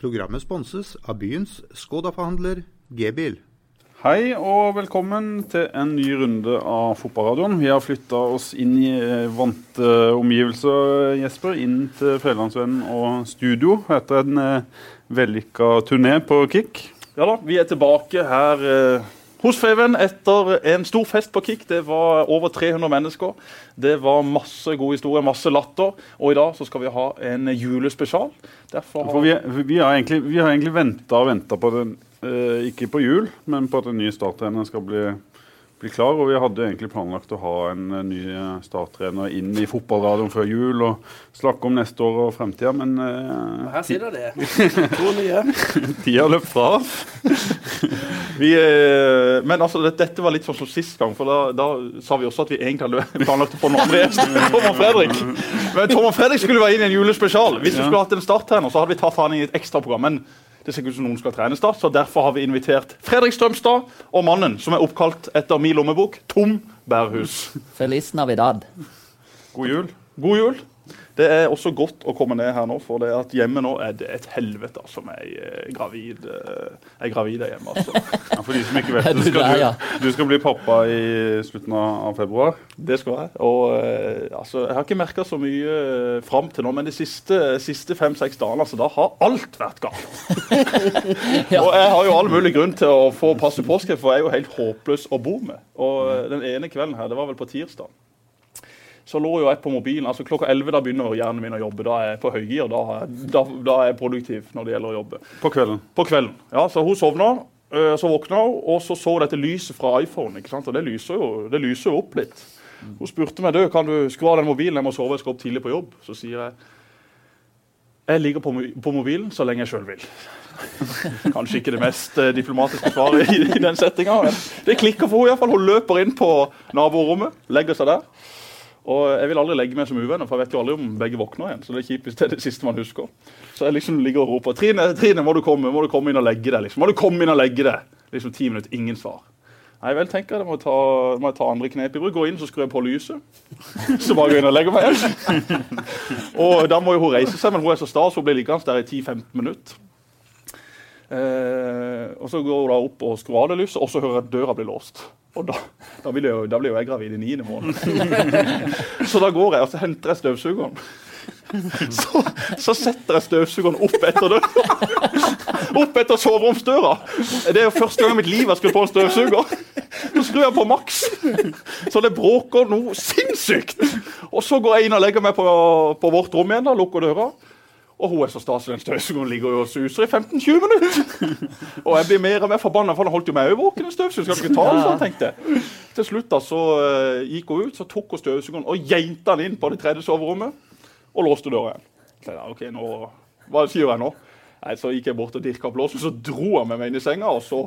Programmet 0.00 0.40
sponses 0.40 0.94
av 1.04 1.18
byens 1.20 1.58
Skoda-forhandler 1.76 2.62
G-bil. 2.96 3.34
Hei 4.00 4.30
og 4.32 4.78
velkommen 4.78 5.42
til 5.52 5.66
en 5.76 5.90
ny 5.92 6.06
runde 6.16 6.54
av 6.56 6.94
Fotballradioen. 7.02 7.58
Vi 7.60 7.68
har 7.68 7.82
flytta 7.84 8.22
oss 8.32 8.54
inn 8.56 8.78
i 8.80 8.94
eh, 8.96 9.26
vante 9.36 9.90
omgivelser, 10.16 11.18
Jesper. 11.20 11.60
Inn 11.60 11.90
til 11.98 12.16
Fjellandsvennen 12.22 12.86
og 12.88 13.28
studio 13.28 13.82
etter 13.92 14.24
en 14.24 14.40
eh, 14.40 14.88
vellykka 15.12 15.68
turné 15.90 16.16
på 16.24 16.46
Kick. 16.48 16.80
Ja 17.12 17.28
da, 17.28 17.36
vi 17.44 17.60
er 17.60 17.68
tilbake 17.68 18.24
her 18.24 18.64
eh, 18.72 19.10
hos 19.40 19.56
Feven 19.56 19.96
etter 19.96 20.58
en 20.74 20.84
stor 20.84 21.06
fest 21.08 21.30
på 21.32 21.40
Kick. 21.46 21.62
Det 21.68 21.80
var 21.86 22.28
over 22.28 22.52
300 22.52 22.90
mennesker. 22.92 23.32
Det 23.80 23.94
var 24.02 24.20
masse 24.26 24.74
god 24.76 24.92
historie, 24.96 25.24
masse 25.24 25.48
latter. 25.52 25.94
Og 26.20 26.34
i 26.34 26.36
dag 26.36 26.52
så 26.58 26.66
skal 26.68 26.84
vi 26.84 26.92
ha 26.92 27.06
en 27.32 27.48
julespesial. 27.54 28.28
Derfor 28.72 29.08
For 29.08 29.24
vi, 29.24 29.32
vi 29.64 29.80
har 29.80 29.96
egentlig, 29.96 30.20
vi 30.28 30.38
har 30.42 30.52
egentlig 30.52 30.74
venta 30.76 31.22
og 31.22 31.30
venta 31.32 31.56
på 31.56 31.72
den, 31.78 31.96
eh, 32.22 32.68
ikke 32.68 32.90
på 32.92 33.00
jul, 33.02 33.32
men 33.50 33.68
på 33.72 33.80
at 33.80 33.88
den 33.88 33.98
nye 34.02 34.12
starttreneren 34.12 34.68
skal 34.68 34.84
bli, 34.84 35.06
bli 35.80 35.88
klar. 35.90 36.20
Og 36.20 36.28
vi 36.28 36.36
hadde 36.44 36.66
egentlig 36.68 36.90
planlagt 36.92 37.32
å 37.32 37.40
ha 37.40 37.54
en 37.72 37.88
eh, 37.96 38.04
ny 38.12 38.20
eh, 38.34 38.52
starttrener 38.66 39.32
inn 39.40 39.56
i 39.56 39.64
fotballradioen 39.70 40.30
før 40.36 40.52
jul 40.52 40.84
og 40.90 41.16
snakke 41.40 41.70
om 41.70 41.80
neste 41.80 42.04
år 42.04 42.26
og 42.26 42.36
fremtida, 42.36 42.76
men 42.76 42.92
eh, 43.00 43.72
Her 43.72 43.88
sitter 43.88 44.12
det. 44.12 44.34
To 45.00 45.16
nye. 45.16 45.46
tida 46.04 46.28
løp 46.28 46.44
fra 46.52 46.74
oss. 46.76 46.92
vi, 48.42 48.50
eh, 48.56 49.40
men 49.46 49.62
altså, 49.62 49.80
det, 49.84 49.94
dette 50.00 50.22
var 50.24 50.34
litt 50.34 50.44
sånn 50.46 50.58
som 50.58 50.68
sist 50.70 50.98
gang, 51.00 51.14
for 51.16 51.28
da, 51.28 51.38
da 51.56 51.66
sa 52.04 52.18
vi 52.20 52.28
også 52.28 52.44
at 52.46 52.52
vi 52.54 52.60
egentlig 52.60 52.88
hadde 52.88 53.24
planlagt 53.28 53.56
å 53.56 53.62
få 53.62 53.70
noen 53.72 53.84
andre 53.86 54.04
gjester. 54.04 54.36
Tom 54.52 54.68
og 54.70 54.76
Fredrik. 54.78 55.16
Men 55.76 55.90
Tom 55.92 56.06
og 56.10 56.14
Fredrik 56.16 56.42
skulle 56.44 56.62
være 56.62 56.76
inn 56.78 56.84
i 56.84 56.88
en 56.90 56.96
julespesial. 56.98 57.58
Hvis 57.62 57.74
vi 57.74 57.82
Ja. 57.82 57.88
skulle 57.88 58.04
hatt 58.04 58.14
en 58.16 58.24
starttrener, 58.24 58.70
så 58.72 58.82
hadde 58.82 58.94
vi 58.94 59.00
tatt 59.00 59.18
han 59.20 59.34
i 59.36 59.42
et 59.46 59.54
ekstraprogram. 59.56 60.04
Men 60.08 60.20
det 60.64 60.74
ser 60.74 60.82
ikke 60.84 60.92
ut 60.92 60.98
som 60.98 61.06
noen 61.08 61.18
skal 61.20 61.32
trene 61.32 61.56
da 61.56 61.70
så 61.72 61.88
derfor 61.92 62.26
har 62.26 62.34
vi 62.36 62.42
invitert 62.44 62.92
Fredrik 63.06 63.32
Strømstad 63.32 63.86
og 64.12 64.24
mannen 64.26 64.58
som 64.60 64.76
er 64.76 64.82
oppkalt 64.84 65.30
etter 65.34 65.58
min 65.58 65.78
lommebok, 65.78 66.18
Tom 66.28 66.58
Bærhus. 66.90 67.50
Feliz 67.78 68.12
Navidad. 68.12 68.66
god 69.54 69.68
jul. 69.72 69.88
God 70.20 70.36
jul. 70.36 70.60
Det 71.20 71.26
er 71.28 71.50
også 71.52 71.72
godt 71.76 72.04
å 72.08 72.14
komme 72.16 72.36
ned 72.38 72.48
her 72.56 72.64
nå, 72.68 72.78
for 72.80 73.02
det 73.02 73.10
at 73.12 73.32
hjemme 73.36 73.60
nå 73.64 73.74
er 73.84 73.92
det 74.00 74.08
et 74.08 74.26
helvete 74.32 74.80
altså, 74.80 75.02
med 75.04 75.18
ei 75.20 75.34
eh, 75.36 75.66
gravid 75.76 76.24
eh, 76.24 76.78
ei 77.04 77.10
gravid 77.12 77.44
er 77.44 77.54
hjemme. 77.54 77.74
altså. 77.74 77.92
Ja, 78.30 78.44
for 78.46 78.56
de 78.56 78.62
som 78.64 78.78
ikke 78.78 78.94
vet 78.94 79.08
det, 79.18 79.26
skal 79.26 79.60
du, 79.60 80.06
du 80.06 80.08
skal 80.14 80.28
bli 80.30 80.38
pappa 80.40 80.76
i 80.88 81.00
slutten 81.44 81.74
av, 81.76 82.14
februar. 82.16 82.56
Det 82.76 82.96
skal 83.02 83.18
jeg. 83.18 83.32
Og 83.44 83.74
eh, 83.76 84.30
altså, 84.38 84.64
Jeg 84.64 84.78
har 84.78 84.86
ikke 84.86 85.00
merka 85.02 85.26
så 85.28 85.36
mye 85.40 85.76
fram 86.24 86.48
til 86.54 86.64
nå, 86.64 86.72
men 86.78 86.88
de 86.88 86.94
siste, 86.94 87.36
siste 87.60 87.96
fem-seks 87.98 88.40
dagene 88.40 88.64
altså, 88.64 88.78
da 88.80 88.88
har 88.94 89.12
alt 89.26 89.60
vært 89.60 89.84
galt. 89.84 90.08
Ja. 91.50 91.60
Og 91.64 91.72
jeg 91.74 91.88
har 91.90 92.06
jo 92.06 92.12
all 92.14 92.28
mulig 92.30 92.52
grunn 92.54 92.72
til 92.76 92.90
å 92.90 93.08
få 93.14 93.32
passe 93.38 93.62
påskrift, 93.66 94.00
for 94.00 94.14
jeg 94.14 94.22
er 94.22 94.24
jo 94.24 94.32
helt 94.32 94.52
håpløs 94.54 95.08
å 95.12 95.18
bo 95.22 95.36
med. 95.42 95.58
Og 95.80 96.30
Den 96.30 96.44
ene 96.46 96.70
kvelden 96.70 96.96
her, 96.98 97.10
det 97.10 97.18
var 97.18 97.28
vel 97.30 97.38
på 97.38 97.48
tirsdag, 97.50 97.90
så 99.10 99.18
lå 99.22 99.32
jo 99.42 99.48
jeg 99.50 99.58
på 99.64 99.72
mobilen. 99.74 100.06
altså 100.06 100.22
Klokka 100.26 100.46
11 100.52 100.70
da 100.76 100.80
begynner 100.84 101.16
hjernen 101.18 101.42
min 101.42 101.56
å 101.56 101.58
jobbe. 101.64 101.82
Da 101.88 101.96
er 102.04 102.10
jeg 102.12 102.20
på 102.22 102.30
høygir. 102.34 102.68
Da, 102.70 102.82
da, 103.34 103.42
da 103.66 103.78
er 103.82 103.90
jeg 103.90 103.98
produktiv 103.98 104.52
når 104.54 104.68
det 104.68 104.76
gjelder 104.76 104.92
å 104.92 104.98
jobbe. 105.00 105.20
På 105.42 105.50
kvelden. 105.50 105.80
På 105.98 106.06
kvelden. 106.06 106.36
Ja, 106.54 106.68
Så 106.70 106.84
hun 106.86 106.96
sovna. 106.96 107.30
øh, 107.74 107.96
Så 107.98 108.08
våkna 108.08 108.38
hun, 108.44 108.60
og 108.74 108.80
så 108.82 108.94
så 108.98 109.18
dette 109.20 109.36
lyset 109.36 109.76
fra 109.76 109.96
iPhone. 110.02 110.38
ikke 110.38 110.48
sant? 110.54 110.68
Og 110.68 110.74
det 110.74 110.84
lyser 110.86 111.14
jo, 111.18 111.48
det 111.50 111.60
lyser 111.60 111.90
jo 111.90 111.98
opp 111.98 112.14
litt. 112.16 112.44
Hun 112.98 113.06
spurte 113.10 113.42
meg 113.44 113.52
du, 113.52 113.64
kan 113.68 113.84
du 113.86 114.08
skru 114.08 114.28
av 114.30 114.38
den 114.40 114.46
mobilen, 114.48 114.74
jeg 114.78 114.84
må 114.86 114.92
sove, 114.94 115.12
jeg 115.18 115.20
skal 115.24 115.34
opp 115.34 115.42
tidlig 115.42 115.62
på 115.62 115.72
jobb. 115.74 115.90
Så 116.06 116.14
sier 116.16 116.38
jeg 116.38 116.52
jeg 118.10 118.20
ligger 118.24 118.40
på, 118.42 118.50
på 118.82 118.90
mobilen 118.92 119.28
så 119.30 119.44
lenge 119.46 119.62
jeg 119.62 119.70
sjøl 119.70 119.84
vil. 119.86 120.00
Kanskje 121.36 121.60
ikke 121.60 121.74
det 121.76 121.80
mest 121.82 122.16
eh, 122.18 122.32
diplomatiske 122.34 122.90
svaret 122.90 123.28
i, 123.30 123.36
i 123.54 123.60
den 123.62 123.76
settinga. 123.78 124.16
Det 124.66 124.74
klikker 124.80 125.06
for 125.06 125.22
henne 125.22 125.30
iallfall. 125.36 125.52
Hun 125.54 125.66
løper 125.68 126.00
inn 126.02 126.10
på 126.18 126.30
naborommet, 126.74 127.36
legger 127.54 127.78
seg 127.78 127.86
der. 127.92 128.02
Og 128.90 129.04
jeg 129.20 129.30
vil 129.30 129.38
aldri 129.38 129.56
legge 129.58 129.78
meg 129.78 129.86
som 129.86 129.98
uvenner, 130.00 130.26
for 130.26 130.36
jeg 130.38 130.48
vet 130.48 130.54
jo 130.56 130.60
aldri 130.64 130.74
om 130.74 130.92
begge 130.98 131.18
våkner 131.20 131.52
igjen. 131.52 131.64
Så 131.66 131.74
det 131.74 131.82
er 131.82 131.88
kjipt 131.92 132.08
hvis 132.08 132.18
det 132.18 132.26
er 132.26 132.32
det 132.34 132.42
siste 132.42 132.66
man 132.66 132.78
husker. 132.80 133.10
Så 133.54 133.68
jeg 133.68 133.76
liksom 133.76 134.00
ligger 134.02 134.24
og 134.24 134.36
roper 134.36 134.56
Trine, 134.58 134.90
Trine, 134.98 135.22
må 135.26 135.34
du 135.36 135.42
komme 135.46 135.70
må 135.70 135.84
du 135.84 135.90
komme 135.92 136.10
inn 136.10 136.18
og 136.18 136.26
legge 136.26 136.50
deg? 136.50 136.64
liksom. 136.66 136.82
Må 136.82 136.90
du 136.90 136.96
komme 136.98 137.22
inn 137.22 137.30
og 137.30 137.38
legge 137.38 137.66
deg? 137.66 137.90
Liksom 138.10 138.32
ti 138.34 138.48
minutter, 138.50 138.72
ingen 138.74 138.98
svar. 138.98 139.20
Nei 139.80 139.94
vel, 139.96 140.08
tenker 140.12 140.36
jeg, 140.36 140.42
da 140.42 140.44
må 140.44 140.58
jeg 140.58 140.64
ta, 140.66 140.72
må 141.16 141.30
jeg 141.30 141.36
ta 141.38 141.46
andre 141.48 141.68
knep 141.72 141.94
i 141.96 142.00
bruk. 142.02 142.12
Gå 142.12 142.26
inn, 142.28 142.40
så 142.40 142.48
skrur 142.50 142.66
jeg 142.66 142.72
på 142.72 142.82
lyset. 142.84 143.22
Så 144.04 144.16
bare 144.18 144.34
gå 144.34 144.40
inn 144.42 144.48
og 144.50 144.52
legger 144.52 144.74
meg 144.74 144.90
igjen. 144.90 145.78
Og 146.44 146.66
da 146.68 146.80
må 146.84 146.98
jo 146.98 147.06
hun 147.06 147.14
reise 147.14 147.38
seg, 147.40 147.54
men 147.54 147.64
hun 147.64 147.72
er 147.72 147.80
så 147.80 147.88
sta, 147.88 148.02
så 148.10 148.20
hun 148.20 148.26
blir 148.26 148.36
liggende 148.36 148.66
der 148.68 148.82
i 148.82 148.84
10-15 148.84 149.22
minutter. 149.40 149.78
Eh, 151.10 152.10
og 152.22 152.30
så 152.30 152.42
går 152.46 152.60
hun 152.68 152.76
opp 152.76 153.02
og 153.02 153.18
skrur 153.18 153.42
av 153.42 153.52
det 153.52 153.64
lyset, 153.64 153.80
og 153.82 153.90
så 153.90 154.02
hører 154.02 154.20
jeg 154.20 154.26
at 154.28 154.32
døra 154.34 154.54
blir 154.54 154.68
låst. 154.70 155.02
Og 155.38 155.46
da, 155.46 155.54
da, 156.02 156.10
blir, 156.10 156.26
jeg, 156.26 156.50
da 156.50 156.58
blir 156.58 156.74
jeg 156.74 156.88
gravid 156.88 157.14
i 157.14 157.20
niende 157.20 157.46
måned. 157.46 157.74
så 159.10 159.22
da 159.22 159.30
går 159.34 159.56
jeg 159.56 159.66
og 159.66 159.72
så 159.72 159.82
henter 159.82 160.12
jeg 160.12 160.22
støvsugeren. 160.24 160.78
Så, 161.90 162.22
så 162.62 162.74
setter 162.78 163.16
jeg 163.18 163.26
støvsugeren 163.26 163.78
opp 163.82 164.06
etter 164.06 164.34
døra. 164.36 164.64
Opp 165.80 165.98
etter 165.98 166.18
soveromsdøra. 166.18 166.96
Det 167.50 167.58
er 167.58 167.66
jo 167.68 167.74
første 167.74 168.02
gang 168.02 168.14
i 168.14 168.20
mitt 168.20 168.30
liv 168.30 168.50
jeg 168.50 168.58
skulle 168.60 168.74
på 168.74 168.84
en 168.86 168.90
støvsuger. 168.90 169.54
Så 170.00 170.24
skrur 170.28 170.44
jeg 170.44 170.54
på 170.54 170.66
maks, 170.70 171.00
så 171.90 172.02
det 172.02 172.12
bråker 172.14 172.70
noe 172.70 172.94
sinnssykt. 172.98 173.82
Og 174.30 174.42
så 174.46 174.60
går 174.62 174.78
jeg 174.78 174.88
inn 174.88 174.96
og 174.98 175.02
legger 175.02 175.24
meg 175.24 175.34
på, 175.38 175.46
på 176.00 176.12
vårt 176.14 176.34
rom 176.38 176.54
igjen, 176.54 176.66
da, 176.66 176.74
lukker 176.78 177.06
døra. 177.06 177.30
Og 178.00 178.08
hun 178.08 178.22
er 178.24 178.30
så 178.32 178.40
den 178.66 178.80
støvsugeren 178.80 179.28
ligger 179.28 179.50
jo 179.52 179.60
og 179.60 179.68
suser 179.68 180.06
i 180.06 180.08
15-20 180.08 180.60
minutter. 180.62 181.34
Og 181.86 181.98
jeg 181.98 182.06
blir 182.08 182.22
mer 182.24 182.46
og 182.46 182.48
mer 182.48 182.60
forbanna, 182.62 182.94
for 182.96 183.04
den 183.04 183.12
holdt 183.12 183.28
jo 183.28 183.34
meg 183.36 183.52
våken, 183.58 183.90
en 183.90 183.92
støvsuger. 183.92 184.24
Skal 184.32 184.48
du 184.48 184.54
ikke 184.54 184.56
ta 184.56 184.64
den 184.70 184.80
sånn, 184.86 185.02
tenkte 185.02 185.28
jeg. 185.28 185.60
Til 185.98 186.06
slutt 186.08 186.30
da, 186.32 186.40
så 186.40 186.60
uh, 186.80 187.20
gikk 187.28 187.52
hun 187.52 187.68
ut, 187.68 187.76
så 187.76 187.84
tok 187.90 188.14
hun 188.14 188.22
støvsugeren 188.22 188.64
og 188.64 188.88
geinta 188.88 189.36
den 189.36 189.50
inn 189.50 189.60
på 189.60 189.68
det 189.74 189.82
tredje 189.82 190.06
soverommet. 190.06 190.56
Og 191.12 191.28
låste 191.28 191.52
døra 191.52 191.74
igjen. 191.74 191.86
Så 192.24 192.32
jeg, 192.32 192.54
ok, 192.54 192.64
nå, 192.72 192.88
Hva 193.52 193.66
sier 193.68 193.84
jeg 193.90 194.00
nå? 194.00 194.10
Nei, 194.60 194.76
Så 194.80 194.94
gikk 194.94 195.10
jeg 195.10 195.18
bort 195.20 195.36
og 195.36 195.44
dirka 195.44 195.68
opp 195.68 195.76
låsen, 195.76 196.00
så 196.00 196.12
dro 196.12 196.58
han 196.58 196.72
med 196.72 196.80
meg 196.80 196.92
inn 196.92 197.00
i 197.00 197.04
senga. 197.04 197.28
og 197.28 197.44
så 197.44 197.66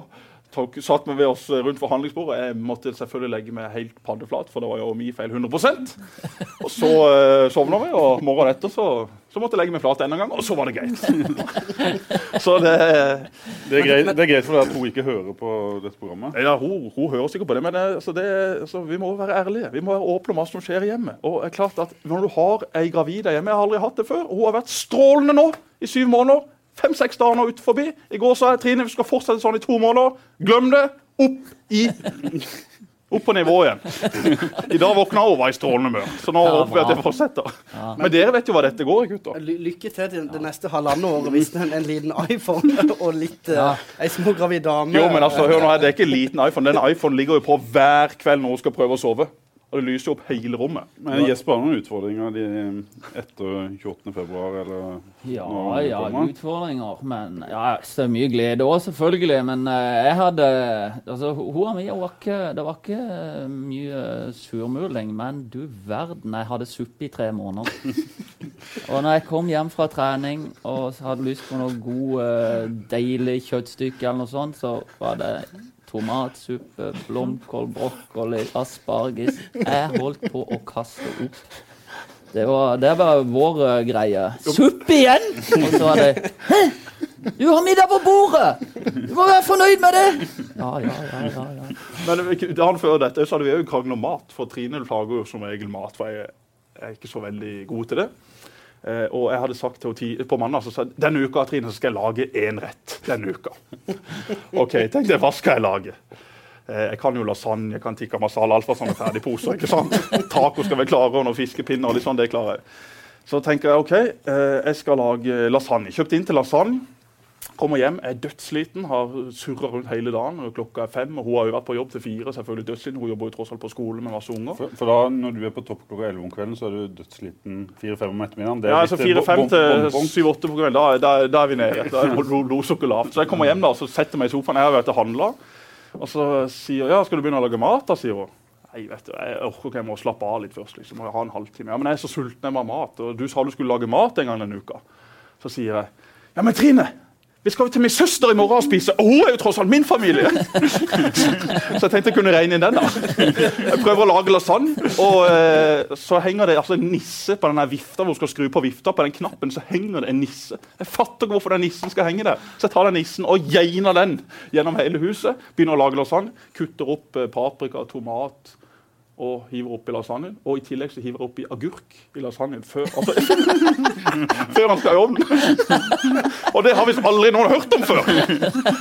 tok, 0.54 0.78
satt 0.84 1.08
vi 1.10 1.26
oss 1.26 1.48
rundt 1.50 1.82
forhandlingsbordet. 1.82 2.40
Jeg 2.40 2.58
måtte 2.62 2.94
selvfølgelig 2.96 3.34
legge 3.34 3.56
meg 3.56 3.74
helt 3.74 3.98
paddeflat, 4.06 4.52
for 4.54 4.64
det 4.64 4.70
var 4.72 4.82
jo 4.82 4.94
min 4.98 5.14
feil 5.16 5.34
100% 5.34 5.94
Og 6.64 6.72
så 6.72 6.90
uh, 6.90 7.50
sovna 7.54 7.80
vi, 7.84 7.92
og 7.98 8.24
morgenen 8.26 8.54
etter 8.54 8.72
så, 8.72 8.88
så 9.34 9.42
måtte 9.42 9.58
jeg 9.58 9.64
legge 9.64 9.76
meg 9.76 9.84
flat 9.84 10.04
enda 10.06 10.18
en 10.18 10.24
gang, 10.26 10.36
og 10.36 10.46
så 10.46 10.58
var 10.58 10.70
det 10.70 10.76
greit. 10.78 11.02
så 12.46 12.58
det 12.64 12.78
Det 13.70 13.80
er 13.80 13.88
greit, 13.88 14.12
det 14.14 14.26
er 14.26 14.32
greit 14.32 14.48
for 14.48 14.58
deg 14.58 14.64
at 14.68 14.78
hun 14.78 14.90
ikke 14.90 15.06
hører 15.08 15.34
på 15.38 15.52
dette 15.84 15.98
programmet. 16.00 16.40
ja, 16.40 16.56
hun, 16.60 16.90
hun 16.96 17.12
hører 17.12 17.28
sikkert 17.34 17.52
på 17.52 17.60
det, 17.60 17.66
men 17.66 17.80
altså 17.82 18.16
det, 18.16 18.28
altså, 18.68 18.84
vi 18.88 19.02
må 19.02 19.14
være 19.20 19.42
ærlige. 19.44 19.74
Vi 19.74 19.84
må 19.84 19.96
være 19.96 20.16
åpne 20.16 20.36
om 20.36 20.42
hva 20.42 20.48
som 20.50 20.64
skjer 20.64 20.88
hjemme. 20.92 21.18
Og 21.26 21.42
det 21.42 21.52
er 21.52 21.58
klart 21.58 21.80
at 21.82 21.94
Når 22.08 22.26
du 22.26 22.34
har 22.36 22.66
ei 22.78 22.90
gravid 22.94 23.30
hjemme 23.30 23.52
Jeg 23.52 23.58
har 23.58 23.64
aldri 23.66 23.80
hatt 23.82 24.00
det 24.00 24.08
før. 24.08 24.26
og 24.28 24.36
Hun 24.36 24.46
har 24.48 24.58
vært 24.60 24.74
strålende 24.74 25.36
nå 25.38 25.48
i 25.84 25.90
syv 25.90 26.08
måneder. 26.12 26.46
Fem-seks 26.80 27.18
dager 27.22 27.38
nå 27.38 27.48
ut 27.52 27.60
forbi. 27.62 27.90
I 28.14 28.18
går 28.22 28.36
sa 28.40 28.54
jeg 28.56 28.64
Trine, 28.64 28.86
vi 28.88 28.94
skal 28.96 29.06
fortsette 29.08 29.44
sånn 29.44 29.60
i 29.60 29.64
to 29.64 29.78
måneder. 29.82 30.16
Glem 30.42 30.72
det. 30.74 30.88
Opp 31.22 31.74
i 31.74 31.88
Opp 33.14 33.22
på 33.28 33.34
nivå 33.38 33.60
igjen. 33.62 33.82
I 34.74 34.78
dag 34.82 34.96
våkna 34.98 35.22
hun 35.22 35.36
og 35.36 35.38
var 35.44 35.52
i 35.52 35.54
strålende 35.54 35.92
humør. 35.92 36.08
Så 36.24 36.34
nå 36.34 36.42
Ja, 36.48 36.54
håper 36.56 36.74
vi 36.74 36.80
at 36.82 36.88
det 36.90 37.04
fortsetter. 37.06 37.46
fortsetter. 37.46 38.00
Men 38.00 38.10
dere 38.16 38.32
vet 38.34 38.48
jo 38.50 38.56
hva 38.56 38.64
dette 38.66 38.88
går 38.88 39.04
i, 39.04 39.10
gutter. 39.12 39.38
Ly 39.38 39.58
lykke 39.68 39.92
til 39.94 40.10
til 40.16 40.26
det 40.34 40.42
neste 40.42 40.72
halvannet 40.74 41.06
året 41.06 41.30
hvis 41.36 41.52
en, 41.54 41.76
en 41.78 41.86
liten 41.86 42.16
iPhone 42.34 42.88
og 42.98 43.14
litt 43.14 43.52
uh, 43.54 43.78
ei 44.02 44.10
smågravid 44.10 44.66
dame. 44.66 44.98
Jo, 44.98 45.06
men 45.14 45.22
altså, 45.30 45.46
hør 45.46 45.62
nå 45.62 45.70
her, 45.70 45.78
Det 45.84 45.92
er 45.92 45.94
ikke 45.94 46.08
en 46.10 46.16
liten 46.16 46.42
iPhone. 46.48 46.74
Den 46.74 46.82
iPhonen 46.90 47.20
ligger 47.22 47.38
jo 47.38 47.46
på 47.52 47.60
hver 47.76 48.18
kveld 48.18 48.42
når 48.42 48.56
hun 48.56 48.64
skal 48.66 48.74
prøve 48.82 48.98
å 48.98 49.04
sove. 49.06 49.30
Og 49.74 49.80
det 49.82 49.88
lyser 49.88 50.12
jo 50.12 50.14
opp 50.14 50.28
hele 50.30 50.58
rommet. 50.60 50.90
Men 51.02 51.24
Jesper 51.26 51.56
har 51.56 51.64
noen 51.64 51.80
utfordringer 51.82 52.34
de, 52.36 52.44
etter 53.18 53.72
28. 53.82 54.14
februar, 54.14 54.60
eller 54.62 55.00
Ja, 55.26 55.48
ja, 55.82 56.02
utfordringer. 56.22 57.02
Men 57.10 57.40
ja, 57.50 57.64
så 57.82 58.06
mye 58.12 58.30
glede 58.30 58.68
òg, 58.68 58.78
selvfølgelig. 58.86 59.40
Men 59.50 59.66
eh, 59.72 59.98
jeg 60.10 60.16
hadde 60.20 60.50
Altså, 61.08 61.34
hun 61.34 61.74
mi 61.78 61.88
var 61.90 62.14
ikke 62.14 62.38
Det 62.54 62.66
var 62.68 62.78
ikke 62.78 63.00
eh, 63.02 63.50
mye 63.50 64.04
surmuling, 64.38 65.14
men 65.18 65.42
du 65.50 65.64
verden, 65.88 66.38
jeg 66.38 66.52
hadde 66.52 66.70
suppe 66.70 67.08
i 67.08 67.12
tre 67.14 67.32
måneder. 67.34 67.74
Og 68.92 69.02
når 69.02 69.18
jeg 69.18 69.28
kom 69.32 69.50
hjem 69.50 69.74
fra 69.74 69.90
trening 69.90 70.52
og 70.64 71.00
hadde 71.02 71.26
lyst 71.26 71.50
på 71.50 71.58
noe 71.58 71.74
god, 71.82 72.16
eh, 72.28 72.74
deilig 72.94 73.40
kjøttstykke 73.50 74.06
eller 74.06 74.24
noe 74.24 74.30
sånt, 74.30 74.60
så 74.62 74.78
var 75.02 75.18
det 75.22 75.34
tomatsuppe, 75.94 76.90
blomkål, 77.08 77.70
brokkoli, 77.76 78.42
asparges. 78.58 79.38
Jeg 79.54 80.02
holdt 80.02 80.26
på 80.34 80.42
å 80.42 80.60
kaste 80.66 81.06
opp. 81.28 81.38
Det 82.34 82.48
var, 82.50 82.80
det 82.82 82.96
var 82.98 83.20
vår 83.30 83.60
eh, 83.68 83.82
greie. 83.86 84.24
Suppe 84.42 84.96
igjen! 84.96 85.28
Og 85.60 85.68
så 85.70 85.84
var 85.86 86.02
det 86.02 86.32
Hæ? 86.48 86.64
Du 87.38 87.46
har 87.48 87.62
middag 87.64 87.86
på 87.92 88.00
bordet! 88.04 88.64
Du 89.06 89.14
må 89.14 89.28
være 89.30 89.44
fornøyd 89.46 89.84
med 89.84 89.96
det! 89.96 90.08
Ja, 90.58 90.72
ja, 90.82 90.96
ja. 91.12 91.20
ja, 91.30 91.46
ja. 91.60 91.68
Men 92.08 92.24
dagen 92.58 92.82
før 92.82 92.98
dette 93.06 93.28
så 93.28 93.38
hadde 93.38 93.48
vi 93.48 93.54
jo 93.54 93.68
kranglet 93.70 93.96
om 93.96 94.02
mat, 94.04 94.34
for 94.34 94.50
Trine 94.52 94.82
lager 94.82 95.22
jo 95.22 95.28
som 95.30 95.46
regel 95.46 95.70
mat. 95.72 95.94
For 95.96 96.10
jeg 96.10 96.26
er 96.82 96.98
ikke 96.98 97.12
så 97.12 97.22
veldig 97.24 97.54
god 97.70 97.92
til 97.92 98.02
det. 98.02 98.10
Eh, 98.84 99.06
og 99.16 99.30
jeg 99.32 99.40
hadde 99.40 99.56
sagt 99.56 99.80
til 99.80 99.94
henne 99.96 100.28
på 100.28 100.38
mandag 100.42 100.66
så 100.66 100.74
sa 100.74 100.84
jeg, 100.84 100.98
denne 101.00 101.24
uka 101.24 101.46
Trine, 101.48 101.70
så 101.72 101.80
skal 101.80 101.94
jeg 101.94 102.00
lage 102.00 102.26
én 102.36 102.60
rett. 102.60 102.98
denne 103.08 103.32
uka. 103.32 103.54
OK, 104.62 104.76
tenkte 104.92 105.14
jeg, 105.14 105.22
hva 105.24 105.32
skal 105.32 105.58
jeg 105.58 105.64
lage? 105.64 105.94
Eh, 106.68 106.90
jeg 106.92 107.00
kan 107.00 107.16
jo 107.16 107.24
lasagne, 107.28 107.78
jeg 107.78 107.84
kan 107.84 107.96
tikka 108.00 108.20
masala, 108.20 108.58
alt 108.60 108.68
fra 108.68 108.76
sånne 108.80 108.96
ferdigposer. 109.00 109.56
ikke 109.56 109.72
sant? 109.72 109.96
Taco 110.34 110.66
skal 110.68 110.82
vi 110.82 110.90
klare, 110.90 111.14
og 111.14 111.30
noen 111.30 111.38
fiskepinner. 111.38 111.88
og 111.90 111.98
litt 111.98 112.08
sånn, 112.08 112.20
det 112.20 112.28
klarer 112.34 112.60
jeg. 112.60 112.68
Så 113.30 113.40
tenker 113.40 113.72
jeg 113.72 113.86
OK, 113.86 113.94
eh, 113.96 114.58
jeg 114.68 114.80
skal 114.82 115.00
lage 115.00 115.48
lasagne. 115.52 115.94
Kjøpt 115.96 116.18
inn 116.18 116.28
til 116.28 116.40
lasagne. 116.40 116.82
Kommer 117.60 117.78
hjem, 117.78 118.00
er 118.04 118.16
dødssliten, 118.18 118.86
har 118.90 119.12
surra 119.38 119.70
rundt 119.70 119.88
hele 119.92 120.12
dagen. 120.12 120.40
og 120.42 120.56
Klokka 120.56 120.84
er 120.84 120.92
fem, 120.92 121.18
og 121.20 121.28
hun 121.28 121.36
har 121.38 121.46
jo 121.50 121.54
vært 121.54 121.68
på 121.68 121.76
jobb 121.78 121.92
til 121.94 122.02
fire. 122.02 122.34
selvfølgelig 122.34 122.68
dødssliten. 122.68 123.00
Hun 123.00 123.12
jobber 123.12 123.30
jo 123.30 123.34
tross 123.36 123.52
alt 123.54 123.62
på 123.62 123.70
skole 123.70 124.02
med 124.02 124.12
masse 124.12 124.34
unger. 124.34 124.58
For, 124.58 124.74
for 124.80 124.90
da, 124.90 124.98
når 125.14 125.36
du 125.38 125.46
er 125.46 125.54
på 125.54 125.64
topp 125.68 125.84
klokka 125.88 126.10
11 126.10 126.24
om 126.26 126.32
kvelden, 126.34 126.56
så 126.58 126.68
er 126.68 126.76
du 126.78 126.96
dødssliten 127.02 127.60
4-5 127.82 128.06
om 128.10 128.24
ettermiddagen. 128.26 128.62
Det 128.64 128.70
er 128.72 128.74
Ja, 128.74 128.82
altså 128.82 128.98
Fire-fem 128.98 129.44
til 129.54 130.08
syv-åtte 130.10 130.50
på 130.50 130.58
kvelden, 130.58 130.74
da, 130.80 130.86
da, 130.98 131.28
da 131.28 131.44
er 131.44 131.52
vi 131.54 131.60
nede. 131.62 131.90
Da 131.94 132.04
er 132.04 132.14
blodsukkeret 132.18 132.48
blodsukker 132.50 132.90
lavt. 132.90 133.14
Så 133.14 133.22
jeg 133.22 133.30
kommer 133.30 133.50
hjem 133.52 133.62
da, 133.62 133.74
så 133.78 133.88
setter 133.88 134.18
meg 134.22 134.32
i 134.32 134.34
sofaen. 134.34 134.58
Jeg 134.58 134.70
har 134.72 134.78
vært 134.80 134.90
og 134.94 134.98
handla. 135.04 135.34
Og 136.00 136.08
så 136.10 136.26
sier 136.50 136.90
ja, 136.90 137.04
skal 137.06 137.22
du 137.22 137.26
begynne 137.28 137.38
å 137.38 137.46
lage 137.46 137.60
mat, 137.62 137.86
da, 137.88 137.96
sier 138.00 138.18
hun. 138.18 138.32
Nei, 138.74 138.88
vet 138.90 139.06
du, 139.06 139.12
jeg 139.14 139.38
orker 139.46 139.70
ikke, 139.70 139.78
jeg 139.84 139.86
må 139.86 139.96
slappe 140.02 140.26
av 140.26 140.40
litt 140.42 140.56
først. 140.56 140.80
liksom, 140.82 140.98
jeg 141.06 141.14
ha 141.14 141.22
en 141.22 141.30
halvtime. 141.36 141.70
Ja, 141.70 141.78
Men 141.78 141.92
jeg 141.92 142.00
er 142.00 142.02
så 142.02 142.10
sulten, 142.10 142.42
jeg 142.42 142.56
må 142.56 142.64
ha 142.64 142.66
mat. 142.66 142.98
Og 143.06 143.14
du 143.20 143.28
sa 143.30 143.44
du 143.46 143.52
skulle 143.54 143.70
lage 143.70 143.86
mat 143.86 144.18
en 144.18 144.32
gang 144.32 144.42
denne 144.42 144.58
uka. 144.58 144.82
Så 145.44 145.52
sier 145.54 145.78
jeg 145.78 146.10
ja, 146.34 146.42
men 146.42 146.56
Trine, 146.58 146.88
vi 147.44 147.52
skal 147.52 147.68
jo 147.68 147.74
til 147.76 147.84
min 147.84 147.92
søster 147.92 148.32
i 148.32 148.36
morgen 148.40 148.62
og 148.62 148.64
spise. 148.64 148.94
Og 148.96 149.10
hun 149.10 149.26
er 149.26 149.34
jo 149.34 149.40
tross 149.42 149.58
alt 149.60 149.72
min 149.72 149.84
familie! 149.84 150.30
så 151.78 151.82
jeg 151.82 151.92
tenkte 151.92 152.10
jeg 152.10 152.16
kunne 152.16 152.32
regne 152.32 152.56
inn 152.56 152.64
den, 152.64 152.78
da. 152.80 152.86
Jeg 153.20 153.82
prøver 153.84 154.06
å 154.06 154.10
lage 154.14 154.32
lasagne, 154.32 154.92
og 155.04 155.18
eh, 155.28 155.92
så 156.00 156.22
henger 156.24 156.48
det 156.48 156.58
altså 156.62 156.78
en 156.78 156.88
nisse 156.88 157.36
på 157.36 157.52
denne 157.52 157.68
vifta 157.68 158.06
hvor 158.06 158.14
hun 158.14 158.20
skal 158.22 158.32
skru 158.32 158.48
på 158.54 158.64
vifta. 158.64 158.96
På 158.96 159.04
den 159.04 159.16
knappen 159.20 159.52
så 159.52 159.66
henger 159.68 160.06
det 160.06 160.14
en 160.14 160.24
nisse. 160.24 160.60
Jeg 160.80 160.88
fatter 160.88 161.28
ikke 161.28 161.36
hvorfor 161.36 161.58
den 161.58 161.66
nissen 161.68 161.92
skal 161.92 162.08
henge 162.08 162.24
der. 162.30 162.40
Så 162.56 162.70
jeg 162.70 162.78
tar 162.78 162.88
den 162.88 163.00
nissen 163.02 163.28
og 163.28 163.52
geiner 163.52 164.00
den 164.00 164.18
gjennom 164.56 164.80
hele 164.80 165.04
huset. 165.04 165.44
Begynner 165.58 165.76
å 165.76 165.84
lage 165.84 166.00
lasagne. 166.00 166.32
Kutter 166.56 166.96
opp 166.96 167.20
eh, 167.20 167.32
paprika, 167.34 167.84
tomat 167.92 168.56
og 169.18 169.44
hiver 169.52 169.76
oppi 169.76 169.94
lasagnen. 169.94 170.38
Og 170.46 170.58
i 170.58 170.64
tillegg 170.66 170.90
så 170.94 171.02
hiver 171.04 171.22
jeg 171.22 171.28
oppi 171.28 171.44
agurk 171.54 171.98
i 172.18 172.24
lasagnen 172.24 172.64
før, 172.66 172.88
altså, 172.98 173.14
før 174.56 174.72
han 174.72 174.80
skal 174.82 174.96
i 174.96 175.02
ovnen. 175.02 175.28
og 176.54 176.64
det 176.66 176.74
har 176.74 176.88
visst 176.90 177.06
aldri 177.06 177.30
noen 177.36 177.52
hørt 177.52 177.76
om 177.78 177.86
før. 177.86 178.02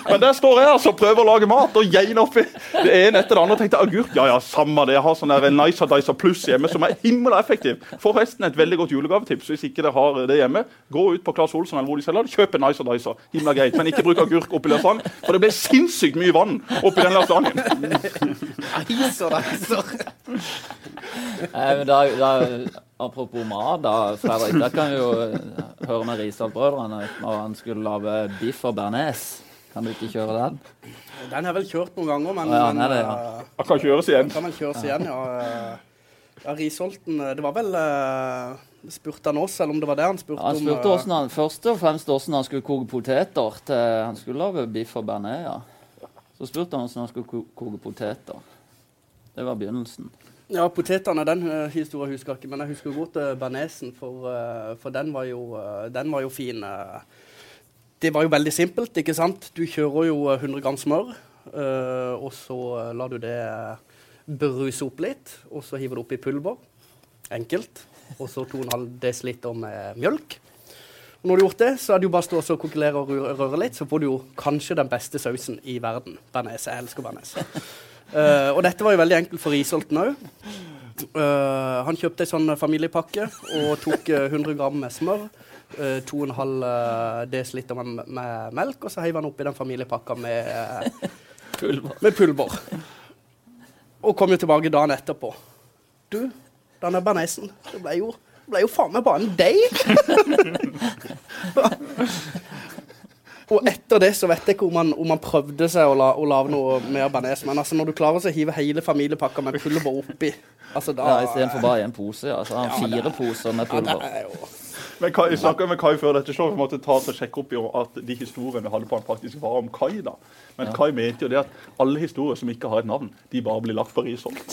Men 0.08 0.22
der 0.22 0.32
står 0.36 0.62
jeg 0.62 0.70
altså 0.72 0.94
prøver 0.96 1.20
å 1.20 1.26
lage 1.28 1.48
mat 1.50 1.76
og 1.76 1.92
geiner 1.92 2.22
oppi 2.24 2.46
det 2.46 2.94
ene 2.96 3.20
etter 3.20 3.36
det 3.36 3.42
andre. 3.42 3.58
og 3.58 3.60
tenkte 3.60 3.82
agurk, 3.84 4.14
ja 4.16 4.26
ja, 4.30 4.38
samme 4.40 4.86
det. 4.88 4.96
Jeg 4.96 5.04
har 5.04 5.18
sånn 5.20 5.34
der 5.34 5.48
Nice 5.52 5.90
Dicer 5.92 6.16
Pluss 6.16 6.46
hjemme 6.48 6.70
som 6.72 6.88
er 6.88 6.96
himla 7.04 7.42
effektiv. 7.42 7.84
Forresten 8.00 8.48
et 8.48 8.56
veldig 8.56 8.80
godt 8.82 8.96
julegavetips 8.96 9.52
hvis 9.52 9.66
ikke 9.68 9.84
dere 9.84 9.94
har 9.98 10.22
det 10.30 10.40
hjemme. 10.40 10.64
Gå 10.92 11.06
ut 11.12 11.26
på 11.26 11.36
Claes 11.36 11.54
Olsson 11.58 11.78
eller 11.78 11.90
hvor 11.90 12.00
de 12.00 12.06
selger 12.06 12.24
det, 12.24 12.32
kjøp 12.32 12.56
en 12.56 12.66
Nice 12.70 12.88
Dicer. 12.88 13.20
Himla 13.36 13.56
greit. 13.58 13.76
Men 13.76 13.92
ikke 13.92 14.06
bruk 14.06 14.24
agurk 14.24 14.56
oppi 14.56 14.72
lasagne, 14.72 15.12
for 15.20 15.36
det 15.36 15.44
blir 15.44 15.54
sinnssykt 15.56 16.16
mye 16.20 16.32
vann 16.34 16.58
oppi 16.80 17.04
den 17.04 17.16
lasagnen. 17.20 17.60
Iser, 18.88 19.38
iser. 19.52 19.96
Eh, 20.26 21.84
da, 21.84 21.98
da, 22.18 22.32
apropos 23.02 23.44
mat, 23.48 23.80
da, 23.82 23.94
Fredrik. 24.20 24.58
Da 24.62 24.68
kan 24.72 24.92
vi 24.92 24.98
jo 25.00 25.08
eh, 25.24 25.38
høre 25.88 26.04
med 26.08 26.20
Risdal-brødrene 26.22 27.00
når 27.22 27.38
han 27.40 27.56
skulle 27.58 27.82
lage 27.84 28.18
biff 28.40 28.62
og 28.68 28.76
bearnés. 28.78 29.24
Kan 29.72 29.86
du 29.86 29.92
ikke 29.94 30.10
kjøre 30.12 30.34
den? 30.36 30.58
Den 31.30 31.32
har 31.32 31.48
jeg 31.48 31.56
vel 31.56 31.68
kjørt 31.70 31.96
noen 31.96 32.10
ganger, 32.10 32.36
men, 32.36 32.52
Ja, 32.52 32.66
men 32.68 32.76
den 32.76 32.84
er 32.84 32.92
det, 32.92 33.00
ja. 33.00 33.14
eh, 33.14 33.48
Han 33.58 33.68
kan 33.70 33.80
kjøres 33.86 34.10
igjen. 34.12 34.30
kan 34.34 34.44
vel 34.46 34.54
kjøres 34.58 34.84
igjen, 34.84 35.08
ja. 35.08 35.18
eh. 35.40 35.88
Ja, 36.42 36.54
Risholten, 36.58 37.20
eh, 37.22 37.34
det 37.38 37.44
var 37.44 37.54
vel 37.56 37.70
uh, 37.78 38.54
Spurte 38.90 39.30
han 39.30 39.38
oss, 39.38 39.60
eller 39.62 39.76
om 39.76 39.80
det 39.80 39.86
var 39.86 39.98
det 40.00 40.08
han 40.10 40.18
spurte 40.18 40.42
Han 40.42 40.58
spurte 40.58 40.80
om, 40.80 40.88
hvordan 40.90 41.14
han, 41.14 41.28
først 41.30 41.68
og 41.70 41.76
fremst 41.78 42.08
hvordan 42.10 42.38
han 42.40 42.48
skulle 42.48 42.66
koke 42.66 42.88
poteter. 42.90 43.60
til 43.68 43.84
Han 44.08 44.18
skulle 44.18 44.42
lage 44.42 44.66
biff 44.74 44.96
og 44.98 45.06
bearnés, 45.08 45.44
ja. 45.46 45.58
Så 46.38 46.50
spurte 46.50 46.76
han 46.76 46.88
hvordan 46.88 47.04
han 47.06 47.12
skulle 47.12 47.44
koke 47.54 47.78
poteter. 47.84 48.48
Det 49.36 49.44
var 49.46 49.56
begynnelsen. 49.56 50.10
Ja, 50.52 50.66
potetene, 50.68 51.24
den 51.24 51.46
uh, 51.48 51.68
historien 51.72 52.12
husker 52.12 52.34
jeg 52.34 52.42
ikke, 52.42 52.50
men 52.52 52.60
jeg 52.60 52.74
husker 52.74 52.92
godt 52.92 53.16
uh, 53.16 53.92
for, 53.96 54.26
eh, 54.28 54.76
for 54.76 54.90
den, 54.90 55.12
var 55.14 55.24
jo, 55.24 55.54
eh, 55.56 55.88
den 55.88 56.12
var 56.12 56.20
jo 56.20 56.28
fin. 56.28 56.62
eh. 56.62 57.00
det 58.02 58.12
var 58.12 58.22
jo 58.22 58.28
veldig 58.28 58.52
simpelt, 58.52 58.96
ikke 58.96 59.14
sant? 59.14 59.50
Du 59.56 59.62
kjører 59.64 60.08
jo 60.10 60.28
eh, 60.28 60.42
100 60.42 60.60
gram 60.60 60.76
smør, 60.76 61.14
eh, 61.54 62.14
og 62.18 62.32
så 62.34 62.58
eh, 62.82 62.92
lar 62.92 63.08
du 63.08 63.16
det 63.22 63.32
eh, 63.32 63.76
bruse 64.26 64.84
opp 64.84 65.00
litt, 65.00 65.32
og 65.50 65.64
så 65.64 65.80
hiver 65.80 65.96
du 65.96 66.02
oppi 66.02 66.18
pulver. 66.20 66.58
Enkelt. 67.32 67.86
Og 68.18 68.28
så 68.28 68.44
2,5 68.44 68.98
dl 69.00 69.54
med 69.56 69.96
mjølk. 69.96 70.36
Og 71.22 71.30
når 71.30 71.38
du 71.38 71.40
har 71.40 71.46
gjort 71.46 71.62
det, 71.62 71.70
så 71.80 71.94
er 71.94 72.02
det 72.02 72.08
jo 72.08 72.12
bare 72.12 72.26
å 72.36 72.42
stå 72.42 72.56
og 72.58 72.60
kokulere 72.60 72.98
og 72.98 73.38
røre 73.38 73.62
litt, 73.62 73.78
så 73.78 73.86
får 73.88 74.02
du 74.02 74.08
jo 74.10 74.18
kanskje 74.36 74.76
den 74.76 74.90
beste 74.90 75.22
sausen 75.22 75.60
i 75.62 75.78
verden. 75.80 76.18
Bearnés. 76.34 76.66
Jeg 76.66 76.82
elsker 76.82 77.06
bearnés. 77.06 77.36
Eh, 78.12 78.50
og 78.52 78.60
dette 78.66 78.84
var 78.84 78.92
jo 78.92 79.00
veldig 79.00 79.18
enkelt 79.22 79.40
for 79.40 79.54
Risholten 79.54 80.02
òg. 80.02 80.28
han 81.12 81.96
kjøpte 81.98 82.22
ei 82.22 82.28
sånn 82.30 82.52
familiepakke 82.60 83.24
og 83.58 83.80
tok 83.82 84.10
eh, 84.12 84.28
100 84.28 84.54
gram 84.58 84.76
med 84.84 84.92
smør. 84.92 85.24
Uh, 85.72 86.04
2,5 86.04 87.24
dl 87.32 87.74
med, 87.74 88.02
med 88.06 88.52
melk, 88.52 88.84
og 88.84 88.92
så 88.92 89.00
heiv 89.00 89.16
han 89.16 89.24
oppi 89.24 89.46
den 89.46 89.54
familiepakka 89.56 90.14
med, 90.20 90.50
eh, 90.52 91.08
Pulver. 91.56 91.96
med 92.00 92.12
pulver. 92.16 92.58
Og 94.02 94.16
kom 94.16 94.30
jo 94.30 94.36
tilbake 94.36 94.68
dagen 94.68 94.90
etterpå. 94.92 95.32
Du, 96.12 96.28
denne 96.82 97.00
bearnésen, 97.00 97.48
det 97.70 97.80
ble 97.80 97.96
jo, 98.02 98.12
ble 98.50 98.60
jo 98.66 98.68
faen 98.68 98.92
meg 98.92 99.04
bare 99.06 99.22
en 99.22 99.32
deig! 99.38 99.72
Og 103.52 103.68
etter 103.68 104.00
det 104.00 104.12
så 104.16 104.28
vet 104.30 104.46
jeg 104.48 104.56
ikke 104.56 104.68
om 104.70 104.78
han, 104.80 104.92
om 104.96 105.12
han 105.12 105.20
prøvde 105.22 105.68
seg 105.68 105.90
å, 105.90 105.94
la, 105.98 106.12
å 106.16 106.24
lage 106.28 106.52
noe 106.54 106.78
mer 106.88 107.10
bearnés, 107.12 107.44
men 107.48 107.60
altså 107.60 107.76
når 107.76 107.90
du 107.90 107.96
klarer 107.98 108.22
å 108.22 108.32
hive 108.32 108.54
hele 108.56 108.84
familiepakka 108.84 109.44
med 109.44 109.60
pulver 109.60 110.00
oppi 110.02 110.32
altså 110.72 110.94
da, 110.96 111.08
Ja, 111.08 111.22
Istedenfor 111.26 111.60
bare 111.64 111.84
én 111.84 111.92
pose. 111.92 112.30
Ja. 112.30 112.40
Så 112.48 112.56
har 112.56 112.68
han 112.70 112.72
Ja, 112.72 112.86
fire 112.86 113.02
fire 113.02 113.14
poser 113.18 113.52
med 113.52 113.68
pulver. 113.68 113.92
ja, 113.92 113.98
det 113.98 114.22
er 114.22 114.28
jo 114.28 114.61
Men 115.00 115.12
Kai, 115.12 115.28
jeg 115.32 115.38
snakket 115.42 115.68
med 115.70 115.78
Kai 115.80 115.96
før 116.00 116.12
dette 116.18 116.34
showet, 116.36 116.56
måtte 116.58 116.78
ta 116.82 116.92
og 116.98 117.16
sjekke 117.16 117.40
opp 117.42 117.52
i 117.52 117.60
at 117.80 117.98
de 118.06 118.14
historiene 118.18 118.66
vi 118.66 118.72
hadde 118.74 118.86
på 118.90 118.96
han 118.98 119.06
faktisk 119.06 119.40
var 119.42 119.58
om 119.62 119.68
Kai. 119.72 120.00
da. 120.04 120.14
Men 120.58 120.66
Ja. 120.68 120.72
Kai 120.76 120.90
mente 120.92 121.24
jo 121.24 121.28
det 121.28 121.38
at 121.40 121.48
alle 121.80 121.98
historier 122.00 122.36
som 122.36 122.48
ikke 122.48 122.68
har 122.68 122.78
et 122.78 122.86
navn, 122.86 123.10
de 123.32 123.42
bare 123.42 123.60
blir 123.62 123.74
lagt 123.74 123.94
på 123.94 124.04
Risholt. 124.04 124.50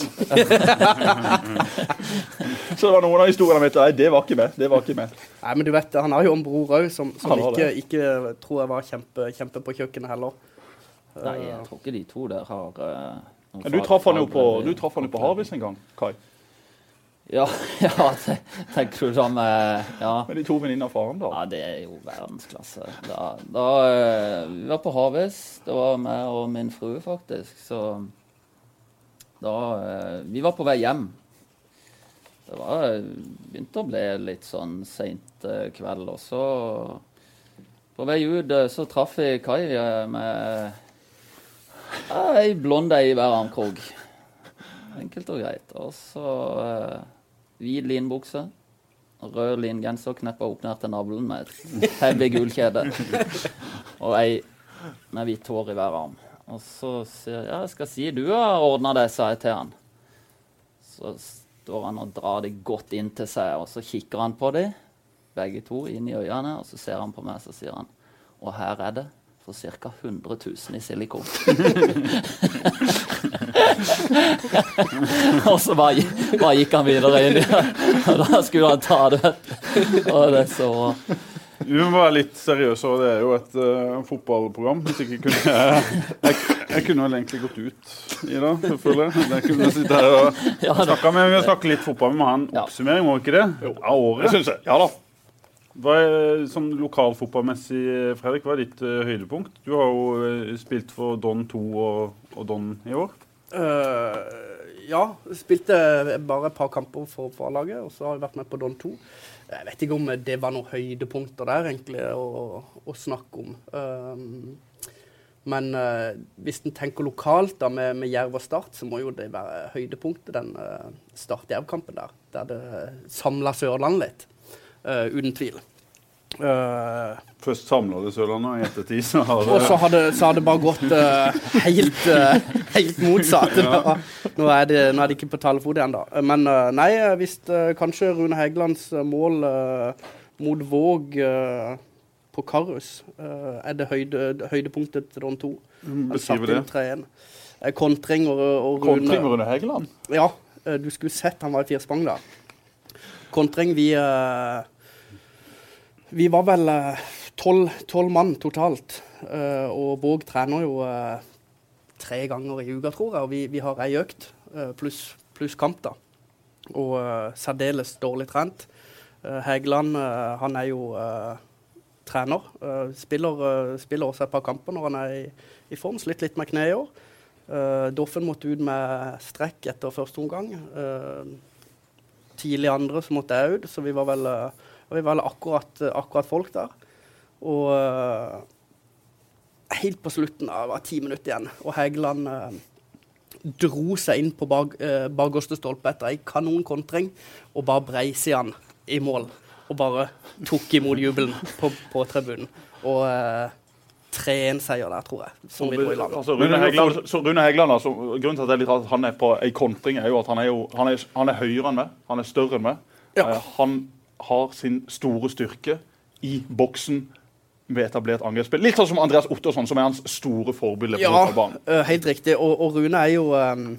Så 2.78 2.86
det 2.86 2.92
var 2.94 3.02
noen 3.04 3.20
av 3.20 3.26
historiene 3.28 3.60
mine 3.60 3.68
mente 3.68 3.80
nei, 3.82 3.92
det 3.92 4.10
var 4.12 4.22
ikke 4.24 4.36
med. 4.36 4.56
det 4.56 4.70
var 4.70 4.80
ikke 4.84 4.94
med. 4.98 5.08
Nei, 5.42 5.54
men 5.54 5.66
du 5.66 5.72
vet, 5.74 5.94
han 5.94 6.12
har 6.12 6.24
jo 6.24 6.32
en 6.32 6.44
bror 6.44 6.72
òg 6.80 6.88
som, 6.90 7.12
som 7.20 7.38
ikke, 7.38 7.72
ikke 7.82 8.34
tror 8.40 8.62
jeg 8.62 8.68
var 8.72 8.88
kjempe, 8.88 9.28
kjempe 9.36 9.60
på 9.66 9.76
kjøkkenet 9.80 10.10
heller. 10.10 10.32
Nei, 11.20 11.36
jeg 11.48 11.60
tror 11.66 11.80
ikke 11.82 11.94
de 11.94 12.02
to 12.08 12.26
der 12.30 12.44
har 12.46 12.66
uh, 12.78 13.60
Men 13.60 13.72
du 13.74 13.80
traff 13.84 14.04
han 14.06 14.16
jo 14.20 14.26
på, 14.30 14.62
på 15.10 15.22
Harvis 15.24 15.52
en 15.52 15.60
gang, 15.60 15.78
Kai. 15.98 16.12
Ja, 17.32 17.48
ja 17.80 18.06
tenker 18.74 19.06
du 19.06 19.14
sånn 19.14 19.36
Ja. 19.38 20.14
Med 20.26 20.34
de 20.40 20.42
to 20.46 20.56
venninnene 20.58 20.88
av 20.88 20.94
faren, 20.94 21.20
da. 21.22 21.30
Ja, 21.30 21.44
det 21.50 21.60
er 21.62 21.76
jo 21.84 22.00
verdensklasse. 22.02 22.88
Da, 23.06 23.26
da 23.54 23.66
eh, 23.86 24.40
Vi 24.50 24.66
var 24.72 24.80
på 24.82 24.94
Havis. 24.96 25.38
Det 25.62 25.76
var 25.76 26.00
meg 26.02 26.26
og 26.26 26.50
min 26.50 26.72
frue, 26.74 26.98
faktisk. 27.04 27.54
Så 27.62 27.80
da 29.38 29.54
eh, 29.78 30.16
Vi 30.26 30.42
var 30.42 30.56
på 30.58 30.66
vei 30.66 30.80
hjem. 30.82 31.06
Det 32.48 32.58
var 32.58 32.88
eh, 32.88 33.06
begynte 33.52 33.84
å 33.84 33.88
bli 33.92 34.04
litt 34.26 34.48
sånn 34.48 34.80
seint 34.88 35.46
kveld, 35.76 36.10
og 36.10 36.18
så 36.18 36.42
På 37.94 38.10
vei 38.10 38.24
ut 38.26 38.52
så 38.74 38.88
traff 38.90 39.18
jeg 39.22 39.44
Kai 39.44 39.62
med 40.10 40.88
ei 42.10 42.52
blond 42.58 42.92
ei 42.94 43.10
i 43.10 43.14
hver 43.14 43.38
armkrok. 43.38 43.78
Enkelt 44.98 45.30
og 45.30 45.40
greit. 45.42 45.72
Og 45.78 45.94
så 45.94 46.26
eh, 46.66 47.00
hvit 47.60 47.86
linbukse. 47.86 48.46
Rød 49.20 49.60
lingenser 49.60 50.16
kneppa 50.16 50.48
opp 50.48 50.64
ned 50.64 50.80
til 50.80 50.92
navlen 50.94 51.26
med 51.28 51.50
et 51.84 51.98
heavy 52.00 52.30
gullkjede. 52.32 52.86
Og 54.00 54.16
ei 54.16 54.40
med 55.12 55.28
hvitt 55.28 55.50
hår 55.52 55.72
i 55.72 55.76
hver 55.76 55.96
arm. 55.98 56.16
Og 56.50 56.58
så 56.64 56.92
sier 57.06 57.36
jeg 57.36 57.50
ja, 57.50 57.60
jeg 57.62 57.72
skal 57.74 57.90
si 57.90 58.08
du 58.16 58.24
har 58.32 58.64
ordna 58.64 58.94
det, 58.96 59.06
sa 59.12 59.28
jeg 59.34 59.42
til 59.44 59.54
han. 59.58 59.74
Så 60.82 61.14
står 61.20 61.86
han 61.86 62.00
og 62.02 62.14
drar 62.16 62.40
de 62.44 62.50
godt 62.64 62.96
inn 62.96 63.12
til 63.14 63.28
seg, 63.30 63.60
og 63.60 63.68
så 63.70 63.84
kikker 63.84 64.24
han 64.24 64.34
på 64.40 64.50
de, 64.56 64.66
begge 65.36 65.62
to, 65.68 65.84
inn 65.86 66.08
i 66.10 66.16
øynene, 66.16 66.56
og 66.58 66.66
så 66.66 66.80
ser 66.80 66.98
han 66.98 67.12
på 67.14 67.22
meg, 67.22 67.38
så 67.44 67.54
sier 67.54 67.76
han 67.76 67.88
Og 68.40 68.54
her 68.56 68.80
er 68.88 68.96
det 68.96 69.06
for 69.44 69.52
ca. 69.54 69.92
100 70.02 70.38
000 70.46 70.76
i 70.76 70.80
silikon. 70.80 71.24
og 75.50 75.58
så 75.60 75.74
bare, 75.78 76.04
bare 76.40 76.54
gikk 76.60 76.76
han 76.76 76.86
videre 76.86 77.22
inn. 77.26 77.40
Og 78.10 78.22
da 78.22 78.40
skulle 78.46 78.70
han 78.72 78.80
ta 78.84 79.00
det. 79.14 79.34
Og 80.10 80.32
det 80.34 80.46
så 80.52 80.70
Vi 81.60 81.76
må 81.76 81.90
være 81.92 82.14
litt 82.16 82.38
seriøse, 82.40 82.88
og 82.88 83.02
det 83.02 83.10
er 83.10 83.20
jo 83.20 83.34
et 83.36 83.58
uh, 83.60 83.98
fotballprogram. 84.08 84.80
Hvis 84.86 85.02
ikke 85.04 85.18
kunne 85.26 85.42
jeg, 85.44 85.82
jeg, 86.24 86.38
jeg 86.70 86.86
kunne 86.86 87.04
vel 87.04 87.18
egentlig 87.18 87.42
gått 87.42 87.58
ut 87.60 87.92
i 88.30 88.40
dag, 88.40 88.64
selvfølgelig. 88.64 89.28
Jeg 89.36 89.44
kunne 89.50 89.70
sitte 89.76 90.00
her 90.00 90.16
og 90.16 90.40
Ja, 90.64 90.74
snakke 90.80 91.12
med, 91.12 91.28
vi 91.28 91.36
må 91.36 91.44
snakke 91.44 91.70
litt 91.74 91.84
fotball. 91.84 92.16
Vi 92.16 92.20
må 92.22 92.30
ha 92.30 92.34
en 92.40 92.48
oppsummering, 92.64 93.04
må 93.06 93.18
vi 93.18 93.24
ikke 93.26 93.36
det? 93.36 93.46
Av 93.76 93.94
året. 94.08 94.32
syns 94.32 94.52
jeg. 94.54 94.64
Ja 94.68 94.80
da. 94.80 94.90
Hva 95.80 95.94
er 96.02 96.40
sånn 96.50 96.72
lokalfotballmessig, 96.80 97.82
Fredrik, 98.18 98.42
hva 98.44 98.56
er 98.56 98.64
ditt 98.64 98.80
uh, 98.82 99.04
høydepunkt? 99.06 99.60
Du 99.64 99.76
har 99.78 99.86
jo 99.92 100.06
uh, 100.18 100.54
spilt 100.60 100.90
for 100.94 101.20
Don 101.22 101.44
2 101.48 101.60
og, 101.84 102.32
og 102.34 102.48
Don 102.48 102.72
i 102.88 102.96
år. 102.96 103.12
Eh, 103.50 104.18
ja, 104.90 105.02
spilte 105.34 105.76
bare 106.26 106.50
et 106.50 106.56
par 106.56 106.70
kamper 106.72 107.06
for, 107.10 107.30
for 107.34 107.50
A-laget, 107.50 107.82
og 107.82 107.92
så 107.94 108.06
har 108.06 108.16
jeg 108.16 108.24
vært 108.24 108.40
med 108.40 108.48
på 108.50 108.58
Don 108.62 108.74
2. 108.78 108.90
Jeg 109.50 109.66
vet 109.66 109.84
ikke 109.84 109.96
om 109.98 110.10
det 110.30 110.36
var 110.42 110.54
noen 110.54 110.70
høydepunkter 110.70 111.48
der, 111.50 111.70
egentlig, 111.70 112.02
å, 112.14 112.60
å 112.86 112.96
snakke 112.96 113.44
om. 113.44 113.54
Um, 113.74 114.90
men 115.50 115.70
uh, 115.74 116.12
hvis 116.44 116.60
en 116.66 116.74
tenker 116.76 117.06
lokalt 117.06 117.56
da, 117.62 117.70
med, 117.72 117.98
med 118.02 118.12
Jerv 118.12 118.36
og 118.38 118.44
Start, 118.44 118.74
så 118.76 118.86
må 118.86 119.00
jo 119.02 119.14
det 119.14 119.30
være 119.34 119.70
høydepunktet, 119.74 120.34
den 120.36 120.52
uh, 120.58 120.90
Start-Jerv-kampen 121.18 121.98
der. 121.98 122.14
Der 122.34 122.50
det 122.50 122.60
samla 123.10 123.54
Sørlandet 123.56 124.04
litt. 124.04 124.26
Uh, 124.84 125.06
uten 125.12 125.34
tvil. 125.36 125.58
Eh, 126.40 127.18
Først 127.40 127.68
samla 127.68 128.02
det 128.04 128.12
Sørlandet, 128.14 128.50
og 128.50 128.60
i 128.60 128.64
ettertid 128.66 129.04
så 129.04 129.22
har 129.24 129.40
og 129.40 129.62
så 129.64 129.72
det 129.72 129.78
har 129.82 129.92
det, 129.94 130.00
så 130.16 130.26
har 130.28 130.36
det 130.36 130.42
bare 130.44 130.60
gått 130.60 130.82
uh, 130.92 131.38
helt, 131.64 132.00
uh, 132.04 132.58
helt 132.74 132.98
motsatt. 133.00 133.54
Nå, 133.64 133.94
nå, 134.36 134.48
er 134.52 134.66
det, 134.68 134.82
nå 134.92 135.00
er 135.00 135.08
det 135.08 135.16
ikke 135.16 135.30
på 135.32 135.40
talefot 135.40 135.80
igjen, 135.80 135.94
da. 135.94 136.02
Men 136.20 136.44
nei, 136.76 136.90
hvis 137.20 137.38
kanskje 137.78 138.12
Rune 138.18 138.36
Hægelands 138.36 138.90
eh, 138.92 139.06
mål 139.06 139.40
mot 140.40 140.64
Våg 140.68 141.16
på 142.30 142.44
Karus 142.46 142.90
er 143.18 143.74
det 143.76 143.88
høyde, 143.90 144.50
høydepunktet 144.52 145.08
til 145.12 145.24
Don 145.24 145.40
2. 145.40 145.50
Beskriv 146.12 146.44
det. 146.48 146.60
3-1. 146.70 147.08
Kontring 147.76 148.28
og, 148.30 148.40
og 148.40 148.84
Kontring 148.84 149.24
Rune 149.24 149.32
Rune 149.40 149.48
Hegeland? 149.48 149.88
Ja, 150.12 150.28
du 150.80 150.92
skulle 150.92 151.12
sett 151.12 151.40
han 151.44 151.56
var 151.56 151.64
i 151.64 151.72
firspang 151.72 152.04
da. 152.04 152.18
Kontring, 153.30 153.74
vi 153.78 153.92
eh, 153.94 154.60
Vi 156.10 156.26
var 156.26 156.42
vel 156.42 156.66
eh, 156.66 157.02
tolv 157.38 158.10
mann 158.10 158.32
totalt. 158.42 158.96
eh, 159.30 159.70
og 159.70 160.00
Våg 160.02 160.24
trener 160.26 160.64
jo 160.64 160.80
eh, 160.82 161.22
tre 162.02 162.24
ganger 162.26 162.64
i 162.64 162.72
uka, 162.74 162.90
tror 162.90 163.14
jeg. 163.14 163.22
Og 163.22 163.30
vi, 163.30 163.44
vi 163.52 163.62
har 163.62 163.78
ei 163.84 163.94
økt 164.00 164.32
pluss 164.80 165.12
plus 165.38 165.54
kamp, 165.54 165.78
da. 165.84 165.92
Og 166.74 166.96
særdeles 167.38 167.94
dårlig 168.02 168.26
trent. 168.28 168.66
Hegeland 169.22 169.94
han 169.94 170.56
er 170.58 170.66
jo 170.68 170.90
trener. 172.04 172.48
spiller, 172.98 173.76
spiller 173.78 174.10
også 174.10 174.26
et 174.26 174.32
par 174.32 174.42
kamper 174.44 174.74
når 174.74 174.88
han 174.88 174.98
er 174.98 175.14
i, 175.14 175.22
i 175.70 175.78
form. 175.78 176.00
Slitt 176.02 176.24
litt 176.24 176.36
med 176.36 176.50
kneet 176.50 176.72
i 176.72 176.76
år. 176.76 176.90
Doffen 177.94 178.26
måtte 178.26 178.50
ut 178.50 178.60
med 178.66 179.22
strekk 179.22 179.70
etter 179.70 179.94
første 179.94 180.20
omgang. 180.20 180.50
Tidlig 182.42 182.72
andre 182.74 183.04
så 183.06 183.16
måtte 183.16 183.38
jeg 183.38 183.60
ut, 183.60 183.70
så 183.70 183.86
vi 183.86 183.94
var 183.96 184.10
vel, 184.10 184.28
vi 184.98 185.04
var 185.06 185.22
akkurat, 185.22 185.82
akkurat 185.94 186.28
folk 186.28 186.50
der. 186.54 186.72
Og 187.40 187.68
uh, 187.72 188.40
helt 189.80 190.00
på 190.02 190.12
slutten, 190.12 190.50
det 190.50 190.72
var 190.72 190.82
ti 190.84 190.98
minutter 191.00 191.30
igjen, 191.30 191.46
og 191.64 191.76
Hegeland 191.76 192.26
uh, 192.28 192.50
dro 193.62 193.96
seg 194.00 194.20
inn 194.20 194.32
på 194.36 194.48
bak, 194.50 194.74
uh, 194.82 195.06
bakerste 195.08 195.56
stolpe 195.56 195.92
etter 195.92 196.10
ei 196.10 196.18
kanonkontring 196.26 197.08
og 197.54 197.64
bare 197.68 197.86
breis 197.92 198.26
han 198.28 198.52
i 198.90 199.00
mål. 199.00 199.30
Og 199.70 199.78
bare 199.78 200.08
tok 200.42 200.66
imot 200.80 200.98
jubelen 200.98 201.32
på, 201.60 201.70
på 201.92 202.04
tribunen. 202.10 202.50
Og 202.82 203.04
uh, 203.06 203.48
3-1-seier 204.10 204.90
der, 204.90 205.04
tror 205.06 205.22
jeg, 205.24 205.50
som 205.54 205.70
vi 205.70 205.78
dro 205.78 205.92
i 205.92 205.98
land. 205.98 206.14
Altså, 206.18 206.34
Rune 206.34 206.58
Hægeland, 206.58 207.06
så 207.06 207.20
Rune 207.22 207.44
Hegeland, 207.44 207.72
altså, 207.72 207.92
grunnen 207.94 208.36
til 208.36 208.42
at, 208.42 208.48
det 208.50 208.56
er 208.56 208.62
litt 208.62 208.70
rart 208.70 208.84
at 208.84 208.90
han 208.90 209.06
er 209.06 209.16
på 209.20 209.30
ei 209.38 209.52
kontring, 209.54 210.00
er 210.00 210.10
jo 210.10 210.18
at 210.20 210.30
han 210.32 210.42
er, 210.42 210.48
jo, 210.50 210.64
han 210.74 210.90
er, 210.90 211.04
han 211.14 211.30
er 211.30 211.38
høyere 211.38 211.70
enn 211.70 211.78
meg. 211.78 211.96
Han 212.10 212.22
er 212.22 212.28
større 212.28 212.58
enn 212.58 212.66
meg. 212.66 212.80
Ja. 213.18 213.28
Eh, 213.28 213.50
Han 213.58 213.76
har 214.28 214.52
sin 214.56 214.82
store 214.88 215.30
styrke 215.32 215.78
i 216.22 216.42
boksen 216.56 217.04
ved 217.70 217.86
etablert 217.86 218.24
angrepsspill. 218.26 218.62
Litt 218.64 218.78
sånn 218.80 218.90
som 218.90 218.98
Andreas 219.02 219.28
Ottosson, 219.30 219.68
som 219.70 219.78
er 219.78 219.86
hans 219.88 220.02
store 220.10 220.54
forbilde 220.56 220.98
på 220.98 221.04
Ja, 221.04 221.12
fotballbanen. 221.28 221.62
eh, 221.66 221.84
helt 221.86 222.08
riktig. 222.08 222.36
Og, 222.36 222.60
og 222.60 222.76
Rune 222.76 222.98
er 222.98 223.14
jo 223.14 223.30
um, 223.34 223.78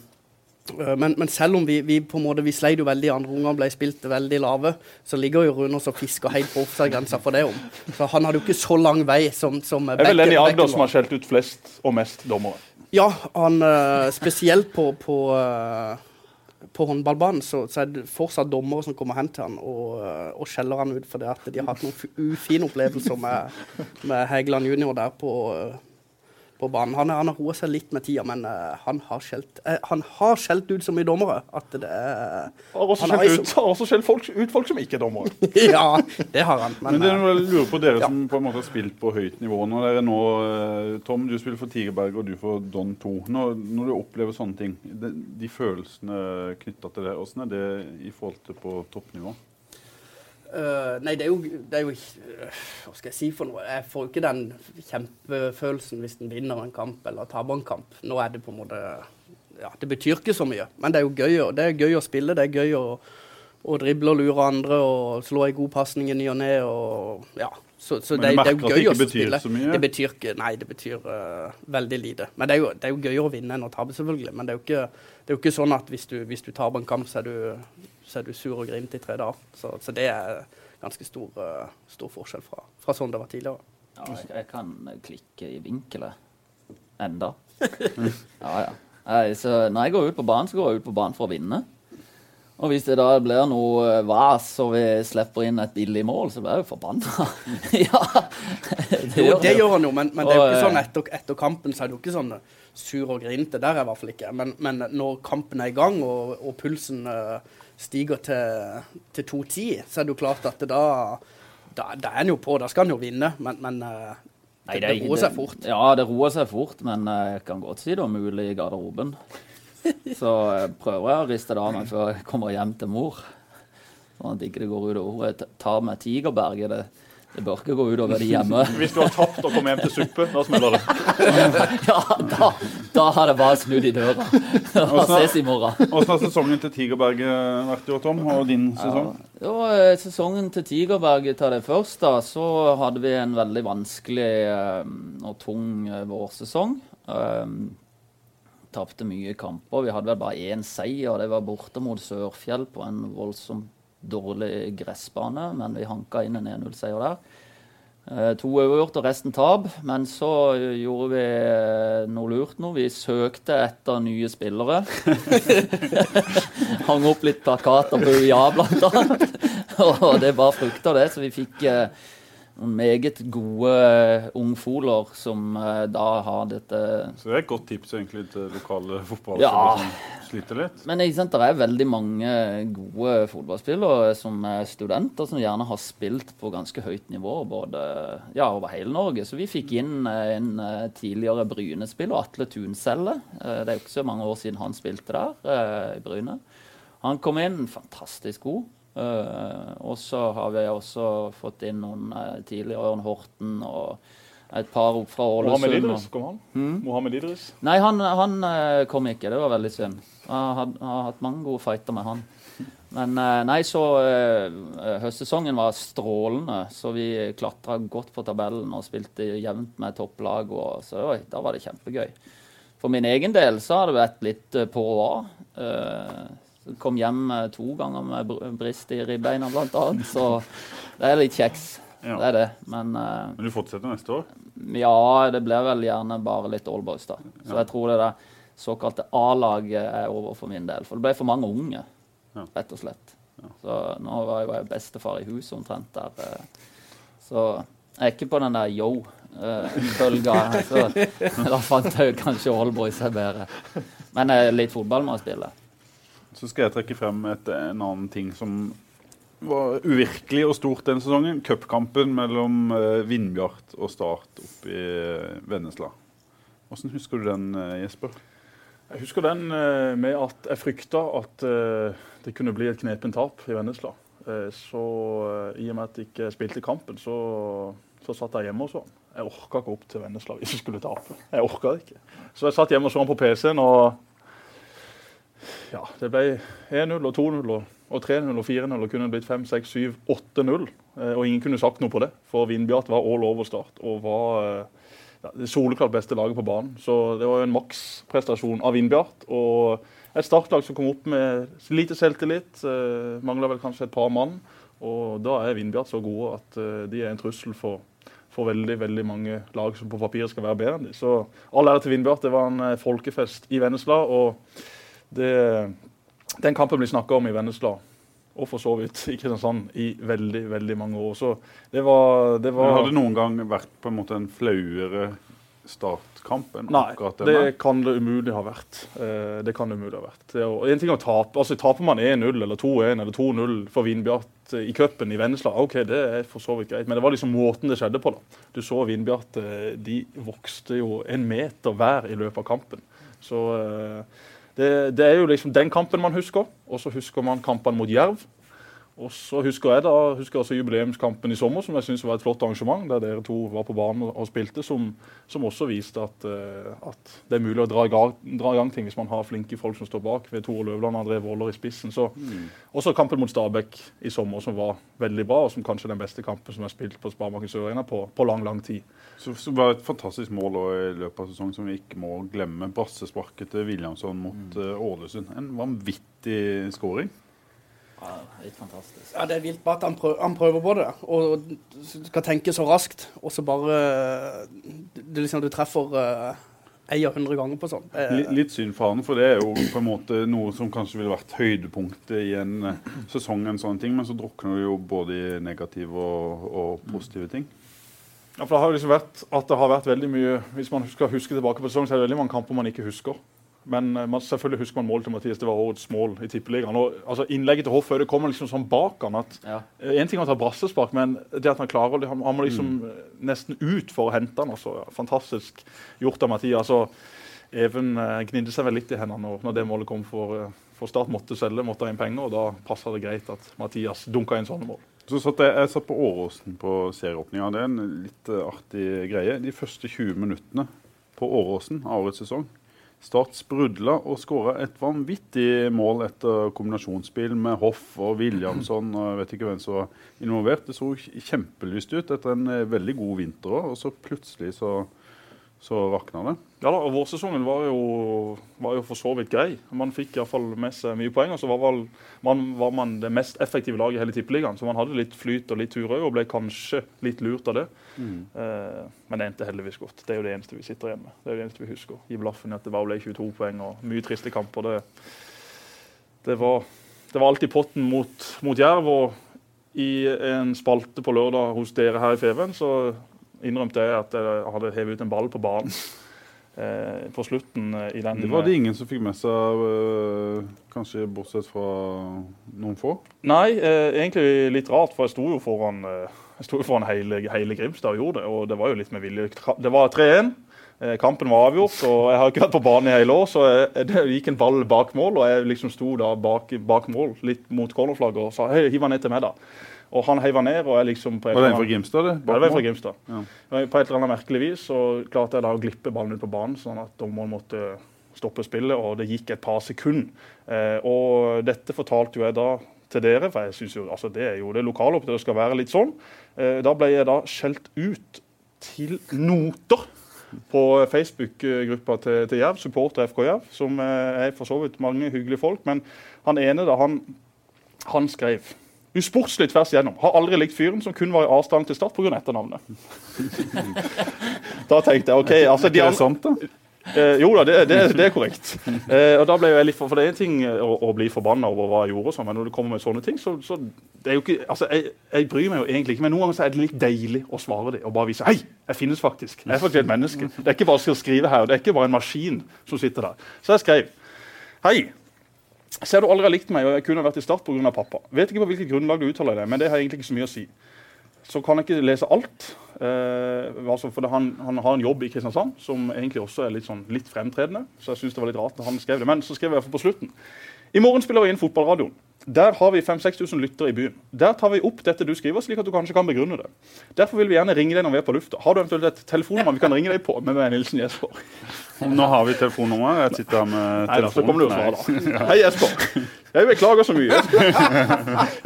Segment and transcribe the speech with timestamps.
[0.95, 3.33] men, men selv om vi, vi på en måte, vi sleit jo veldig i andre
[3.33, 7.35] omgang, ble spilt veldig lave, så ligger jo Rune og fisker helt på offside-grensa for
[7.35, 7.57] det om.
[7.97, 10.39] Så han hadde jo ikke så lang vei som, som Det er vel den i
[10.39, 12.61] Agder som har skjelt ut flest og mest dommere.
[12.95, 13.59] Ja, han
[14.11, 15.17] spesielt på, på,
[16.73, 20.01] på håndballbanen så, så er det fortsatt dommere som kommer hen til han og,
[20.35, 23.61] og skjeller han ut fordi at de har hatt noen ufine opplevelser med,
[24.09, 25.33] med Hegeland junior der på,
[26.61, 26.93] på banen.
[26.97, 30.03] Han, han har roa seg litt med tida, men uh, han har skjelt uh, Han
[30.19, 33.53] har skjelt ut så mye dommere at det er Har også Han har skjelt ut,
[33.63, 35.33] også skjelt folk, ut folk som ikke er dommere.
[35.71, 35.99] Ja,
[36.33, 36.77] det har han.
[36.81, 38.09] Men, Men det er eh, noe jeg lurer på dere Ja.
[38.09, 39.59] som på en måte har spilt på høyt nivå.
[39.71, 43.13] Når dere nå, eh, Tom, du spiller for Tigerberg og du for Don 2.
[43.33, 46.19] Når, når du opplever sånne ting, de, de følelsene
[46.61, 47.65] knytta til det, hvordan er det
[48.07, 49.33] i forhold til på toppnivå?
[50.51, 51.37] Øh, nei, det er jo,
[51.71, 53.63] det er jo ikke øh, Hva skal jeg si for noe?
[53.63, 54.41] Jeg får jo ikke den
[54.89, 57.95] kjempefølelsen hvis en vinner en kamp eller taper en kamp.
[58.03, 58.81] Nå er det på en måte
[59.61, 62.03] Ja, det betyr ikke så mye, men det er jo gøy, det er gøy å
[62.03, 62.35] spille.
[62.35, 62.85] Det er gøy å,
[63.63, 66.55] å drible og lure andre og slå en god pasning i ny og ne.
[67.39, 67.51] Ja.
[67.81, 69.39] Så, så det, det er jo gøy å spille.
[69.41, 72.27] Det betyr ikke Nei, det betyr uh, veldig lite.
[72.35, 74.33] Men det er, jo, det er jo gøyere å vinne enn å tape, selvfølgelig.
[74.37, 74.83] Men det er jo ikke,
[75.25, 77.29] det er jo ikke sånn at hvis du, hvis du taper en kamp, så er
[77.29, 79.39] du, så er du sur og grinete i tre dager.
[79.57, 80.43] Så, så det er
[80.81, 83.67] ganske stor, øh, stor forskjell fra, fra sånn det var tidligere.
[83.97, 84.71] Ja, jeg, jeg kan
[85.05, 86.29] klikke i vinkelet.
[87.01, 87.33] Enda.
[88.41, 88.71] Ja, ja.
[89.37, 91.31] Så når jeg går ut på banen, så går jeg ut på banen for å
[91.31, 91.63] vinne.
[92.61, 96.29] Og hvis det da blir noe eh, vas og vi slipper inn et billig mål,
[96.29, 97.25] så blir jeg jo forbanna.
[97.87, 98.01] ja.
[99.01, 101.07] Det Jo, det gjør han jo, men, men det er jo ikke eh, sånn etter,
[101.17, 102.35] etter kampen så er det jo ikke sånn
[102.77, 103.57] sur og grinete.
[103.57, 104.33] Der er jeg i hvert fall ikke.
[104.37, 108.81] Men, men når kampen er i gang og, og pulsen eh, stiger til,
[109.17, 110.83] til 2.10, så er det jo klart at det da
[111.75, 114.15] da, da er han jo på, da skal han jo vinne, men, men eh,
[114.67, 115.67] Nei, det, det roer seg fort.
[115.67, 118.57] Ja, det roer seg fort, men eh, jeg kan godt si det om mulig i
[118.57, 119.13] garderoben.
[120.19, 123.21] Så jeg prøver jeg å riste det av meg før jeg kommer hjem til mor.
[124.17, 125.31] Sånn at ikke det går utover.
[125.31, 126.75] Jeg tar med Tigerberget.
[126.75, 128.61] Det, det bør ikke gå utover de hjemme.
[128.79, 130.81] Hvis du har tapt og kommer hjem til suppe, da smeller det.
[131.87, 132.49] Ja, da,
[132.93, 134.25] da har det bare snudd i døra.
[134.73, 135.77] Da ses i morgen.
[135.79, 138.21] Hvordan har sesongen til Tigerberget vært i år, Tom?
[138.35, 139.11] Og din sesong?
[139.41, 142.45] Ja, eh, sesongen til Tigerberget tar det først, da, så
[142.81, 146.75] hadde vi en veldig vanskelig eh, og tung eh, vårsesong.
[147.07, 147.61] Um,
[148.71, 149.83] Tapte mye kamper.
[149.83, 151.17] Vi hadde vel bare én seier.
[151.19, 153.67] Det var borte mot Sørfjell på en voldsomt
[154.01, 157.17] dårlig gressbane, men vi hanka inn en 1-0-seier der.
[158.09, 159.67] Eh, to overgjort og resten tap.
[159.87, 162.73] Men så eh, gjorde vi eh, noe lurt nå.
[162.75, 164.81] Vi søkte etter nye spillere.
[166.89, 169.27] Hang opp litt plakater på UiA, blant annet.
[169.85, 171.07] og det bare frukta, det.
[171.13, 171.61] Så vi fikk
[172.59, 176.79] noen meget gode uh, ungfoler som uh, da har dette
[177.17, 179.77] Så det er et godt tips egentlig til lokale fotballspillere Ja.
[179.77, 180.83] som sliter litt?
[180.87, 182.33] Men ikke sant, det er veldig mange
[182.75, 187.81] gode fotballspillere som er studenter, som gjerne har spilt på ganske høyt nivå både
[188.37, 189.25] ja, over hele Norge.
[189.27, 193.17] Så vi fikk inn eh, en eh, tidligere Bryne-spiller, Atle Tunselle.
[193.41, 196.37] Eh, Det er jo ikke så mange år siden han spilte der eh, i Bryne.
[197.01, 198.63] Han kom inn fantastisk god.
[198.91, 201.05] Eh, og så har vi også
[201.39, 204.01] fått inn noen uh, tidligere Ørn Horten og
[204.51, 205.77] et par opp fra Mohammed Ålesund.
[205.85, 206.39] Idris, og- kom han?
[206.51, 206.73] Hmm?
[206.83, 207.45] Mohammed Idris.
[207.63, 209.31] Nei, han, han uh, kom ikke.
[209.31, 210.01] Det var veldig synd.
[210.25, 212.25] Jeg har, har hatt mange gode fighter med han.
[212.91, 213.15] Men
[213.47, 213.79] nei, så
[214.99, 216.65] høstsesongen var strålende.
[216.75, 217.05] Så vi
[217.39, 220.51] klatra godt på tabellen og spilte jevnt med topplag.
[220.51, 222.11] Og, så oi, da var det kjempegøy.
[222.83, 225.31] For min egen del så har det vært litt på og av.
[226.79, 230.05] Kom hjem eh, to ganger med brist i ribbeina, blant annet.
[230.05, 230.25] Så
[230.99, 231.79] det er litt kjeks.
[232.03, 232.17] Ja.
[232.17, 232.47] Det er det.
[232.69, 234.23] Men uh, Men du fortsetter neste år?
[234.77, 237.15] ja, det blir vel gjerne bare litt Allboys, da.
[237.45, 238.13] Så jeg tror det der
[238.61, 240.85] såkalte A-laget er over for min del.
[240.85, 241.81] For det ble for mange unge,
[242.35, 242.43] Ja.
[242.55, 243.15] rett og slett.
[243.61, 246.11] Så nå var jeg jo bestefar i huset omtrent der.
[246.17, 246.43] eh,
[247.25, 247.45] Så
[247.97, 250.35] jeg er ikke på den der yo-bølga.
[250.67, 250.85] så
[251.53, 253.47] da fant jeg jo kanskje Allboys er bedre.
[254.13, 255.49] Men uh, litt fotball må jeg spille.
[256.37, 258.71] Så skal jeg trekke frem et, en annen ting som
[259.41, 261.41] var uvirkelig og stort denne sesongen.
[261.45, 265.89] Cupkampen mellom uh, Vindbjart og Start oppe i eh, Vennesla.
[266.69, 268.13] Hvordan husker du den, eh, Jesper?
[268.91, 271.43] Jeg husker den med at jeg frykta at
[272.25, 273.93] det kunne bli et knepent tap i Vennesla.
[274.51, 274.81] Så
[275.55, 277.15] i og med at jeg ikke spilte kampen, så,
[278.03, 278.97] så satt jeg hjemme og så den.
[279.15, 281.15] Jeg orka ikke opp til Vennesla hvis jeg skulle tape.
[281.31, 282.03] Jeg orka ikke.
[282.35, 283.95] Så jeg satt hjemme og så den på PC-en, og
[285.71, 286.23] ja, det ble
[286.69, 290.69] 1-0 og 2-0 og, og 3-0 og 4-0 og kunne blitt 5-6-7, 8-0.
[290.99, 294.01] Eh, og ingen kunne sagt noe på det, for Vindbjart var all over start og
[294.03, 296.73] var eh, ja, det soleklart beste laget på banen.
[296.81, 299.27] Så det var jo en maksprestasjon av Vindbjart.
[299.31, 299.85] Og
[300.17, 302.63] et startlag som kom opp med lite selvtillit.
[302.65, 304.39] Eh, Mangla vel kanskje et par mann.
[304.81, 306.55] Og da er Vindbjart så gode at
[306.89, 307.83] de er en trussel for,
[308.33, 310.93] for veldig veldig mange lag som på papiret skal være bedre enn de.
[310.97, 311.19] Så
[311.53, 312.25] all ære til Vindbjart.
[312.25, 313.99] Det var en folkefest i Vennesla.
[314.01, 314.41] Og
[315.15, 315.31] det,
[316.41, 317.75] den kampen blir snakka om i Vennesla.
[318.31, 321.17] Og for så vidt i Kristiansand i veldig veldig mange år.
[321.19, 321.33] Så
[321.71, 325.11] det var, det var Har det noen gang vært på en måte en flauere
[325.67, 328.85] startkamp enn Nei, akkurat det kan det umulig ha vært.
[328.97, 330.35] Eh, det kan det umulig ha vært.
[330.35, 331.37] Er en ting å tape.
[331.37, 335.53] altså Taper man 1-0 eller 2-1 eller 2-0 for Vindbjart eh, i cupen i Vennesla,
[335.61, 336.89] OK, det er for så vidt greit.
[336.89, 338.15] Men det var liksom måten det skjedde på.
[338.15, 338.41] da.
[338.55, 342.83] Du så Vindbjart, eh, de vokste jo en meter hver i løpet av kampen.
[343.21, 346.45] Så eh, det, det er jo liksom den kampen man husker.
[346.67, 348.17] Og så husker man kampene mot Jerv.
[349.01, 352.23] Og så husker jeg da, husker også jubileumskampen i sommer, som jeg synes var et
[352.23, 354.91] flott arrangement, der dere to var på banen og, spilte, som,
[355.31, 358.59] som også viste at, eh, at det er mulig å dra i, gang, dra i
[358.59, 361.17] gang ting hvis man har flinke folk som står bak, ved Tore Løvland og André
[361.23, 361.93] Våler i spissen.
[361.93, 362.11] Så,
[362.77, 366.03] Også kampen mot Stabæk i sommer, som var veldig bra, og som kanskje er den
[366.03, 368.85] beste kampen som er spilt på Sparebanken Sør Arena på, på lang, lang tid.
[369.17, 372.19] Så, så var det et fantastisk mål i løpet av sesongen som vi ikke må
[372.31, 372.69] glemme.
[372.75, 374.77] Brassesparket til Williamson mot mm.
[374.77, 375.33] Ålesund.
[375.37, 377.09] En vanvittig skåring.
[378.01, 379.11] Ja, litt fantastisk.
[379.13, 380.87] Ja, Det er vilt bare at han prøver, han prøver på det.
[381.05, 381.43] Og
[382.07, 384.47] skal tenke så raskt, og så bare
[384.95, 386.47] Du, liksom, Du treffer uh,
[386.91, 387.85] ei og hundre ganger på sånn.
[388.11, 390.99] Litt, litt synd for han, for det er jo på en måte noe som kanskje
[390.99, 394.75] ville vært høydepunktet i en eh, sesong, en sånn ting, men så drukner det jo
[394.91, 397.47] både i negative og, og positive ting.
[398.37, 400.85] Ja, for det har jo liksom vært at det har vært veldig mye Hvis man
[400.87, 403.19] skal huske tilbake på sesongen, så er det veldig mange kamper man ikke husker.
[403.63, 405.37] Men eh, man, selvfølgelig husker man målet til Mathias.
[405.41, 406.77] Det var årets mål i Tippeligaen.
[407.05, 409.61] Altså, innlegget til Hoff kommer liksom sånn bak han at Ja.
[409.79, 412.37] eh, En ting er å ta brassespark, men det at han klarer det, han, han
[412.37, 413.01] må liksom mm.
[413.21, 414.53] nesten ut for å hente han.
[414.53, 415.63] Altså, fantastisk
[415.99, 416.69] gjort av Mathias.
[416.69, 416.89] Og
[417.51, 420.59] Even eh, gnidde seg vel litt i hendene når, når det målet kom for, eh,
[420.79, 421.11] for Start.
[421.11, 424.47] Måtte selge, måtte ha inn penger, og da passa det greit at Mathias dunka inn
[424.47, 424.79] sånne mål.
[425.09, 427.49] Så satt jeg, jeg satt på Åråsen på serieåpninga.
[427.51, 429.35] Det er en litt eh, artig greie.
[429.43, 430.67] De første 20 minuttene
[431.19, 432.47] på Åråsen av årets sesong.
[433.01, 438.91] Start sprudla og skåra et vanvittig mål etter kombinasjonsspill med Hoff og Williamson.
[438.93, 439.87] og Jeg vet ikke hvem som var
[440.21, 440.67] involvert.
[440.67, 444.83] Det så kjempelyst ut etter en eh, veldig god vinter òg, og så plutselig så,
[445.61, 446.33] så rakna det.
[446.63, 447.81] Ja da, og Vårsesongen var jo,
[448.61, 449.59] var jo for så vidt grei.
[449.77, 451.35] Man fikk i hvert fall med seg mye poeng.
[451.35, 451.83] og så var, vel,
[452.25, 454.57] man, var man det mest effektive laget i hele tippeligaen.
[454.57, 457.59] Så man hadde litt flyt og litt tur òg, og ble kanskje litt lurt av
[457.59, 457.67] det.
[458.01, 460.01] Eh, men det endte heldigvis godt.
[460.01, 461.13] Det er jo det eneste vi sitter igjen med.
[461.21, 462.01] Det er jo det eneste vi husker.
[462.09, 464.69] Gi blaffen i at det bare ble 22 poeng og mye triste kamper.
[464.69, 465.05] Det,
[466.25, 466.65] det, var,
[467.13, 468.89] det var alltid potten mot, mot Jerv.
[468.89, 469.19] og
[469.71, 472.91] i en spalte på lørdag hos dere her i Feven, så
[473.47, 475.75] innrømte jeg at jeg hadde hevet ut en ball på banen.
[476.59, 479.61] Eh, på slutten eh, i den Det var det ingen som fikk med seg,
[480.73, 481.63] kanskje bortsett fra
[482.59, 482.97] noen få.
[483.31, 486.87] Nei, eh, egentlig litt rart, for jeg sto jo foran, eh, jeg sto jo foran
[486.89, 488.27] hele, hele Grimstad og gjorde det.
[488.27, 489.29] Og det var jo litt med vilje.
[489.63, 490.33] Det var 3-1.
[490.81, 493.41] Eh, kampen var avgjort, og jeg har ikke vært på banen i hele år, så
[493.45, 497.11] jeg, det gikk en ball bak mål, og jeg liksom sto da bak, bak mål,
[497.21, 499.35] litt mot cornerflagget, og sa hei, hiv den ned til meg, da.
[499.91, 502.05] Og han heiva ned, og jeg liksom på et Var det en fra Grimstad?
[502.07, 502.13] det?
[502.23, 502.99] Ja, det var fra Grimstad.
[503.11, 503.23] Ja.
[503.67, 504.77] På et eller annet merkelig vis så
[505.11, 507.75] klarte jeg da å glippe ballen ut på banen, sånn at dommeren måtte
[508.15, 510.11] stoppe spillet, og det gikk et par sekunder.
[510.47, 512.49] Eh, og dette fortalte jo jeg da
[512.91, 515.23] til dere, for jeg synes jo, altså det er jo det lokale opp til det
[515.23, 515.93] skal være litt sånn.
[516.37, 518.21] Eh, da ble jeg da skjelt ut
[518.61, 519.87] til noter
[520.51, 525.11] på Facebook-gruppa til, til Jerv, supporter FK Jerv, som eh, er for så vidt mange
[525.11, 525.63] hyggelige folk.
[525.67, 525.83] Men
[526.27, 527.01] han ene da, han,
[527.91, 528.53] han skrev
[528.97, 529.93] Usportslig tvers igjennom.
[530.01, 532.11] Har aldri likt fyren som kun var i avstand til start pga.
[532.17, 532.59] etternavnet.
[534.69, 536.49] da tenkte jeg OK altså de Er andre, sant, da?
[536.95, 538.51] eh, Jo da, det, det, det er korrekt.
[538.67, 541.07] Eh, og da ble jeg litt for, for Det er en ting å, å bli
[541.13, 543.37] forbanna over hva jeg gjorde, og sånn, men når det kommer med sånne ting, så,
[543.45, 546.25] så det er jo ikke, altså jeg, jeg bryr meg jo egentlig ikke, men noen
[546.27, 549.03] ganger så er det litt deilig å svare det og bare vise Hei, jeg finnes
[549.03, 549.45] faktisk.
[549.47, 550.31] Jeg er faktisk et menneske.
[550.35, 552.81] Det er ikke bare å skrive her, og det er ikke bare en maskin som
[552.81, 553.29] sitter der.
[553.45, 553.93] Så jeg skrev
[554.67, 554.89] Hei.
[555.79, 557.71] Ser du aldri har likt meg, og jeg kunne vært i Start pga.
[557.71, 558.01] pappa.
[558.11, 560.27] Vet ikke på hvilket grunnlag du uttaler det, men det har egentlig ikke så mye
[560.27, 560.45] å si.
[561.23, 562.55] Så kan jeg ikke lese alt.
[562.81, 566.65] Eh, altså for han, han har en jobb i Kristiansand som egentlig også er litt,
[566.65, 567.63] sånn, litt fremtredende.
[567.79, 569.07] Så jeg synes det var litt rart at han skrev det.
[569.07, 570.11] Men så skrev jeg i hvert fall på slutten.
[570.73, 571.93] I morgen spiller vi inn fotballradioen.
[572.25, 573.95] Der har vi 5000-6000 lyttere i byen.
[574.11, 576.51] Der tar vi opp dette du skriver, slik at du kanskje kan begrunne det.
[576.97, 578.39] Derfor vil vi gjerne ringe deg når vi er på lufta.
[578.43, 580.19] Har du eventuelt et telefonnummer vi kan ringe deg på?
[580.21, 581.15] med meg, Nilsen Jesper?
[581.89, 583.03] Nå har vi telefonnummer.
[583.07, 585.05] Jeg sitter her med Nei da, så kommer du og telefonen.
[585.05, 585.29] svarer, da.
[585.31, 586.09] Hei, Jesper.
[586.31, 587.17] Jeg beklager så mye.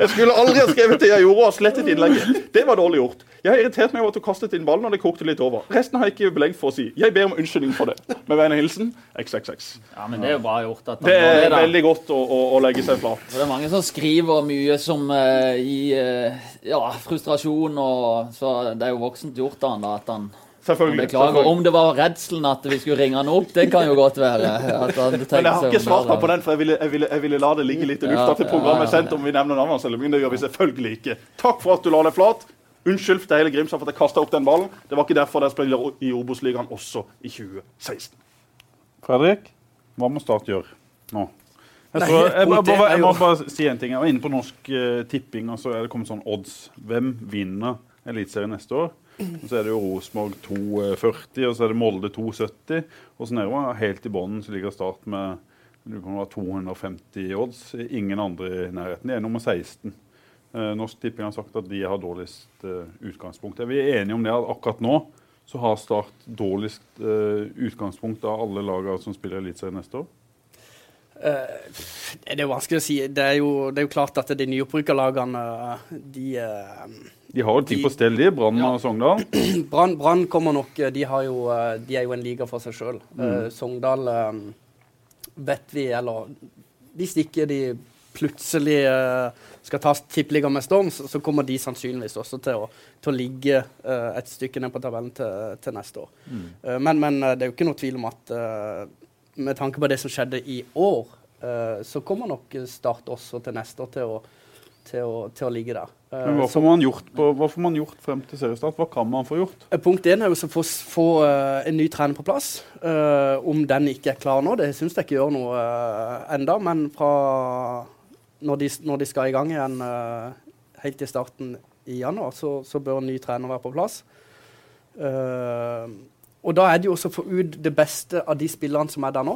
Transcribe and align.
Jeg 0.01 0.09
skulle 0.09 0.33
aldri 0.33 0.57
ha 0.57 0.65
skrevet 0.71 1.01
det 1.03 1.09
jeg 1.11 1.21
gjorde, 1.21 1.43
og 1.45 1.53
slettet 1.53 1.89
innlegget. 1.91 2.47
Det 2.55 2.63
var 2.65 2.79
dårlig 2.79 2.97
gjort. 2.97 3.25
Jeg 3.43 3.51
har 3.51 3.61
irritert 3.61 3.93
meg 3.93 4.01
over 4.01 4.09
at 4.09 4.17
du 4.17 4.23
kastet 4.25 4.55
inn 4.57 4.63
ballen 4.65 4.87
når 4.87 4.95
det 4.95 5.01
kokte 5.03 5.27
litt 5.27 5.41
over. 5.43 5.67
Resten 5.73 5.99
har 6.01 6.09
jeg 6.09 6.15
ikke 6.15 6.31
belegg 6.33 6.55
for 6.57 6.71
å 6.71 6.73
si. 6.73 6.87
Jeg 6.97 7.13
ber 7.13 7.27
om 7.27 7.35
unnskyldning 7.37 7.75
for 7.77 7.91
det. 7.91 8.17
Med 8.25 8.39
vennlig 8.39 8.57
hilsen 8.63 8.89
XXX. 9.21 9.67
Ja, 9.93 10.07
men 10.09 10.23
det 10.23 10.31
er 10.31 10.33
jo 10.39 10.41
bra 10.47 10.55
gjort. 10.65 10.81
at 10.95 11.03
Det 11.05 11.13
er 11.13 11.45
det, 11.45 11.51
veldig 11.53 11.83
godt 11.85 12.09
å, 12.15 12.17
å, 12.17 12.39
å 12.57 12.63
legge 12.65 12.85
seg 12.87 12.97
flat. 13.03 13.21
For 13.27 13.37
det 13.37 13.45
er 13.45 13.51
mange 13.51 13.69
som 13.69 13.85
skriver 13.85 14.49
mye 14.49 14.79
som 14.81 15.05
uh, 15.13 15.53
i 15.53 15.77
uh, 15.93 16.49
ja, 16.65 16.81
frustrasjon, 17.05 17.77
og 17.85 18.33
så 18.33 18.55
det 18.73 18.89
er 18.89 18.95
jo 18.95 19.03
voksent 19.05 19.37
gjort 19.37 19.61
av 19.61 19.75
han 19.75 19.85
da, 19.85 19.93
at 20.01 20.09
han 20.15 20.27
Selvfølgelig. 20.65 21.01
beklager. 21.05 21.25
selvfølgelig. 21.27 21.51
Om 21.51 21.63
det 21.63 21.73
var 21.73 21.93
redselen 21.99 22.45
at 22.49 22.63
vi 22.65 22.77
skulle 22.81 22.97
ringe 23.03 23.17
han 23.19 23.27
opp, 23.29 23.53
det 23.53 23.67
kan 23.71 23.85
jo 23.85 23.93
godt 23.93 24.17
være. 24.17 24.49
At 24.87 24.95
han 24.97 25.19
Men 25.19 25.45
jeg 25.45 25.53
har 25.53 25.67
ikke 25.69 25.83
svart 25.83 26.09
meg 26.09 26.19
på 26.23 26.29
den, 26.31 26.41
for 26.41 26.55
jeg 26.55 26.59
ville, 26.63 26.77
jeg 26.81 26.91
ville, 26.91 27.09
jeg 27.11 27.21
ville 27.21 27.39
la 27.43 27.53
det 27.59 27.65
ligge 27.69 27.89
litt 27.91 28.03
i 28.03 28.09
lufta 28.09 28.33
til 28.39 28.49
programmet 28.49 28.87
er 28.87 28.93
sendt 28.95 29.13
om 29.13 29.21
vi 29.21 29.33
nevner 29.35 29.53
navnet 29.53 29.77
hans. 29.77 29.85
eller 29.85 30.01
Men 30.01 30.15
det 30.15 30.23
gjør 30.23 30.33
vi 30.33 30.41
selvfølgelig 30.41 30.91
ikke. 30.99 31.17
Takk 31.37 31.61
for 31.61 31.77
at 31.77 31.85
du 31.85 31.93
la 31.93 32.01
deg 32.09 32.17
flat. 32.17 32.47
Unnskyld 32.85 33.27
til 33.27 33.37
hele 33.37 33.53
Grimstad 33.53 33.79
for 33.79 33.85
at 33.85 33.93
jeg 33.93 33.99
kasta 34.01 34.21
opp 34.21 34.33
den 34.33 34.45
ballen. 34.45 34.69
Det 34.89 34.97
var 34.97 35.05
ikke 35.05 35.17
derfor 35.17 35.45
dere 35.45 35.53
spiller 35.53 35.87
i 36.01 36.11
Obos-ligaen 36.13 36.69
også 36.69 37.05
i 37.21 37.29
2016. 37.29 38.17
Fredrik, 39.05 39.51
hva 40.01 40.09
må 40.09 40.21
Start 40.21 40.49
gjøre 40.49 40.69
nå? 41.13 41.29
Jeg, 41.95 42.09
tror, 42.09 42.27
jeg, 42.27 42.47
må 42.49 42.61
bare, 42.65 42.87
jeg 42.91 42.99
må 42.99 43.11
bare 43.15 43.49
si 43.53 43.67
en 43.69 43.77
ting. 43.79 43.93
Jeg 43.93 44.01
var 44.01 44.09
inne 44.09 44.21
på 44.21 44.29
Norsk 44.33 44.69
uh, 44.73 45.05
Tipping, 45.07 45.47
og 45.53 45.61
så 45.61 45.71
er 45.71 45.85
det 45.85 45.91
kommet 45.93 46.09
sånn 46.09 46.25
odds. 46.27 46.65
Hvem 46.75 47.13
vinner 47.31 47.77
Eliteserien 48.05 48.51
neste 48.51 48.75
år? 48.75 48.89
Så 49.17 49.55
er 49.55 49.63
det 49.63 49.71
jo 49.71 49.79
Rosenborg 49.79 50.33
2,40, 50.45 51.45
og 51.47 51.53
så 51.55 51.65
er 51.65 51.71
det 51.71 51.79
Molde 51.79 52.09
2,70. 52.11 52.87
Og 53.15 53.27
så 53.29 53.37
nedover, 53.37 53.75
helt 53.79 54.05
i 54.05 54.11
bunnen, 54.11 54.41
så 54.43 54.55
ligger 54.55 54.73
Start 54.75 55.05
med 55.09 55.37
jeg 55.85 55.93
lurer 55.93 56.01
på 56.01 56.09
om 56.09 56.15
det 56.15 56.21
var 56.23 56.29
250 56.33 57.35
odds. 57.37 57.59
Ingen 57.93 58.19
andre 58.19 58.47
i 58.49 58.71
nærheten. 58.73 59.11
De 59.11 59.13
er 59.13 59.21
nummer 59.21 59.39
16. 59.39 59.91
Eh, 60.55 60.71
Norsk 60.79 60.97
Tipping 60.97 61.27
har 61.27 61.35
sagt 61.35 61.55
at 61.59 61.67
de 61.69 61.83
har 61.85 61.99
dårligst 62.01 62.63
utgangspunkt. 62.65 63.03
utgangspunkt. 63.05 63.59
Er 63.59 63.69
vi 63.69 63.83
enige 63.91 64.15
om 64.15 64.23
det 64.25 64.33
at 64.33 64.49
akkurat 64.49 64.81
nå 64.81 64.95
så 65.45 65.61
har 65.61 65.75
Start 65.77 66.25
dårligst 66.25 66.81
eh, 66.97 67.53
utgangspunkt 67.67 68.25
av 68.25 68.41
alle 68.47 68.65
lagene 68.65 68.97
som 69.03 69.13
spiller 69.13 69.43
Eliteserien 69.43 69.77
neste 69.77 70.01
år? 70.01 70.07
Eh, 71.15 71.75
det 72.25 72.35
er 72.35 72.43
jo 72.43 72.51
vanskelig 72.51 72.79
å 72.81 72.83
si. 72.85 72.97
Det 73.07 73.23
er 73.23 73.37
jo, 73.39 73.49
det 73.71 73.81
er 73.83 73.87
jo 73.87 73.93
klart 73.93 74.17
at 74.21 74.33
de 74.37 74.47
nyopprykka 74.51 74.95
lagene, 74.97 75.43
de 75.91 76.35
eh, 76.43 76.83
De 77.35 77.43
har 77.43 77.57
jo 77.59 77.65
ting 77.67 77.81
på 77.83 77.91
stell, 77.93 78.15
de. 78.19 78.29
Brann 78.35 78.59
Ja. 78.59 78.73
og 78.75 78.81
Sogndal. 78.83 79.23
Brann 79.71 79.97
Brann 79.99 80.25
kommer 80.31 80.55
nok 80.55 80.75
De, 80.75 81.03
har 81.03 81.25
jo, 81.27 81.47
eh, 81.55 81.73
de 81.87 81.97
er 81.99 82.07
jo 82.07 82.13
en 82.15 82.23
liga 82.23 82.47
for 82.49 82.63
seg 82.63 82.75
sjøl. 82.77 83.01
Sogndal 83.51 84.07
eh, 84.11 84.39
vet 85.35 85.75
vi, 85.75 85.89
eller 85.91 86.29
Hvis 86.95 87.17
ikke 87.25 87.47
de 87.49 87.59
plutselig 88.15 88.77
uh, 88.87 89.27
skal 89.65 89.81
ta 89.83 89.91
tippeliga 90.07 90.47
med 90.47 90.63
storm, 90.63 90.87
så, 90.87 91.03
så 91.11 91.19
kommer 91.19 91.43
de 91.43 91.57
sannsynligvis 91.59 92.13
også 92.21 92.37
til 92.45 92.61
å, 92.63 92.69
til 93.03 93.11
å 93.11 93.15
ligge 93.17 93.57
uh, 93.59 94.13
et 94.15 94.29
stykke 94.31 94.61
ned 94.63 94.71
på 94.71 94.79
tabellen 94.79 95.09
til, 95.17 95.57
til 95.59 95.75
neste 95.75 95.99
år. 96.05 96.13
Eh, 96.31 96.77
men, 96.79 97.01
men 97.01 97.17
eh, 97.19 97.33
det 97.35 97.43
er 97.43 97.51
jo 97.51 97.55
ikke 97.57 97.67
noe 97.67 97.75
tvil 97.81 97.97
om 97.99 98.07
at 98.07 98.31
eh, 98.31 98.85
med 99.35 99.57
tanke 99.57 99.81
på 99.81 99.89
det 99.91 99.99
som 100.01 100.11
skjedde 100.11 100.39
i 100.41 100.61
år, 100.75 101.05
uh, 101.43 101.83
så 101.85 102.01
kommer 102.05 102.29
nok 102.31 102.55
Start 102.69 103.09
også 103.11 103.41
til 103.43 103.55
neste 103.55 103.83
år 103.83 103.91
til 103.93 104.15
å, 104.15 104.21
til 104.85 105.03
å, 105.03 105.19
til 105.35 105.47
å 105.47 105.51
ligge 105.53 105.75
der. 105.75 105.91
Uh, 106.13 106.21
Men 106.29 106.39
hva 106.39 106.47
så- 106.47 106.55
får 106.57 106.65
man 106.67 106.85
gjort, 106.85 107.11
på, 107.17 107.27
hva 107.35 107.49
får 107.51 107.65
man 107.67 107.75
gjort 107.79 107.99
frem 108.05 108.23
til 108.29 108.39
seriestart? 108.39 108.79
Hva 108.79 108.87
kan 108.91 109.09
man 109.09 109.27
få 109.27 109.41
gjort? 109.41 109.67
Eh, 109.71 109.81
Punkt 109.81 110.07
én 110.07 110.23
er 110.23 110.31
jo 110.31 110.37
å 110.37 110.51
få, 110.55 110.63
få 110.95 111.07
en 111.65 111.77
ny 111.77 111.89
trener 111.91 112.15
på 112.15 112.25
plass. 112.25 112.63
Om 112.81 113.65
den 113.67 113.91
ikke 113.91 114.13
er 114.13 114.21
klar 114.21 114.41
nå, 114.45 114.55
det 114.59 114.71
syns 114.77 114.95
jeg 114.95 115.07
ikke 115.07 115.19
gjør 115.19 115.35
noe 115.35 115.59
uh, 115.59 116.33
enda, 116.35 116.57
men 116.59 116.87
fra 116.93 117.85
når 118.45 118.59
de, 118.61 118.69
når 118.85 118.99
de 119.01 119.05
skal 119.09 119.29
i 119.29 119.33
gang 119.33 119.49
igjen 119.49 119.79
helt 120.83 121.01
i 121.01 121.07
starten 121.09 121.55
i 121.85 121.99
januar, 122.01 122.33
så, 122.35 122.59
så 122.65 122.81
bør 122.83 122.99
en 123.01 123.09
ny 123.09 123.17
trener 123.21 123.49
være 123.49 123.63
på 123.63 123.73
plass. 123.73 124.03
Eh, 124.95 125.85
og 126.45 126.53
da 126.57 126.67
er 126.69 126.77
det 126.77 126.89
jo 126.89 126.93
også 126.93 127.09
å 127.09 127.15
få 127.15 127.25
ut 127.25 127.57
det 127.65 127.73
beste 127.73 128.21
av 128.21 128.37
de 128.37 128.47
spillerne 128.51 128.93
som 128.93 129.05
er 129.07 129.15
der 129.15 129.25
nå. 129.25 129.35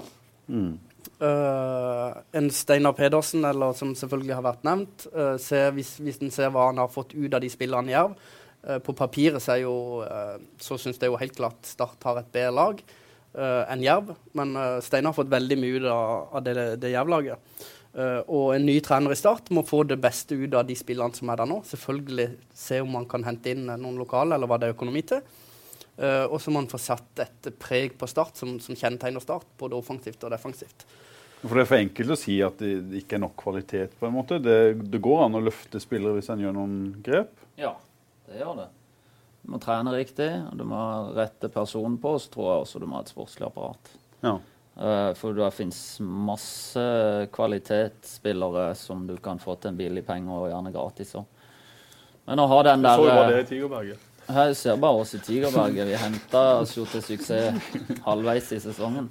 Mm. 0.50 0.78
Uh, 1.20 2.16
en 2.36 2.50
Steinar 2.54 2.94
Pedersen, 2.96 3.44
eller 3.48 3.74
som 3.76 3.96
selvfølgelig 3.98 4.36
har 4.38 4.46
vært 4.46 4.68
nevnt. 4.68 5.08
uh, 5.16 5.36
ser, 5.42 5.72
hvis, 5.76 5.96
hvis 6.04 6.22
en 6.24 6.32
ser 6.32 6.52
hva 6.54 6.70
han 6.70 6.80
har 6.80 6.92
fått 6.92 7.16
ut 7.16 7.34
av 7.34 7.42
de 7.44 7.50
spillerne 7.52 7.92
i 7.92 7.96
Jerv 7.96 8.14
uh, 8.14 8.78
På 8.84 8.96
papiret 8.96 9.44
så, 9.44 9.58
jo, 9.60 9.74
så 10.62 10.78
syns 10.80 11.00
jeg 11.02 11.12
jo 11.12 11.20
helt 11.20 11.36
klart 11.36 11.68
Start 11.68 12.08
har 12.08 12.22
et 12.22 12.34
bedre 12.34 12.56
lag 12.56 12.82
enn 13.40 13.84
Jerv. 13.86 14.08
Men 14.34 14.56
Steinar 14.82 15.12
har 15.12 15.16
fått 15.20 15.30
veldig 15.30 15.56
mye 15.62 15.76
ut 15.78 15.84
av, 15.94 16.14
av 16.34 16.42
det, 16.44 16.54
det 16.82 16.90
Jerv-laget. 16.90 17.60
Og 18.26 18.56
en 18.56 18.66
ny 18.66 18.74
trener 18.82 19.14
i 19.14 19.18
Start 19.20 19.52
må 19.54 19.62
få 19.70 19.84
det 19.86 20.00
beste 20.02 20.34
ut 20.34 20.58
av 20.58 20.66
de 20.66 20.74
spillerne 20.76 21.14
som 21.14 21.30
er 21.30 21.38
der 21.38 21.52
nå. 21.52 21.60
Selvfølgelig 21.70 22.26
se 22.58 22.80
om 22.82 22.90
man 22.98 23.06
kan 23.08 23.28
hente 23.28 23.54
inn 23.54 23.70
noen 23.70 24.02
lokale, 24.02 24.34
eller 24.34 24.50
hva 24.50 24.58
det 24.58 24.72
er 24.72 24.74
økonomi 24.74 25.06
til. 25.14 25.22
Eh, 26.00 26.26
og 26.26 26.40
så 26.42 26.52
må 26.52 26.62
man 26.62 26.72
få 26.72 26.80
satt 26.80 27.20
et 27.20 27.52
preg 27.60 27.98
på 28.00 28.08
Start 28.08 28.40
som, 28.40 28.56
som 28.64 28.78
kjennetegner 28.78 29.24
Start, 29.24 29.48
både 29.60 29.76
offensivt 29.76 30.24
og 30.24 30.32
defensivt. 30.32 30.86
For 31.42 31.56
Det 31.56 31.64
er 31.64 31.70
for 31.70 31.80
enkelt 31.80 32.14
å 32.16 32.20
si 32.20 32.36
at 32.44 32.60
det 32.60 33.02
ikke 33.02 33.18
er 33.18 33.24
nok 33.24 33.36
kvalitet. 33.40 33.96
på 34.00 34.08
en 34.08 34.16
måte. 34.16 34.42
Det, 34.44 34.58
det 34.92 35.02
går 35.04 35.26
an 35.26 35.40
å 35.40 35.44
løfte 35.44 35.80
spillere 35.80 36.18
hvis 36.18 36.32
en 36.32 36.44
gjør 36.44 36.56
noen 36.56 36.78
grep. 37.04 37.32
Ja, 37.60 37.74
det 38.28 38.42
gjør 38.42 38.62
det. 38.64 38.70
Du 39.44 39.54
må 39.54 39.60
trene 39.64 39.96
riktig, 39.96 40.30
og 40.50 40.58
du 40.60 40.66
må 40.68 40.80
ha 40.80 40.98
rette 41.16 41.52
personen 41.52 41.96
på, 42.00 42.16
og 42.16 42.24
så 42.24 42.32
tror 42.34 42.50
jeg 42.50 42.66
også 42.66 42.82
du 42.84 42.88
må 42.88 43.00
ha 43.00 43.06
et 43.06 43.12
sportslig 43.12 43.48
apparat. 43.48 43.94
Ja. 44.24 44.36
Eh, 44.80 45.12
for 45.20 45.36
det 45.36 45.48
fins 45.56 45.80
masse 46.04 46.84
kvalitetsspillere 47.36 48.70
som 48.80 49.08
du 49.08 49.16
kan 49.24 49.40
få 49.40 49.56
til 49.60 49.74
en 49.74 49.80
billig 49.80 50.04
penge, 50.08 50.32
og 50.32 50.52
gjerne 50.52 50.76
gratis 50.76 51.16
òg. 51.20 51.28
Men 52.30 52.44
å 52.44 52.52
ha 52.52 52.60
den 52.68 52.84
Jeg 52.86 53.00
så 53.00 53.08
jo 53.08 53.16
bare 53.16 53.32
det 53.34 53.42
i 53.42 53.50
Tigerberget. 53.56 54.09
Jeg 54.30 54.56
ser 54.60 54.78
bare 54.78 55.02
oss 55.02 55.16
i 55.18 55.20
Tigerberget. 55.26 55.88
Vi 55.90 55.98
henta 55.98 56.44
oss 56.62 56.76
jo 56.78 56.86
til 56.90 57.02
suksess 57.02 57.58
halvveis 58.06 58.52
i 58.54 58.60
sesongen. 58.62 59.10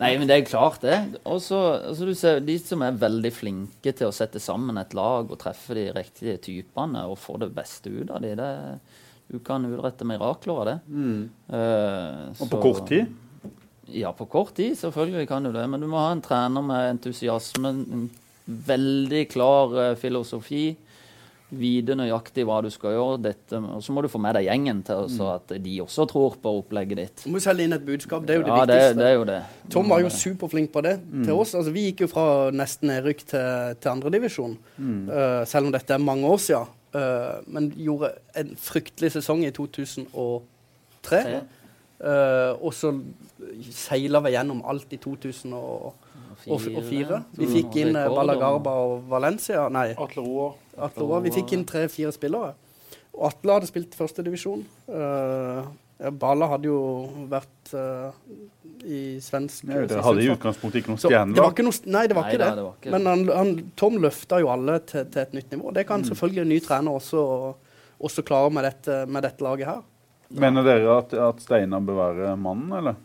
Nei, 0.00 0.14
men 0.16 0.28
det 0.28 0.36
er 0.38 0.46
klart, 0.48 0.80
det. 0.84 0.96
Og 1.28 1.40
så 1.44 1.58
altså 1.90 2.06
du 2.08 2.14
ser, 2.16 2.40
De 2.44 2.54
som 2.60 2.80
er 2.86 2.96
veldig 3.00 3.32
flinke 3.36 3.92
til 3.92 4.08
å 4.08 4.14
sette 4.16 4.40
sammen 4.40 4.78
et 4.80 4.94
lag 4.96 5.28
og 5.28 5.38
treffe 5.40 5.76
de 5.76 5.88
riktige 5.96 6.38
typene 6.40 7.02
og 7.08 7.18
få 7.20 7.36
det 7.42 7.50
beste 7.56 7.92
ut 7.92 8.12
av 8.12 8.22
de, 8.24 8.30
det, 8.38 8.50
du 9.28 9.38
kan 9.44 9.64
utrette 9.68 10.06
mirakler 10.08 10.62
av 10.62 10.68
det. 10.70 10.76
Eh, 11.52 12.22
Og 12.40 12.46
på 12.46 12.56
så- 12.56 12.62
kort 12.64 12.86
tid. 12.88 13.12
Ja, 13.90 14.12
på 14.14 14.24
kort 14.30 14.54
tid, 14.54 14.76
selvfølgelig 14.78 15.28
kan 15.28 15.42
du 15.44 15.52
det. 15.52 15.68
Men 15.68 15.80
du 15.82 15.86
må 15.90 15.98
ha 15.98 16.12
en 16.12 16.22
trener 16.22 16.62
med 16.62 16.94
entusiasme, 16.94 17.68
en 17.68 18.10
veldig 18.46 19.24
klar 19.32 19.72
uh, 19.74 19.94
filosofi. 19.98 20.76
Vite 21.50 21.96
nøyaktig 21.98 22.44
hva 22.46 22.60
du 22.62 22.68
skal 22.70 22.94
gjøre. 22.94 23.20
Dette, 23.24 23.58
og 23.58 23.82
så 23.82 23.94
må 23.94 24.04
du 24.04 24.08
få 24.12 24.20
med 24.22 24.36
deg 24.38 24.46
gjengen 24.46 24.82
til 24.86 25.08
så 25.10 25.32
at 25.34 25.54
de 25.64 25.76
også 25.82 26.06
tror 26.10 26.36
på 26.42 26.52
opplegget 26.60 27.00
ditt. 27.00 27.24
Du 27.26 27.34
må 27.34 27.42
selge 27.42 27.66
inn 27.66 27.74
et 27.74 27.86
budskap. 27.86 28.26
Det 28.26 28.36
er 28.36 28.40
jo 28.40 28.46
det 28.46 28.54
Ja, 28.54 28.60
viktigste. 28.64 28.98
det 29.00 29.06
er 29.08 29.16
jo 29.16 29.24
det. 29.30 29.38
Tom 29.74 29.90
var 29.90 30.04
jo 30.04 30.10
superflink 30.14 30.72
på 30.72 30.84
det 30.86 30.96
til 31.24 31.32
oss. 31.34 31.54
Altså, 31.58 31.74
vi 31.74 31.88
gikk 31.90 32.04
jo 32.06 32.10
fra 32.12 32.26
nesten 32.54 32.92
nedrykk 32.92 33.24
til, 33.34 33.76
til 33.80 33.90
andredivisjon, 33.94 34.58
uh, 34.80 35.44
selv 35.44 35.66
om 35.66 35.72
dette 35.74 35.94
er 35.94 35.98
mange 35.98 36.26
år 36.26 36.38
siden. 36.38 36.76
Uh, 36.90 37.38
men 37.46 37.70
gjorde 37.78 38.14
en 38.34 38.56
fryktelig 38.58 39.12
sesong 39.18 39.44
i 39.46 39.50
2003. 39.54 40.40
Tre. 41.00 41.40
Eh, 42.00 42.52
og 42.64 42.72
så 42.72 42.94
seila 43.76 44.22
vi 44.24 44.32
gjennom 44.32 44.62
alt 44.68 44.92
i 44.96 44.98
2004. 45.00 45.92
Vi 47.36 47.46
fikk 47.50 47.78
inn 47.82 47.94
Ballagarba 47.94 48.16
Balagarba 48.16 48.74
og 48.86 49.06
Valencia. 49.10 49.68
Nei, 49.72 49.90
Atle 49.96 50.24
Roa. 50.24 51.20
Vi 51.26 51.34
fikk 51.34 51.54
inn 51.56 51.66
tre-fire 51.68 52.12
spillere. 52.14 52.54
Og 53.16 53.26
Atle 53.30 53.58
hadde 53.58 53.68
spilt 53.68 53.96
førstedivisjon. 53.98 54.62
Uh, 54.88 55.66
ja, 56.00 56.12
Bala 56.16 56.48
hadde 56.54 56.70
jo 56.70 56.80
vært 57.28 57.72
uh, 57.76 58.12
i 58.86 59.18
svensk 59.20 59.66
Nei, 59.68 59.82
Dere 59.90 60.04
hadde 60.06 60.22
i 60.24 60.30
utgangspunktet 60.32 60.80
ikke 60.80 60.94
noen 60.94 61.02
så 61.02 61.10
det 61.10 61.42
var 61.42 61.50
ikke 61.52 61.66
noe, 61.66 61.76
nei, 61.92 62.04
det 62.08 62.16
var 62.16 62.24
Nei 62.24 62.30
ikke 62.32 62.40
det. 62.40 62.48
det 62.56 62.64
var 62.64 62.78
ikke 62.78 62.92
Men 62.94 63.08
han, 63.10 63.24
han, 63.36 63.50
Tom 63.76 63.98
løfta 64.00 64.38
jo 64.40 64.48
alle 64.54 64.78
til, 64.88 65.04
til 65.12 65.24
et 65.26 65.36
nytt 65.36 65.52
nivå. 65.52 65.74
Det 65.76 65.84
kan 65.90 66.06
selvfølgelig 66.06 66.44
en 66.46 66.52
ny 66.54 66.60
trener 66.64 66.96
også, 67.02 67.26
også 68.00 68.24
klare 68.24 68.54
med 68.56 68.64
dette, 68.70 69.02
med 69.10 69.26
dette 69.28 69.44
laget 69.44 69.68
her. 69.68 69.84
Mener 70.30 70.64
dere 70.64 70.96
at, 71.02 71.12
at 71.12 71.44
Steinar 71.44 71.84
bør 71.84 72.00
være 72.00 72.34
mannen, 72.40 72.72
eller? 72.80 72.98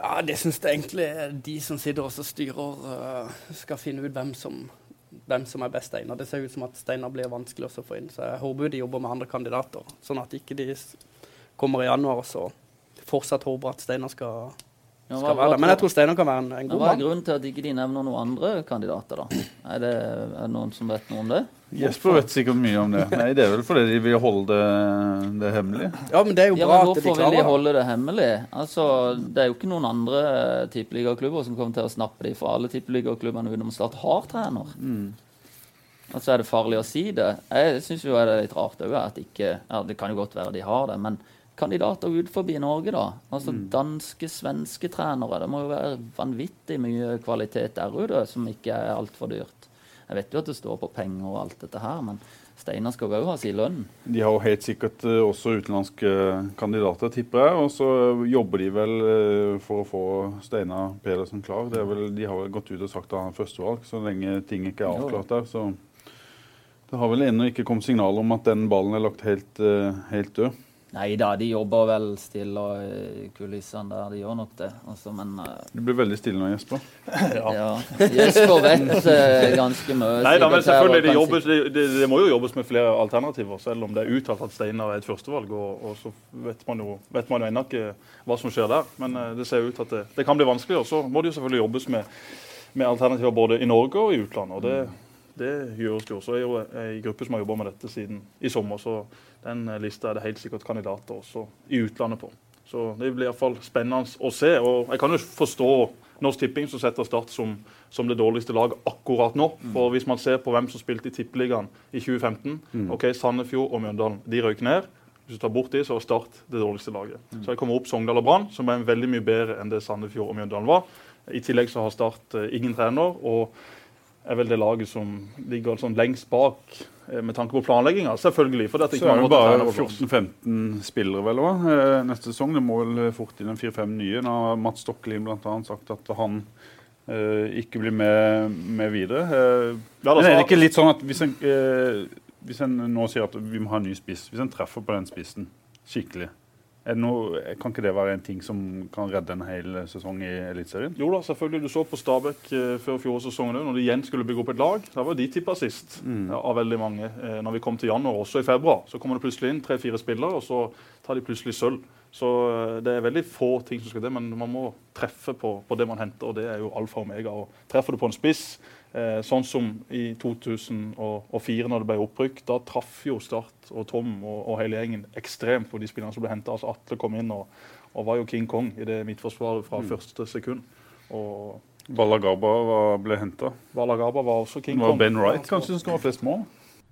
Ja, 0.00 0.20
det 0.24 0.38
syns 0.40 0.56
jeg 0.62 0.78
egentlig 0.78 1.08
de 1.44 1.56
som 1.60 1.78
sitter 1.80 2.06
og 2.06 2.12
styrer, 2.24 2.84
eh, 2.88 3.32
skal 3.58 3.80
finne 3.80 4.06
ut 4.06 4.14
hvem 4.14 4.32
som, 4.34 4.62
hvem 5.28 5.44
som 5.46 5.62
er 5.62 5.72
best 5.74 5.94
egnet. 5.98 6.16
Det 6.18 6.26
ser 6.28 6.40
ut 6.44 6.52
som 6.52 6.64
at 6.64 6.78
Steinar 6.80 7.12
blir 7.12 7.28
vanskelig 7.28 7.68
å 7.68 7.84
få 7.84 7.98
inn, 7.98 8.08
så 8.08 8.30
jeg 8.30 8.40
håper 8.40 8.72
de 8.72 8.80
jobber 8.80 9.02
med 9.04 9.10
andre 9.12 9.28
kandidater. 9.28 9.84
Sånn 10.00 10.22
at 10.22 10.32
ikke 10.32 10.56
de 10.56 10.72
kommer 11.60 11.84
i 11.84 11.90
januar 11.90 12.22
og 12.22 12.28
så 12.28 12.46
fortsatt 13.10 13.44
håper 13.44 13.74
at 13.74 13.84
Steinar 13.84 14.12
skal, 14.12 14.54
skal 15.18 15.36
være 15.36 15.36
hva 15.40 15.50
der. 15.50 15.58
Men 15.58 15.70
jeg 15.70 15.78
tror- 15.80 15.90
Steinar 15.90 16.14
kan 16.16 16.26
være 16.26 16.38
en, 16.44 16.52
en 16.52 16.68
god 16.68 16.78
mann. 16.78 16.88
Hva 16.88 16.92
er 16.94 17.00
grunnen 17.02 17.24
til 17.26 17.32
at 17.34 17.42
ikke 17.50 17.62
de 17.66 17.72
nevner 17.74 18.04
noen 18.06 18.20
andre 18.28 18.62
kandidater, 18.68 19.16
da? 19.24 19.40
Er 19.74 19.78
det, 19.82 19.94
er 19.96 20.44
det 20.46 20.50
noen 20.54 20.72
som 20.76 20.88
vet 20.88 21.10
noe 21.10 21.20
om 21.24 21.28
det? 21.34 21.40
Jesper 21.80 22.16
vet 22.16 22.30
sikkert 22.34 22.56
mye 22.58 22.78
om 22.82 22.90
det. 22.90 23.04
Nei, 23.14 23.28
Det 23.34 23.44
er 23.44 23.50
vel 23.56 23.62
fordi 23.62 23.84
de 23.92 23.98
vil 24.02 24.18
holde 24.18 24.46
det, 24.50 25.40
det 25.40 25.50
hemmelig. 25.54 25.90
Ja, 26.10 26.22
men 26.26 26.34
det 26.34 26.42
er 26.44 26.48
jo 26.50 26.56
Ja, 26.58 26.66
bra 26.66 26.78
men 26.80 26.90
at 26.90 26.94
de 26.96 27.00
klarer. 27.02 27.14
Hvorfor 27.14 27.30
vil 27.30 27.38
de 27.38 27.44
holde 27.46 27.72
det 27.76 27.84
hemmelig? 27.86 28.30
Altså, 28.52 28.86
Det 29.34 29.38
er 29.44 29.46
jo 29.50 29.54
ikke 29.54 29.70
noen 29.70 29.86
andre 29.86 30.22
tippeligaklubber 30.74 31.44
som 31.46 31.54
kommer 31.56 31.74
til 31.74 31.86
å 31.86 31.92
snappe 31.92 32.22
dem, 32.26 32.34
for 32.34 32.50
alle 32.54 32.68
tippeligaklubbene 32.72 33.50
utenom 33.54 33.70
Start 33.72 33.94
har 34.02 34.22
trener. 34.30 34.66
Altså 36.12 36.32
Er 36.34 36.42
det 36.42 36.48
farlig 36.48 36.78
å 36.80 36.84
si 36.86 37.04
det? 37.14 37.28
Jeg 37.54 37.82
syns 37.86 38.02
jo 38.04 38.16
det 38.18 38.22
er 38.26 38.42
litt 38.42 38.56
rart 38.56 38.80
òg 38.82 38.94
at 38.98 39.20
ikke 39.22 39.52
ja, 39.70 39.82
Det 39.86 39.96
kan 40.00 40.10
jo 40.10 40.16
godt 40.18 40.34
være 40.34 40.52
de 40.56 40.60
har 40.66 40.88
det, 40.90 40.98
men 40.98 41.18
kandidater 41.60 42.12
ut 42.12 42.30
forbi 42.32 42.58
Norge, 42.62 42.94
da? 42.96 43.06
Altså 43.30 43.52
Danske, 43.52 44.28
svenske 44.32 44.90
trenere. 44.92 45.42
Det 45.42 45.50
må 45.52 45.64
jo 45.64 45.72
være 45.72 45.96
vanvittig 46.16 46.80
mye 46.82 47.16
kvalitet 47.24 47.76
der 47.78 47.94
ute 47.94 48.24
som 48.28 48.48
ikke 48.50 48.74
er 48.74 48.94
altfor 48.96 49.30
dyrt. 49.32 49.68
Jeg 50.10 50.18
vet 50.18 50.32
jo 50.34 50.40
at 50.40 50.48
det 50.50 50.56
står 50.58 50.78
på 50.80 50.88
penger 50.90 51.26
og 51.28 51.42
alt 51.44 51.60
dette 51.62 51.78
her, 51.78 52.00
men 52.02 52.16
Steinar 52.60 52.92
skal 52.92 53.08
jo 53.08 53.20
òg 53.20 53.28
ha 53.30 53.36
sin 53.40 53.56
lønn. 53.56 53.76
De 54.04 54.20
har 54.20 54.34
jo 54.34 54.40
helt 54.42 54.64
sikkert 54.66 55.04
eh, 55.06 55.20
også 55.22 55.54
utenlandske 55.60 56.10
kandidater, 56.60 57.12
tipper 57.14 57.44
jeg. 57.46 57.60
Og 57.62 57.70
så 57.72 57.88
jobber 58.28 58.60
de 58.60 58.66
vel 58.74 58.96
eh, 59.00 59.60
for 59.64 59.84
å 59.84 59.86
få 59.88 60.02
Steinar 60.44 60.96
Pedersen 61.04 61.44
klar. 61.46 61.70
Det 61.72 61.80
er 61.80 61.86
vel, 61.88 62.08
de 62.16 62.26
har 62.26 62.42
vel 62.42 62.50
gått 62.52 62.72
ut 62.74 62.82
og 62.82 62.90
sagt 62.90 63.12
at 63.12 63.20
han 63.20 63.30
er 63.32 63.38
førstevalg 63.38 63.86
så 63.88 64.02
lenge 64.04 64.40
ting 64.50 64.66
ikke 64.68 64.88
er 64.88 64.98
avklart 64.98 65.32
der. 65.32 65.46
Så 65.48 65.70
det 66.90 66.98
har 66.98 67.12
vel 67.12 67.28
ennå 67.28 67.48
ikke 67.48 67.64
kommet 67.68 67.86
signal 67.86 68.18
om 68.18 68.34
at 68.34 68.50
den 68.50 68.66
ballen 68.72 68.98
er 68.98 69.06
lagt 69.06 69.24
helt, 69.24 69.62
eh, 69.62 70.02
helt 70.10 70.34
død. 70.36 70.58
Nei 70.90 71.14
da, 71.14 71.36
de 71.38 71.46
jobber 71.52 71.84
vel 71.86 72.06
stille 72.18 72.62
i 72.82 73.26
kulissene 73.36 73.92
der. 73.92 74.08
De 74.10 74.22
gjør 74.24 74.38
nok 74.40 74.54
det. 74.58 74.70
Altså, 74.90 75.12
men 75.14 75.36
uh, 75.38 75.52
Du 75.70 75.82
blir 75.86 75.94
veldig 76.00 76.16
stille 76.18 76.40
nå, 76.40 76.48
Jesper. 76.50 76.82
ja. 77.38 77.68
Jesper 78.10 78.54
vet 78.64 78.82
uh, 78.90 79.46
ganske 79.54 79.96
mye. 80.00 80.24
Nei 80.26 80.34
da, 80.42 80.48
men 80.50 80.64
selvfølgelig, 80.66 81.04
det, 81.06 81.14
jobbes, 81.14 81.46
det, 81.46 81.58
det, 81.76 81.84
det 82.00 82.08
må 82.10 82.18
jo 82.24 82.32
jobbes 82.32 82.56
med 82.58 82.66
flere 82.66 82.96
alternativer, 83.04 83.60
selv 83.62 83.86
om 83.86 83.94
det 83.94 84.02
er 84.02 84.18
uttalt 84.18 84.42
at 84.48 84.56
Steinar 84.56 84.90
er 84.96 85.04
et 85.04 85.06
førstevalg. 85.06 85.52
Og, 85.54 85.84
og 85.92 86.00
så 86.00 86.12
vet 86.48 86.66
man 86.66 86.82
jo, 86.82 86.96
vet 87.14 87.30
man 87.30 87.44
jo 87.44 87.52
ennå 87.52 87.64
ikke 87.68 87.84
hva 88.26 88.40
som 88.42 88.50
skjer 88.50 88.72
der. 88.74 88.90
Men 88.98 89.14
uh, 89.14 89.28
det 89.38 89.46
ser 89.46 89.68
ut 89.68 89.78
til 89.78 89.86
at 89.86 89.94
det, 89.94 90.02
det 90.16 90.26
kan 90.26 90.40
bli 90.40 90.48
vanskelig. 90.48 90.82
Og 90.82 90.90
så 90.90 91.04
må 91.06 91.22
det 91.22 91.30
jo 91.30 91.38
selvfølgelig 91.38 91.62
jobbes 91.62 91.86
med, 91.94 92.18
med 92.74 92.90
alternativer 92.90 93.38
både 93.38 93.60
i 93.62 93.70
Norge 93.70 94.08
og 94.08 94.16
i 94.16 94.24
utlandet. 94.24 94.58
og 94.58 94.66
det 94.66 94.80
det 95.40 95.76
gjøres 95.78 96.10
jo 96.10 96.18
også. 96.18 96.34
Jeg 96.36 96.42
er 96.42 96.48
jo 96.48 96.58
en 96.60 97.02
gruppe 97.04 97.24
som 97.24 97.34
har 97.34 97.40
jobba 97.40 97.54
med 97.56 97.68
dette 97.70 97.88
siden 97.88 98.18
i 98.40 98.50
sommer. 98.52 98.76
Så 98.76 99.04
den 99.44 99.66
eh, 99.68 99.80
lista 99.82 100.10
er 100.10 100.18
det 100.18 100.26
helt 100.28 100.40
sikkert 100.42 100.64
kandidater 100.66 101.18
også 101.20 101.46
i 101.70 101.82
utlandet 101.84 102.20
på. 102.22 102.30
Så 102.70 102.92
det 103.00 103.10
blir 103.16 103.26
iallfall 103.26 103.56
spennende 103.64 104.06
å 104.22 104.30
se. 104.34 104.52
Og 104.62 104.92
jeg 104.92 105.02
kan 105.02 105.10
jo 105.10 105.18
forstå 105.18 105.70
Norsk 106.22 106.42
Tipping 106.42 106.68
som 106.70 106.78
setter 106.82 107.06
Start 107.08 107.32
som, 107.32 107.56
som 107.90 108.06
det 108.06 108.18
dårligste 108.20 108.54
laget 108.54 108.78
akkurat 108.86 109.34
nå. 109.38 109.48
For 109.74 109.90
hvis 109.94 110.06
man 110.06 110.20
ser 110.22 110.38
på 110.44 110.54
hvem 110.54 110.68
som 110.70 110.82
spilte 110.82 111.10
i 111.10 111.16
Tippeligaen 111.16 111.70
i 111.90 111.98
2015 111.98 112.92
ok, 112.94 113.08
Sandefjord 113.16 113.74
og 113.74 113.82
Mjøndalen 113.82 114.20
de 114.30 114.44
røyk 114.44 114.62
ned. 114.62 114.86
Hvis 115.26 115.38
du 115.38 115.42
tar 115.42 115.52
bort 115.54 115.72
de, 115.74 115.82
så 115.86 115.96
var 115.96 116.04
Start 116.04 116.40
det 116.50 116.62
dårligste 116.62 116.94
laget. 116.94 117.18
Så 117.40 117.52
jeg 117.52 117.58
kommer 117.58 117.80
opp 117.80 117.90
Sogndal 117.90 118.18
og 118.20 118.26
Brann, 118.26 118.48
som 118.54 118.70
er 118.70 118.86
veldig 118.86 119.10
mye 119.16 119.24
bedre 119.24 119.58
enn 119.62 119.70
det 119.72 119.82
Sandefjord 119.82 120.30
og 120.30 120.38
Mjøndalen 120.38 120.70
var. 120.70 120.86
I 121.30 121.42
tillegg 121.42 121.70
så 121.70 121.84
har 121.84 121.94
Start 121.94 122.38
eh, 122.38 122.50
ingen 122.58 122.74
trener. 122.74 123.18
og 123.22 123.54
er 124.28 124.36
vel 124.36 124.48
det 124.50 124.58
laget 124.60 124.88
som 124.90 125.12
ligger 125.48 125.78
sånn 125.80 125.94
lengst 125.96 126.28
bak 126.30 126.58
eh, 127.08 127.20
med 127.24 127.34
tanke 127.34 127.56
på 127.56 127.62
planlegginga. 127.66 128.12
Selvfølgelig. 128.20 128.68
for 128.70 128.78
det 128.78 128.90
at 128.90 128.98
Så 129.00 129.08
er 129.08 129.22
det 129.22 129.30
bare 129.32 129.54
trener 129.56 129.70
på 129.70 129.76
plass. 129.78 130.00
14-15 130.00 130.82
spillere 130.84 131.24
vel 131.24 131.38
også. 131.44 131.78
neste 132.10 132.32
sesong. 132.32 132.52
Det 132.54 132.62
må 132.62 132.82
vel 132.84 133.12
fort 133.16 133.40
inn 133.40 133.48
en 133.54 133.56
4-5 133.60 133.86
nye. 133.96 134.20
Nå 134.22 134.34
har 134.44 134.56
Mats 134.60 134.84
Stokkelin 134.84 135.24
bl.a. 135.24 135.56
sagt 135.66 135.90
at 135.96 136.12
han 136.18 136.42
eh, 137.08 137.60
ikke 137.62 137.80
blir 137.82 137.92
med, 137.96 138.50
med 138.80 138.92
videre. 138.92 139.24
Eh, 139.28 139.78
Ja, 140.04 140.14
men 140.14 140.24
er 140.24 140.36
det 140.38 140.44
ikke 140.46 140.60
litt 140.60 140.76
sånn 140.76 140.92
at 140.92 141.00
hvis 141.04 141.22
en, 141.26 141.34
eh, 141.44 142.04
hvis 142.46 142.60
en 142.64 142.76
nå 142.94 143.08
sier 143.12 143.24
at 143.26 143.34
vi 143.36 143.58
må 143.60 143.72
ha 143.72 143.80
en 143.80 143.88
ny 143.88 143.96
spiss, 143.98 144.28
hvis 144.32 144.40
en 144.40 144.48
treffer 144.52 144.80
på 144.84 144.94
den 144.96 145.08
spissen 145.08 145.48
skikkelig, 145.90 146.28
noe, 146.98 147.42
kan 147.60 147.72
ikke 147.72 147.84
det 147.84 147.92
være 147.96 148.14
en 148.16 148.24
ting 148.24 148.40
som 148.44 148.58
kan 148.94 149.10
redde 149.12 149.34
en 149.36 149.44
hel 149.46 149.78
sesong 149.90 150.22
i 150.24 150.30
Eliteserien? 150.50 150.94
Jo 150.98 151.10
da, 151.14 151.20
selvfølgelig. 151.26 151.62
Du 151.64 151.72
så 151.72 151.84
på 151.86 151.98
Stabæk 152.00 152.50
eh, 152.56 152.74
før 152.82 152.98
fjorårssesongen 153.02 153.60
òg, 153.60 153.68
når 153.68 153.78
de 153.78 153.84
igjen 153.84 154.04
skulle 154.06 154.26
bygge 154.28 154.44
opp 154.44 154.52
et 154.54 154.62
lag. 154.62 154.90
Da 154.94 155.04
var 155.06 155.18
de 155.18 155.28
tippa 155.32 155.56
sist 155.58 156.00
mm. 156.06 156.28
av 156.36 156.58
veldig 156.60 156.80
mange. 156.80 157.10
Eh, 157.10 157.38
når 157.44 157.58
vi 157.58 157.62
kom 157.64 157.78
til 157.80 157.92
januar, 157.92 158.20
også 158.22 158.42
i 158.42 158.46
februar, 158.46 158.84
så 158.90 159.00
kommer 159.00 159.18
det 159.18 159.26
plutselig 159.26 159.54
inn 159.54 159.64
tre-fire 159.64 160.00
spillere, 160.00 160.40
og 160.40 160.46
så 160.46 160.66
tar 161.06 161.18
de 161.18 161.26
plutselig 161.26 161.56
sølv. 161.58 161.80
Så 162.10 162.26
eh, 162.50 162.76
det 162.84 162.96
er 162.96 163.06
veldig 163.06 163.22
få 163.26 163.52
ting 163.66 163.80
som 163.82 163.92
skal 163.92 164.04
til, 164.04 164.14
men 164.16 164.30
man 164.38 164.50
må 164.50 164.66
treffe 164.96 165.34
på, 165.38 165.60
på 165.66 165.78
det 165.78 165.86
man 165.88 166.00
henter, 166.02 166.30
og 166.30 166.36
det 166.38 166.48
er 166.50 166.62
jo 166.62 166.72
alfa 166.76 167.00
og 167.00 167.06
omega. 167.08 167.32
Og 167.32 167.66
treffer 167.70 167.94
du 167.94 168.00
på 168.00 168.10
en 168.10 168.16
spiss, 168.16 168.58
eh, 168.58 168.79
sånn 168.92 169.44
som 169.46 169.66
i 169.94 170.14
2004, 170.18 171.68
når 171.70 171.82
det 171.84 171.88
ble 171.90 171.96
opprykk, 172.02 172.40
da 172.48 172.56
traff 172.66 173.04
jo 173.06 173.18
Start 173.22 173.70
og 173.70 173.86
Tom 173.90 174.16
og, 174.24 174.40
og 174.50 174.58
hele 174.60 174.80
gjengen 174.80 175.04
ekstremt 175.18 175.68
på 175.70 175.78
de 175.80 175.86
spillerne 175.90 176.14
som 176.14 176.24
ble 176.24 176.32
henta. 176.32 176.52
Altså 176.56 176.72
Atle 176.72 176.98
kom 176.98 177.14
inn 177.20 177.30
og, 177.34 177.46
og 177.94 178.06
var 178.08 178.18
jo 178.20 178.26
King 178.30 178.48
Kong 178.50 178.72
i 178.78 178.86
det 178.88 179.00
midtforsvaret 179.06 179.66
fra 179.68 179.82
første 179.86 180.26
sekund. 180.26 180.62
Og 181.10 181.60
Balagaba 181.90 182.50
var- 182.68 182.98
ble 183.02 183.16
henta. 183.18 183.52
Balagaba 183.74 184.22
var 184.22 184.42
også 184.44 184.62
King 184.62 184.78
Det 184.78 184.82
var 184.82 184.90
Kong. 184.94 184.98
Ben 184.98 185.18
Wright 185.18 185.46
kanskje 185.48 185.74
som 185.78 185.84
skåra 185.84 186.02
flest 186.02 186.22
mål. 186.26 186.44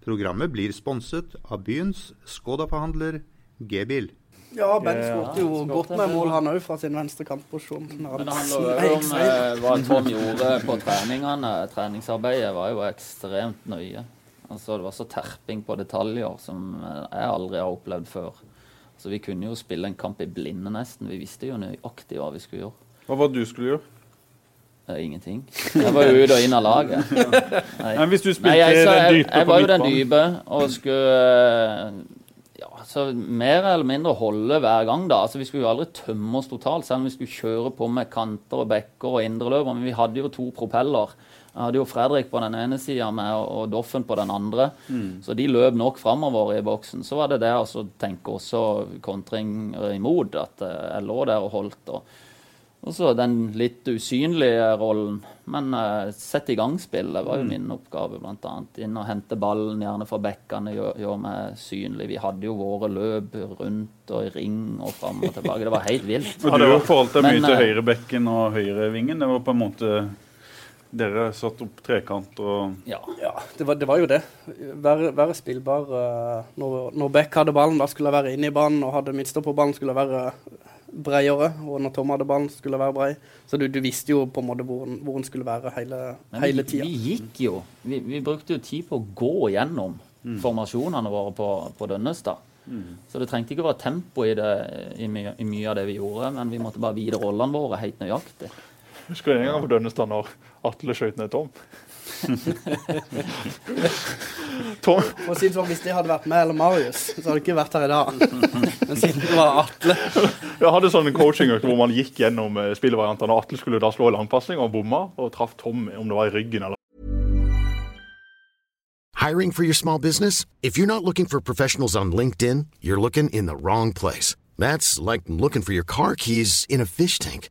Programmet 0.05 0.51
blir 0.53 0.73
sponset 0.73 1.35
av 1.51 1.65
byens 1.67 2.13
Skoda-forhandler 2.25 3.21
G-bil. 3.61 4.11
Ja, 4.57 4.69
Ben 4.81 5.01
skåret 5.03 5.41
jo 5.41 5.49
skåret 5.49 5.73
godt 5.75 5.91
med 5.99 6.13
mål, 6.15 6.31
han 6.33 6.51
òg, 6.53 6.61
fra 6.65 6.79
sin 6.81 6.97
venstre 6.97 7.27
kantposisjon. 7.29 7.89
Men 7.99 8.23
det 8.25 8.37
handler 8.37 8.87
jo 8.87 8.95
om 8.97 9.11
eh, 9.19 9.59
hva 9.63 9.75
Tom 9.85 10.09
gjorde 10.13 10.53
på 10.65 10.79
treningene. 10.85 11.51
Treningsarbeidet 11.75 12.55
var 12.57 12.73
jo 12.73 12.85
ekstremt 12.87 13.69
nøye. 13.69 14.07
Altså, 14.49 14.79
det 14.79 14.87
var 14.87 14.97
så 14.97 15.05
terping 15.05 15.61
på 15.67 15.77
detaljer 15.77 16.39
som 16.41 16.79
eh, 16.81 17.05
jeg 17.13 17.35
aldri 17.35 17.61
har 17.61 17.75
opplevd 17.75 18.09
før. 18.09 18.41
Så 18.99 19.13
Vi 19.13 19.21
kunne 19.23 19.47
jo 19.47 19.55
spille 19.55 19.87
en 19.87 19.99
kamp 19.99 20.21
i 20.25 20.27
blinde 20.27 20.73
nesten. 20.75 21.11
Vi 21.13 21.21
visste 21.21 21.51
jo 21.51 21.61
nøyaktig 21.61 22.19
hva 22.19 22.33
vi 22.35 22.43
skulle 22.43 22.65
gjøre. 22.65 22.89
Hva 23.07 23.19
var 23.21 23.31
det 23.31 23.45
du 23.45 23.49
skulle 23.49 23.75
gjøre? 23.75 23.95
Eh, 24.89 25.05
ingenting. 25.05 25.45
Jeg 25.75 25.93
var 25.95 26.09
jo 26.09 26.25
ute 26.25 26.35
og 26.39 26.45
inn 26.47 26.57
av 26.57 26.65
laget. 26.65 27.13
Nei. 27.85 27.93
Men 28.01 28.09
hvis 28.09 28.25
du 28.25 28.33
spilte 28.33 28.55
Nei, 28.55 28.63
jeg, 28.63 28.81
så, 28.81 28.95
den 28.97 29.05
jeg, 29.05 29.19
dype 29.19 29.37
jeg 29.37 29.51
var 29.51 29.61
jo 29.61 29.69
den 29.69 29.85
dype 29.85 30.23
og 30.47 30.71
skulle 30.73 31.93
ja, 32.59 32.69
så 32.85 33.05
mer 33.15 33.63
eller 33.71 33.87
mindre 33.87 34.17
holde 34.19 34.59
hver 34.59 34.87
gang. 34.89 35.07
da. 35.11 35.23
Altså, 35.25 35.39
Vi 35.39 35.47
skulle 35.47 35.63
jo 35.63 35.71
aldri 35.71 35.87
tømme 35.95 36.41
oss 36.41 36.49
totalt, 36.51 36.87
selv 36.89 37.01
om 37.03 37.07
vi 37.07 37.15
skulle 37.15 37.31
kjøre 37.31 37.71
på 37.79 37.87
med 37.91 38.11
kanter 38.11 38.65
og 38.65 38.71
bekker 38.73 39.19
og 39.19 39.23
indreløper. 39.23 39.75
Men 39.77 39.87
vi 39.87 39.95
hadde 39.95 40.19
jo 40.25 40.29
to 40.35 40.49
propeller. 40.57 41.15
Jeg 41.55 41.63
hadde 41.65 41.79
jo 41.81 41.87
Fredrik 41.91 42.29
på 42.31 42.41
den 42.43 42.55
ene 42.55 42.79
sida 42.79 43.09
og 43.39 43.71
Doffen 43.71 44.05
på 44.07 44.15
den 44.19 44.31
andre. 44.31 44.71
Så 45.23 45.35
de 45.39 45.47
løp 45.51 45.75
nok 45.75 45.99
framover 45.99 46.57
i 46.59 46.63
boksen. 46.67 47.03
Så 47.07 47.17
var 47.19 47.31
det 47.33 47.41
det 47.43 47.51
å 47.55 47.87
tenke 47.99 48.35
også 48.37 48.63
kontring 49.03 49.75
imot. 49.95 50.35
At 50.39 50.63
eh, 50.63 50.95
jeg 50.99 51.07
lå 51.09 51.25
der 51.27 51.43
og 51.43 51.51
holdt. 51.55 51.83
og 51.95 52.03
og 52.79 52.95
så 52.95 53.11
den 53.17 53.51
litt 53.59 53.89
usynlige 53.91 54.69
rollen. 54.79 55.19
Men 55.51 55.73
uh, 55.75 56.13
sette 56.15 56.55
i 56.55 56.59
gang 56.59 56.77
spillet 56.81 57.27
var 57.27 57.41
jo 57.41 57.47
min 57.49 57.67
oppgave, 57.75 58.21
bl.a. 58.23 58.53
Inn 58.85 59.01
og 59.01 59.09
hente 59.09 59.39
ballen, 59.41 59.83
gjerne 59.83 60.07
fra 60.07 60.21
bekkene, 60.23 60.75
gjøre 60.77 60.95
gjør 61.03 61.19
meg 61.25 61.59
synlig. 61.59 62.07
Vi 62.13 62.21
hadde 62.23 62.47
jo 62.47 62.55
våre 62.59 62.91
løp 62.93 63.35
rundt 63.59 64.15
og 64.15 64.29
i 64.29 64.31
ring 64.37 64.79
og 64.79 64.95
fram 64.95 65.21
og 65.25 65.35
tilbake. 65.35 65.67
Det 65.67 65.75
var 65.75 65.89
helt 65.89 66.07
vilt. 66.09 66.47
Og 66.47 66.63
du 66.63 66.71
forholdt 66.87 67.19
deg 67.19 67.27
mye 67.27 67.43
til 67.43 67.57
eh, 67.57 67.65
høyrebekken 67.65 68.31
og 68.31 68.57
høyrevingen. 68.57 69.21
Det 69.21 69.31
var 69.35 69.45
på 69.45 69.57
en 69.57 69.63
måte 69.67 69.93
Dere 70.89 71.27
satt 71.37 71.59
opp 71.61 71.83
trekant 71.85 72.39
og 72.41 72.87
Ja. 72.89 72.97
Ja, 73.21 73.35
det 73.59 73.67
var, 73.69 73.77
det 73.77 73.85
var 73.91 73.99
jo 74.01 74.07
det. 74.09 74.23
Være, 74.81 75.11
være 75.13 75.35
spillbar 75.37 75.91
uh, 75.93 76.47
når, 76.57 76.95
når 76.97 77.13
Beck 77.19 77.37
hadde 77.37 77.53
ballen, 77.53 77.77
da 77.77 77.85
skulle 77.91 78.09
jeg 78.09 78.17
være 78.17 78.33
inne 78.39 78.49
i 78.49 78.55
banen. 78.57 78.81
Og 78.87 78.95
hadde 78.95 79.13
midtstopperballen, 79.19 79.77
skulle 79.77 79.93
jeg 79.93 80.01
være 80.01 80.23
bredere. 80.93 81.53
Og 81.67 81.81
når 81.85 81.93
Tom 81.95 82.11
hadde 82.15 82.27
ballen, 82.29 82.49
skulle 82.53 82.79
være 82.81 82.95
brei. 82.97 83.11
Så 83.51 83.59
du, 83.61 83.67
du 83.69 83.81
visste 83.85 84.13
jo 84.15 84.25
på 84.27 84.43
en 84.43 84.49
måte 84.51 84.67
hvor, 84.67 84.85
hvor 85.05 85.19
den 85.21 85.27
skulle 85.29 85.47
være 85.47 85.73
hele, 85.77 86.03
Men 86.33 86.45
hele 86.47 86.65
vi, 86.65 86.69
tida. 86.73 86.85
vi 86.89 87.13
gikk 87.13 87.41
jo. 87.47 87.63
Vi, 87.85 87.99
vi 88.07 88.21
brukte 88.25 88.57
jo 88.57 88.63
tid 88.65 88.87
på 88.89 88.99
å 89.01 89.07
gå 89.23 89.51
gjennom 89.55 89.97
formasjonene 90.43 91.09
våre 91.13 91.33
på, 91.37 91.49
på 91.79 91.87
Dønnestad. 91.89 92.45
Så 93.09 93.17
det 93.23 93.31
trengte 93.31 93.55
ikke 93.55 93.63
å 93.65 93.71
være 93.71 93.81
tempo 93.81 94.27
i, 94.29 94.35
det, 94.37 94.49
i, 95.01 95.07
mye, 95.09 95.31
i 95.41 95.45
mye 95.49 95.71
av 95.71 95.79
det 95.79 95.87
vi 95.89 95.95
gjorde, 95.97 96.35
men 96.37 96.51
vi 96.53 96.59
måtte 96.61 96.83
bare 96.83 96.99
vite 96.99 97.17
rollene 97.17 97.55
våre 97.55 97.79
helt 97.81 98.03
nøyaktig. 98.03 98.51
Husker 99.07 99.33
du 99.33 99.39
en 99.41 99.47
gang 99.49 99.63
på 99.65 99.71
Dønnestad 99.73 100.11
når 100.11 100.29
Atle 100.69 100.93
skøyt 100.99 101.17
ned 101.17 101.31
Tom? 101.33 101.49
Tom 104.85 105.03
For 105.03 105.33
å 105.33 105.35
si 105.39 105.47
det 105.49 105.55
sånn, 105.55 105.69
Hvis 105.69 105.83
det 105.85 105.93
hadde 105.95 106.11
vært 106.11 106.27
meg 106.31 106.43
eller 106.47 106.57
Marius, 106.59 107.01
så 107.15 107.23
hadde 107.29 107.39
det 107.39 107.43
ikke 107.45 107.57
vært 107.59 107.77
her 107.79 107.85
i 107.87 107.91
dag. 107.93 108.07
Men 108.89 108.97
siden 108.99 109.23
det 109.23 109.37
var 109.37 109.49
Atle 109.65 109.95
Jeg 110.59 110.73
hadde 110.75 110.91
sånn 110.95 111.09
en 111.11 111.17
coachingøkt 111.17 111.67
hvor 111.69 111.79
man 111.79 111.95
gikk 111.95 112.15
gjennom 112.25 112.53
eh, 112.61 112.73
spillvariantene. 112.79 113.33
og 113.33 113.39
Atle 113.45 113.57
skulle 113.61 113.83
da 113.83 113.91
slå 113.95 114.07
langpasning 114.15 114.59
og 114.63 114.73
bomma, 114.75 115.01
og 115.19 115.27
traff 115.37 115.53
Tom 115.61 115.79
om 115.93 116.07
det 116.09 116.17
var 116.19 116.27
i 116.31 116.35
ryggen 116.39 116.63
eller 116.67 116.77
Hiring 119.19 119.51
for 119.51 119.65
your 119.65 119.75
small 119.75 119.99
business? 119.99 120.47
If 120.63 120.79
you're 120.79 120.87
not 120.87 121.05
looking 121.05 121.27
for 121.27 121.41
professionals 121.41 121.97
on 121.97 122.13
LinkedIn, 122.13 122.67
you're 122.81 123.01
looking 123.01 123.29
in 123.31 123.47
the 123.47 123.57
wrong 123.57 123.93
place. 123.93 124.37
That's 124.57 124.99
like 124.99 125.23
looking 125.27 125.61
for 125.61 125.73
your 125.73 125.85
car 125.85 126.15
keys 126.15 126.65
in 126.69 126.81
a 126.81 126.87
fish 126.87 127.19
tank. 127.19 127.51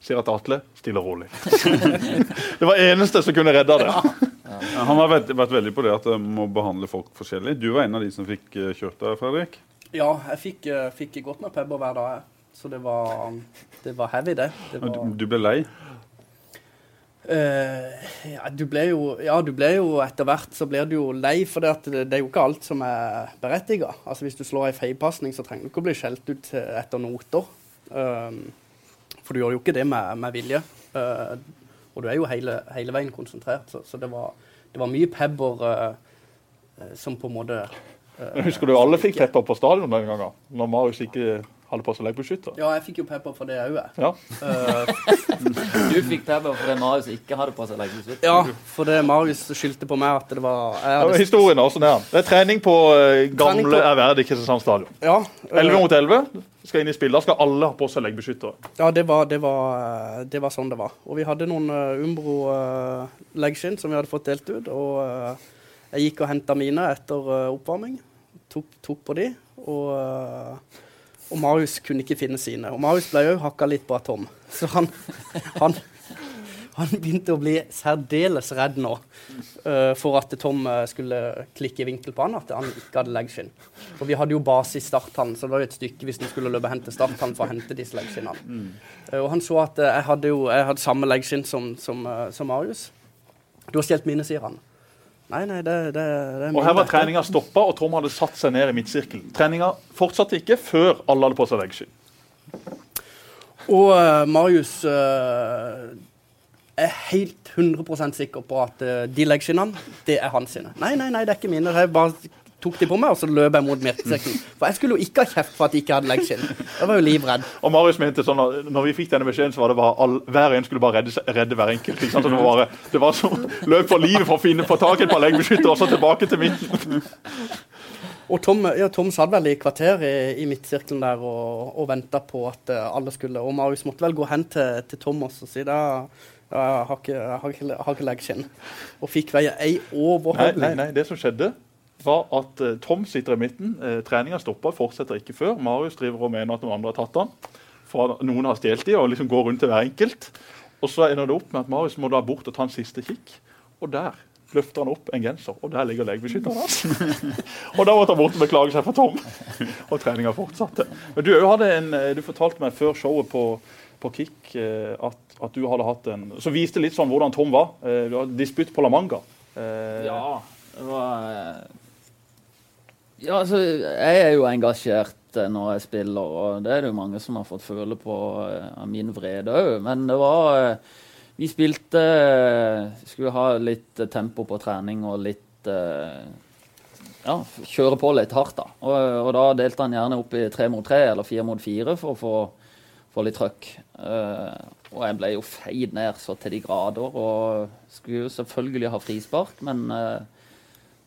ser 0.00 0.20
at 0.20 0.28
Atle 0.32 0.60
stiller 0.78 1.04
rolig. 1.04 1.28
det 2.58 2.66
var 2.66 2.80
eneste 2.80 3.22
som 3.22 3.36
kunne 3.36 3.52
redda 3.54 3.78
det. 3.82 3.90
Ja, 4.50 4.84
Han 4.88 4.96
har 4.96 5.10
vært, 5.12 5.32
vært 5.36 5.56
veldig 5.58 5.74
på 5.76 5.84
det 5.86 5.92
at 5.94 6.08
jeg 6.10 6.22
må 6.24 6.48
behandle 6.50 6.88
folk 6.90 7.12
forskjellig. 7.18 7.58
Du 7.60 7.70
var 7.76 7.84
en 7.84 8.00
av 8.00 8.04
de 8.04 8.10
som 8.14 8.26
fikk 8.28 8.56
eh, 8.56 8.72
kjørt 8.76 8.98
deg, 9.02 9.18
Fredrik. 9.20 9.60
Ja, 9.92 10.10
jeg 10.32 10.42
fikk, 10.42 10.70
eh, 10.70 10.88
fikk 10.96 11.20
godt 11.26 11.44
med 11.44 11.54
pebber 11.54 11.80
hver 11.80 11.96
dag. 11.98 12.26
Så 12.56 12.68
det 12.68 12.80
var, 12.82 13.30
det 13.84 13.94
var 13.96 14.10
heavy, 14.12 14.34
det. 14.36 14.50
det 14.72 14.80
var, 14.82 14.92
Du, 14.92 15.14
du 15.16 15.28
ble 15.30 15.38
lei. 15.40 15.56
Uh, 17.30 17.92
ja, 18.26 18.48
du 18.50 18.64
ble 18.66 18.86
jo, 18.88 19.00
ja, 19.22 19.36
du 19.44 19.52
ble 19.54 19.68
jo 19.76 20.00
etter 20.02 20.26
hvert 20.26 20.54
så 20.56 20.66
blir 20.66 20.86
du 20.88 20.96
jo 20.96 21.04
lei, 21.14 21.44
for 21.46 21.62
det, 21.62 21.70
at 21.76 21.84
det, 21.92 22.02
det 22.10 22.16
er 22.16 22.22
jo 22.24 22.30
ikke 22.30 22.42
alt 22.48 22.66
som 22.66 22.82
er 22.82 23.30
berettiga. 23.42 23.92
Altså, 24.02 24.26
hvis 24.26 24.38
du 24.40 24.42
slår 24.48 24.70
ei 24.70 24.76
feilpasning, 24.76 25.34
så 25.36 25.44
trenger 25.46 25.68
du 25.68 25.70
ikke 25.70 25.82
å 25.84 25.86
bli 25.86 25.94
skjelt 25.96 26.32
ut 26.32 26.50
eh, 26.56 26.72
etter 26.80 27.02
noter. 27.02 27.46
Um, 27.90 28.42
for 29.30 29.38
du 29.38 29.44
gjør 29.44 29.52
jo 29.54 29.60
ikke 29.62 29.76
det 29.76 29.84
med, 29.86 30.18
med 30.18 30.34
vilje. 30.34 30.58
Uh, 30.90 31.36
og 31.94 32.02
du 32.02 32.08
er 32.10 32.16
jo 32.18 32.26
hele, 32.26 32.56
hele 32.74 32.94
veien 32.94 33.10
konsentrert, 33.14 33.70
så, 33.70 33.84
så 33.86 33.98
det, 34.02 34.08
var, 34.10 34.32
det 34.74 34.78
var 34.82 34.90
mye 34.90 35.06
pepper 35.10 35.62
eh, 35.66 35.86
eh, 36.80 36.92
som 36.98 37.16
på 37.18 37.26
en 37.30 37.34
måte 37.34 37.56
eh, 37.66 38.42
Husker 38.46 38.70
du 38.70 38.76
alle 38.78 38.98
fikk 39.02 39.18
pepper 39.18 39.42
på 39.46 39.56
stadion 39.58 39.90
den 39.90 40.06
gangen? 40.06 40.30
Når 40.54 40.70
Marius 40.70 41.00
ikke 41.02 41.40
hadde 41.70 41.84
på 41.86 41.94
seg 41.98 42.06
leggbeskytter? 42.06 42.54
Ja, 42.58 42.70
jeg 42.76 42.84
fikk 42.86 43.00
jo 43.02 43.06
pepper 43.10 43.34
for 43.36 43.50
det 43.50 43.58
òg, 43.62 43.76
jeg. 43.78 43.90
Ja. 44.06 44.14
Du 45.90 45.98
fikk 46.06 46.24
pepper 46.26 46.54
fordi 46.54 46.76
Marius 46.80 47.10
ikke 47.12 47.36
hadde 47.38 47.54
på 47.56 47.66
seg 47.68 47.78
leggbeskytter? 47.82 48.24
ja, 48.26 48.54
for 48.74 48.88
det 48.88 49.00
Marius 49.06 49.42
skyldte 49.56 49.88
på 49.90 49.98
meg 50.00 50.22
at 50.22 50.30
det 50.34 50.42
var 50.44 50.78
jeg 50.78 50.86
Ja, 50.94 50.96
hadde, 51.02 51.10
men 51.12 51.22
Historien 51.24 51.58
er 51.58 51.68
også 51.68 51.82
nær. 51.82 52.06
Det 52.10 52.22
er 52.22 52.26
trening 52.30 52.62
på 52.64 52.74
eh, 52.94 53.26
Trening 53.26 53.36
gamle 53.42 53.76
på- 53.76 53.82
ærverdige 53.90 54.30
Kristiansand 54.30 54.64
stadion. 54.64 54.88
ja, 55.02 55.18
eh, 55.50 55.58
11 55.64 55.78
mot 55.82 55.92
11 55.98 56.22
skal 56.68 56.82
inn 56.82 56.90
i 56.92 56.96
spillet. 56.96 57.24
Skal 57.24 57.40
alle 57.40 57.70
ha 57.70 57.76
på 57.76 57.88
seg 57.88 58.04
leggbeskyttere. 58.04 58.72
Ja, 58.80 58.90
det 58.92 59.06
var, 59.08 59.24
det, 59.30 59.40
var, 59.40 59.78
eh, 59.78 60.20
det 60.28 60.42
var 60.44 60.52
sånn 60.54 60.72
det 60.72 60.78
var. 60.80 60.92
Og 61.06 61.16
vi 61.20 61.24
hadde 61.28 61.48
noen 61.48 61.70
uh, 61.72 62.04
Umbro-leggskinn 62.04 63.78
som 63.80 63.92
vi 63.92 63.96
hadde 63.96 64.10
fått 64.10 64.28
delt 64.28 64.50
ut. 64.50 64.68
Og 64.68 65.00
uh, 65.00 65.50
jeg 65.94 66.10
gikk 66.10 66.24
og 66.24 66.32
henta 66.34 66.58
mine 66.58 66.90
etter 66.92 67.30
uh, 67.32 67.54
oppvarming. 67.54 67.96
Tok, 68.50 68.68
tok 68.84 69.00
på 69.06 69.16
de. 69.18 69.30
Og, 69.68 69.90
eh, 69.94 70.80
og 71.30 71.38
Marius 71.40 71.78
kunne 71.84 72.04
ikke 72.04 72.18
finne 72.18 72.40
sine. 72.40 72.72
Og 72.72 72.80
Marius 72.82 73.10
ble 73.12 73.26
òg 73.32 73.42
hakka 73.44 73.68
litt 73.68 73.86
på 73.86 73.96
av 73.96 74.04
Tom. 74.06 74.26
Så 74.50 74.68
han, 74.72 74.88
han, 75.60 75.76
han 76.78 76.92
begynte 77.02 77.34
å 77.34 77.40
bli 77.40 77.56
særdeles 77.74 78.52
redd 78.56 78.78
nå 78.80 78.92
uh, 78.94 79.92
for 79.98 80.18
at 80.20 80.32
Tom 80.40 80.62
eh, 80.70 80.84
skulle 80.90 81.18
klikke 81.56 81.82
i 81.82 81.88
vinkel 81.88 82.14
på 82.14 82.24
han, 82.24 82.36
at 82.38 82.52
han 82.54 82.68
ikke 82.70 83.02
hadde 83.02 83.14
leggskinn. 83.14 83.50
For 83.98 84.06
vi 84.08 84.16
hadde 84.18 84.36
jo 84.36 84.42
base 84.44 84.78
i 84.78 84.84
starthallen, 84.84 85.34
så 85.36 85.48
det 85.48 85.54
var 85.54 85.64
jo 85.64 85.68
et 85.70 85.76
stykke 85.76 86.06
hvis 86.08 86.20
han 86.22 86.30
skulle 86.30 86.52
løpe 86.52 86.68
og 86.68 86.74
hente 86.74 86.94
starthallen 86.94 87.36
for 87.38 87.46
å 87.46 87.50
hente 87.50 87.76
disse 87.78 87.98
leggskinnene. 87.98 88.60
Eh, 89.10 89.18
og 89.18 89.30
han 89.34 89.42
så 89.44 89.60
at 89.64 89.80
uh, 89.82 89.90
jeg 89.90 90.06
hadde 90.08 90.32
jo 90.32 90.42
jeg 90.50 90.66
hadde 90.70 90.82
samme 90.84 91.10
leggskinn 91.10 91.46
som, 91.48 91.72
som, 91.80 92.04
som 92.34 92.50
Marius. 92.50 92.88
Du 93.70 93.80
har 93.80 93.86
stjålet 93.86 94.06
mine, 94.08 94.26
sier 94.26 94.42
han. 94.44 94.58
Nei, 95.30 95.44
nei, 95.46 95.60
det, 95.62 95.74
det, 95.94 96.02
det 96.02 96.46
er 96.48 96.56
Og 96.58 96.64
Her 96.66 96.74
var 96.74 96.88
treninga 96.90 97.22
stoppa, 97.26 97.62
og 97.70 97.76
Tom 97.78 97.92
hadde 97.98 98.10
satt 98.10 98.38
seg 98.38 98.54
ned 98.54 98.72
i 98.72 98.74
midtsirkelen. 98.74 99.28
Treninga 99.34 99.74
fortsatte 99.98 100.38
ikke 100.40 100.58
før 100.58 101.04
alle 101.10 101.28
hadde 101.28 101.38
på 101.38 101.46
seg 101.50 101.62
leggskinn. 101.62 101.96
Og 103.70 103.92
Marius 104.26 104.80
er 106.84 106.98
helt 107.10 107.50
100% 107.56 108.16
sikker 108.18 108.44
på 108.46 108.60
at 108.62 108.84
uh, 108.84 109.04
de 109.10 109.26
leggskinnene, 109.26 109.78
det 110.06 110.20
er 110.20 110.32
hans 110.34 110.56
sine. 110.56 110.74
Nei, 110.80 110.94
nei, 110.98 111.10
nei, 111.12 111.24
det 111.26 111.34
er 111.34 111.40
ikke 111.40 111.52
mine. 111.52 111.74
Jeg 111.76 111.92
bare 111.94 112.14
tok 112.60 112.76
de 112.80 112.88
på 112.90 112.98
meg, 113.00 113.14
og 113.14 113.18
så 113.20 113.28
løp 113.28 113.56
jeg 113.56 113.64
mot 113.64 113.84
midtsekken. 113.84 114.36
For 114.58 114.68
jeg 114.68 114.76
skulle 114.76 114.96
jo 114.96 115.06
ikke 115.06 115.24
ha 115.24 115.32
kjeft 115.32 115.54
for 115.56 115.66
at 115.66 115.74
de 115.74 115.80
ikke 115.80 115.96
hadde 115.96 116.10
leggskinn. 116.10 116.42
Jeg 116.80 116.88
var 116.90 116.98
jo 116.98 117.04
livredd. 117.06 117.46
Og 117.64 117.72
Marius 117.72 118.00
mente 118.02 118.24
sånn 118.26 118.42
at 118.42 118.68
når 118.68 118.88
vi 118.88 118.96
fikk 119.00 119.14
denne 119.14 119.28
beskjeden, 119.28 119.54
så 119.56 119.62
var 119.62 119.72
det 119.72 119.78
bare 119.80 119.94
all, 120.04 120.18
hver 120.28 120.56
en 120.56 120.68
skulle 120.68 120.82
bare 120.84 121.00
redde, 121.00 121.24
redde 121.38 121.58
hver 121.58 121.72
enkelt. 121.76 121.96
Ikke 121.96 122.12
sant? 122.12 122.28
Så 122.28 122.32
det 122.32 122.40
var, 122.40 122.60
bare, 122.60 122.84
det 122.92 123.02
var 123.02 123.16
som 123.16 123.48
løp 123.72 123.88
for 123.90 124.04
livet 124.04 124.26
for 124.28 124.36
å 124.36 124.42
finne, 124.42 124.68
få 124.68 124.76
tak 124.80 125.00
i 125.00 125.08
et 125.08 125.12
par 125.12 125.24
leggbeskyttere, 125.24 125.72
og 125.72 125.80
så 125.80 125.88
tilbake 125.90 126.28
til 126.28 126.42
midten. 126.44 127.00
Og 128.30 128.38
Tom, 128.44 128.62
ja, 128.78 128.86
Tom 128.94 129.08
satt 129.10 129.32
vel 129.32 129.48
i 129.50 129.56
kvarter 129.58 130.04
i, 130.06 130.14
i 130.42 130.44
midtsirkelen 130.46 131.00
der 131.02 131.22
og, 131.24 131.72
og 131.80 131.88
venta 131.90 132.20
på 132.22 132.44
at 132.46 132.70
eh, 132.70 132.84
alle 132.86 133.10
skulle 133.10 133.42
Og 133.42 133.56
Marius 133.58 133.82
måtte 133.88 134.04
vel 134.04 134.14
gå 134.14 134.28
hen 134.30 134.44
til, 134.52 134.84
til 134.86 135.00
Thomas 135.02 135.40
og 135.42 135.50
si 135.50 135.64
da 135.66 135.80
jeg 136.50 136.86
har 136.88 136.96
ikke, 136.96 137.14
jeg 137.14 137.40
har 137.42 137.54
ikke, 137.54 137.66
jeg 137.68 137.84
har 137.86 137.96
ikke 137.96 138.06
leggskinn. 138.08 138.46
Og 139.00 139.10
fikk 139.12 139.34
veie 139.36 139.52
ei 139.62 139.76
Nei, 139.78 139.82
overhøvling. 139.94 140.62
nei, 140.64 140.72
nei, 140.80 140.88
det 140.96 141.06
som 141.06 141.18
skjedde 141.20 141.52
var 142.04 142.24
at 142.32 142.62
uh, 142.64 142.76
Tom 142.82 143.04
sitter 143.06 143.36
i 143.36 143.42
midten. 143.42 143.74
Uh, 143.78 143.98
treninga 144.06 144.40
stoppa, 144.40 144.72
fortsetter 144.74 145.20
ikke 145.20 145.36
før. 145.36 145.58
Marius 145.60 145.98
driver 146.00 146.26
og 146.26 146.32
mener 146.32 146.56
at 146.56 146.64
noen 146.64 146.78
andre 146.78 146.90
har 146.94 146.98
tatt 147.02 147.20
han. 147.20 147.30
For 147.90 148.16
noen 148.24 148.48
har 148.48 148.58
stjålet 148.58 148.86
de, 148.88 148.96
og 148.98 149.10
liksom 149.12 149.28
går 149.30 149.46
rundt 149.46 149.62
til 149.62 149.70
hver 149.70 149.86
enkelt. 149.86 150.30
Og 150.80 150.88
så 150.90 151.10
ender 151.10 151.28
det 151.28 151.36
opp 151.36 151.52
med 151.52 151.60
at 151.66 151.70
Marius 151.70 151.98
må 152.00 152.08
da 152.10 152.22
bort 152.24 152.48
og 152.48 152.56
ta 152.56 152.64
en 152.66 152.72
siste 152.72 153.04
kikk. 153.04 153.34
Og 153.84 153.92
der 153.92 154.16
løfter 154.56 154.82
han 154.82 154.90
opp 154.90 155.10
en 155.14 155.22
genser, 155.22 155.54
og 155.62 155.70
der 155.70 155.86
ligger 155.86 156.08
legebeskytteren 156.08 156.56
hans. 156.58 156.80
og 157.78 157.84
da 157.86 157.94
måtte 157.94 158.14
han 158.14 158.18
bort 158.18 158.34
og 158.34 158.42
beklage 158.42 158.74
seg 158.74 158.86
for 158.86 158.96
Tom. 158.96 159.18
og 159.90 160.00
treninga 160.02 160.32
fortsatte. 160.34 160.88
Men 161.14 161.26
du, 161.26 161.30
hadde 161.44 161.68
en, 161.76 161.92
eh, 161.94 162.08
du 162.18 162.22
fortalte 162.26 162.62
meg 162.62 162.74
før 162.74 162.96
showet 162.98 163.30
på, 163.30 163.44
på 164.00 164.10
Kick 164.16 164.54
eh, 164.58 164.94
at, 164.98 165.18
at 165.44 165.52
du 165.56 165.62
hadde 165.68 165.86
hatt 165.86 166.06
en 166.12 166.24
Som 166.42 166.54
viste 166.56 166.80
litt 166.82 166.96
sånn 166.96 167.10
hvordan 167.12 167.32
Tom 167.34 167.52
var. 167.54 167.74
Eh, 167.84 168.06
Du 168.10 168.16
hadde 168.18 168.38
disputt 168.38 168.72
på 168.74 168.82
La 168.84 168.90
Manga. 168.92 169.20
Eh, 169.54 170.06
Ja, 170.08 170.40
det 170.76 170.86
var 170.88 171.28
Ja, 173.20 173.40
altså, 173.42 173.58
jeg 173.60 174.20
er 174.24 174.32
jo 174.36 174.46
engasjert 174.48 175.16
når 175.36 175.74
jeg 175.76 175.82
spiller, 175.84 176.32
og 176.42 176.62
det 176.64 176.72
er 176.74 176.80
det 176.82 176.88
jo 176.90 176.96
mange 176.96 177.20
som 177.22 177.36
har 177.38 177.44
fått 177.46 177.62
føle 177.62 177.94
på 178.00 178.14
av 178.50 178.88
min 178.90 179.12
vrede 179.14 179.52
òg. 179.54 179.76
Men 179.84 180.06
det 180.10 180.16
var 180.18 180.78
Vi 181.38 181.46
spilte 181.48 182.00
Skulle 183.06 183.30
ha 183.36 183.44
litt 183.62 184.00
tempo 184.10 184.42
på 184.48 184.58
trening 184.60 185.04
og 185.06 185.20
litt 185.22 185.68
Ja, 185.70 187.36
kjøre 187.68 187.98
på 188.00 188.10
litt 188.16 188.32
hardt, 188.32 188.56
da. 188.56 188.64
Og, 188.80 188.96
og 189.26 189.30
da 189.36 189.44
delte 189.60 189.84
han 189.84 189.92
gjerne 189.92 190.18
opp 190.22 190.34
i 190.40 190.46
tre 190.50 190.70
mot 190.72 190.84
tre 190.86 191.02
eller 191.12 191.26
fire 191.28 191.44
mot 191.44 191.60
fire 191.60 191.94
for 192.00 192.14
å 192.14 192.18
få, 192.18 192.32
få 193.14 193.24
litt 193.26 193.38
trøkk. 193.38 193.68
Eh, 194.00 194.66
og 194.90 195.06
jeg 195.06 195.16
ble 195.18 195.32
jo 195.36 195.46
feid 195.46 195.94
ned 195.96 196.18
så 196.18 196.36
til 196.38 196.56
de 196.56 196.60
grader, 196.64 197.14
og 197.14 197.70
skulle 197.90 198.26
jo 198.26 198.32
selvfølgelig 198.32 198.92
ha 198.92 199.00
frispark, 199.02 199.62
men 199.66 199.86
eh, 199.94 200.20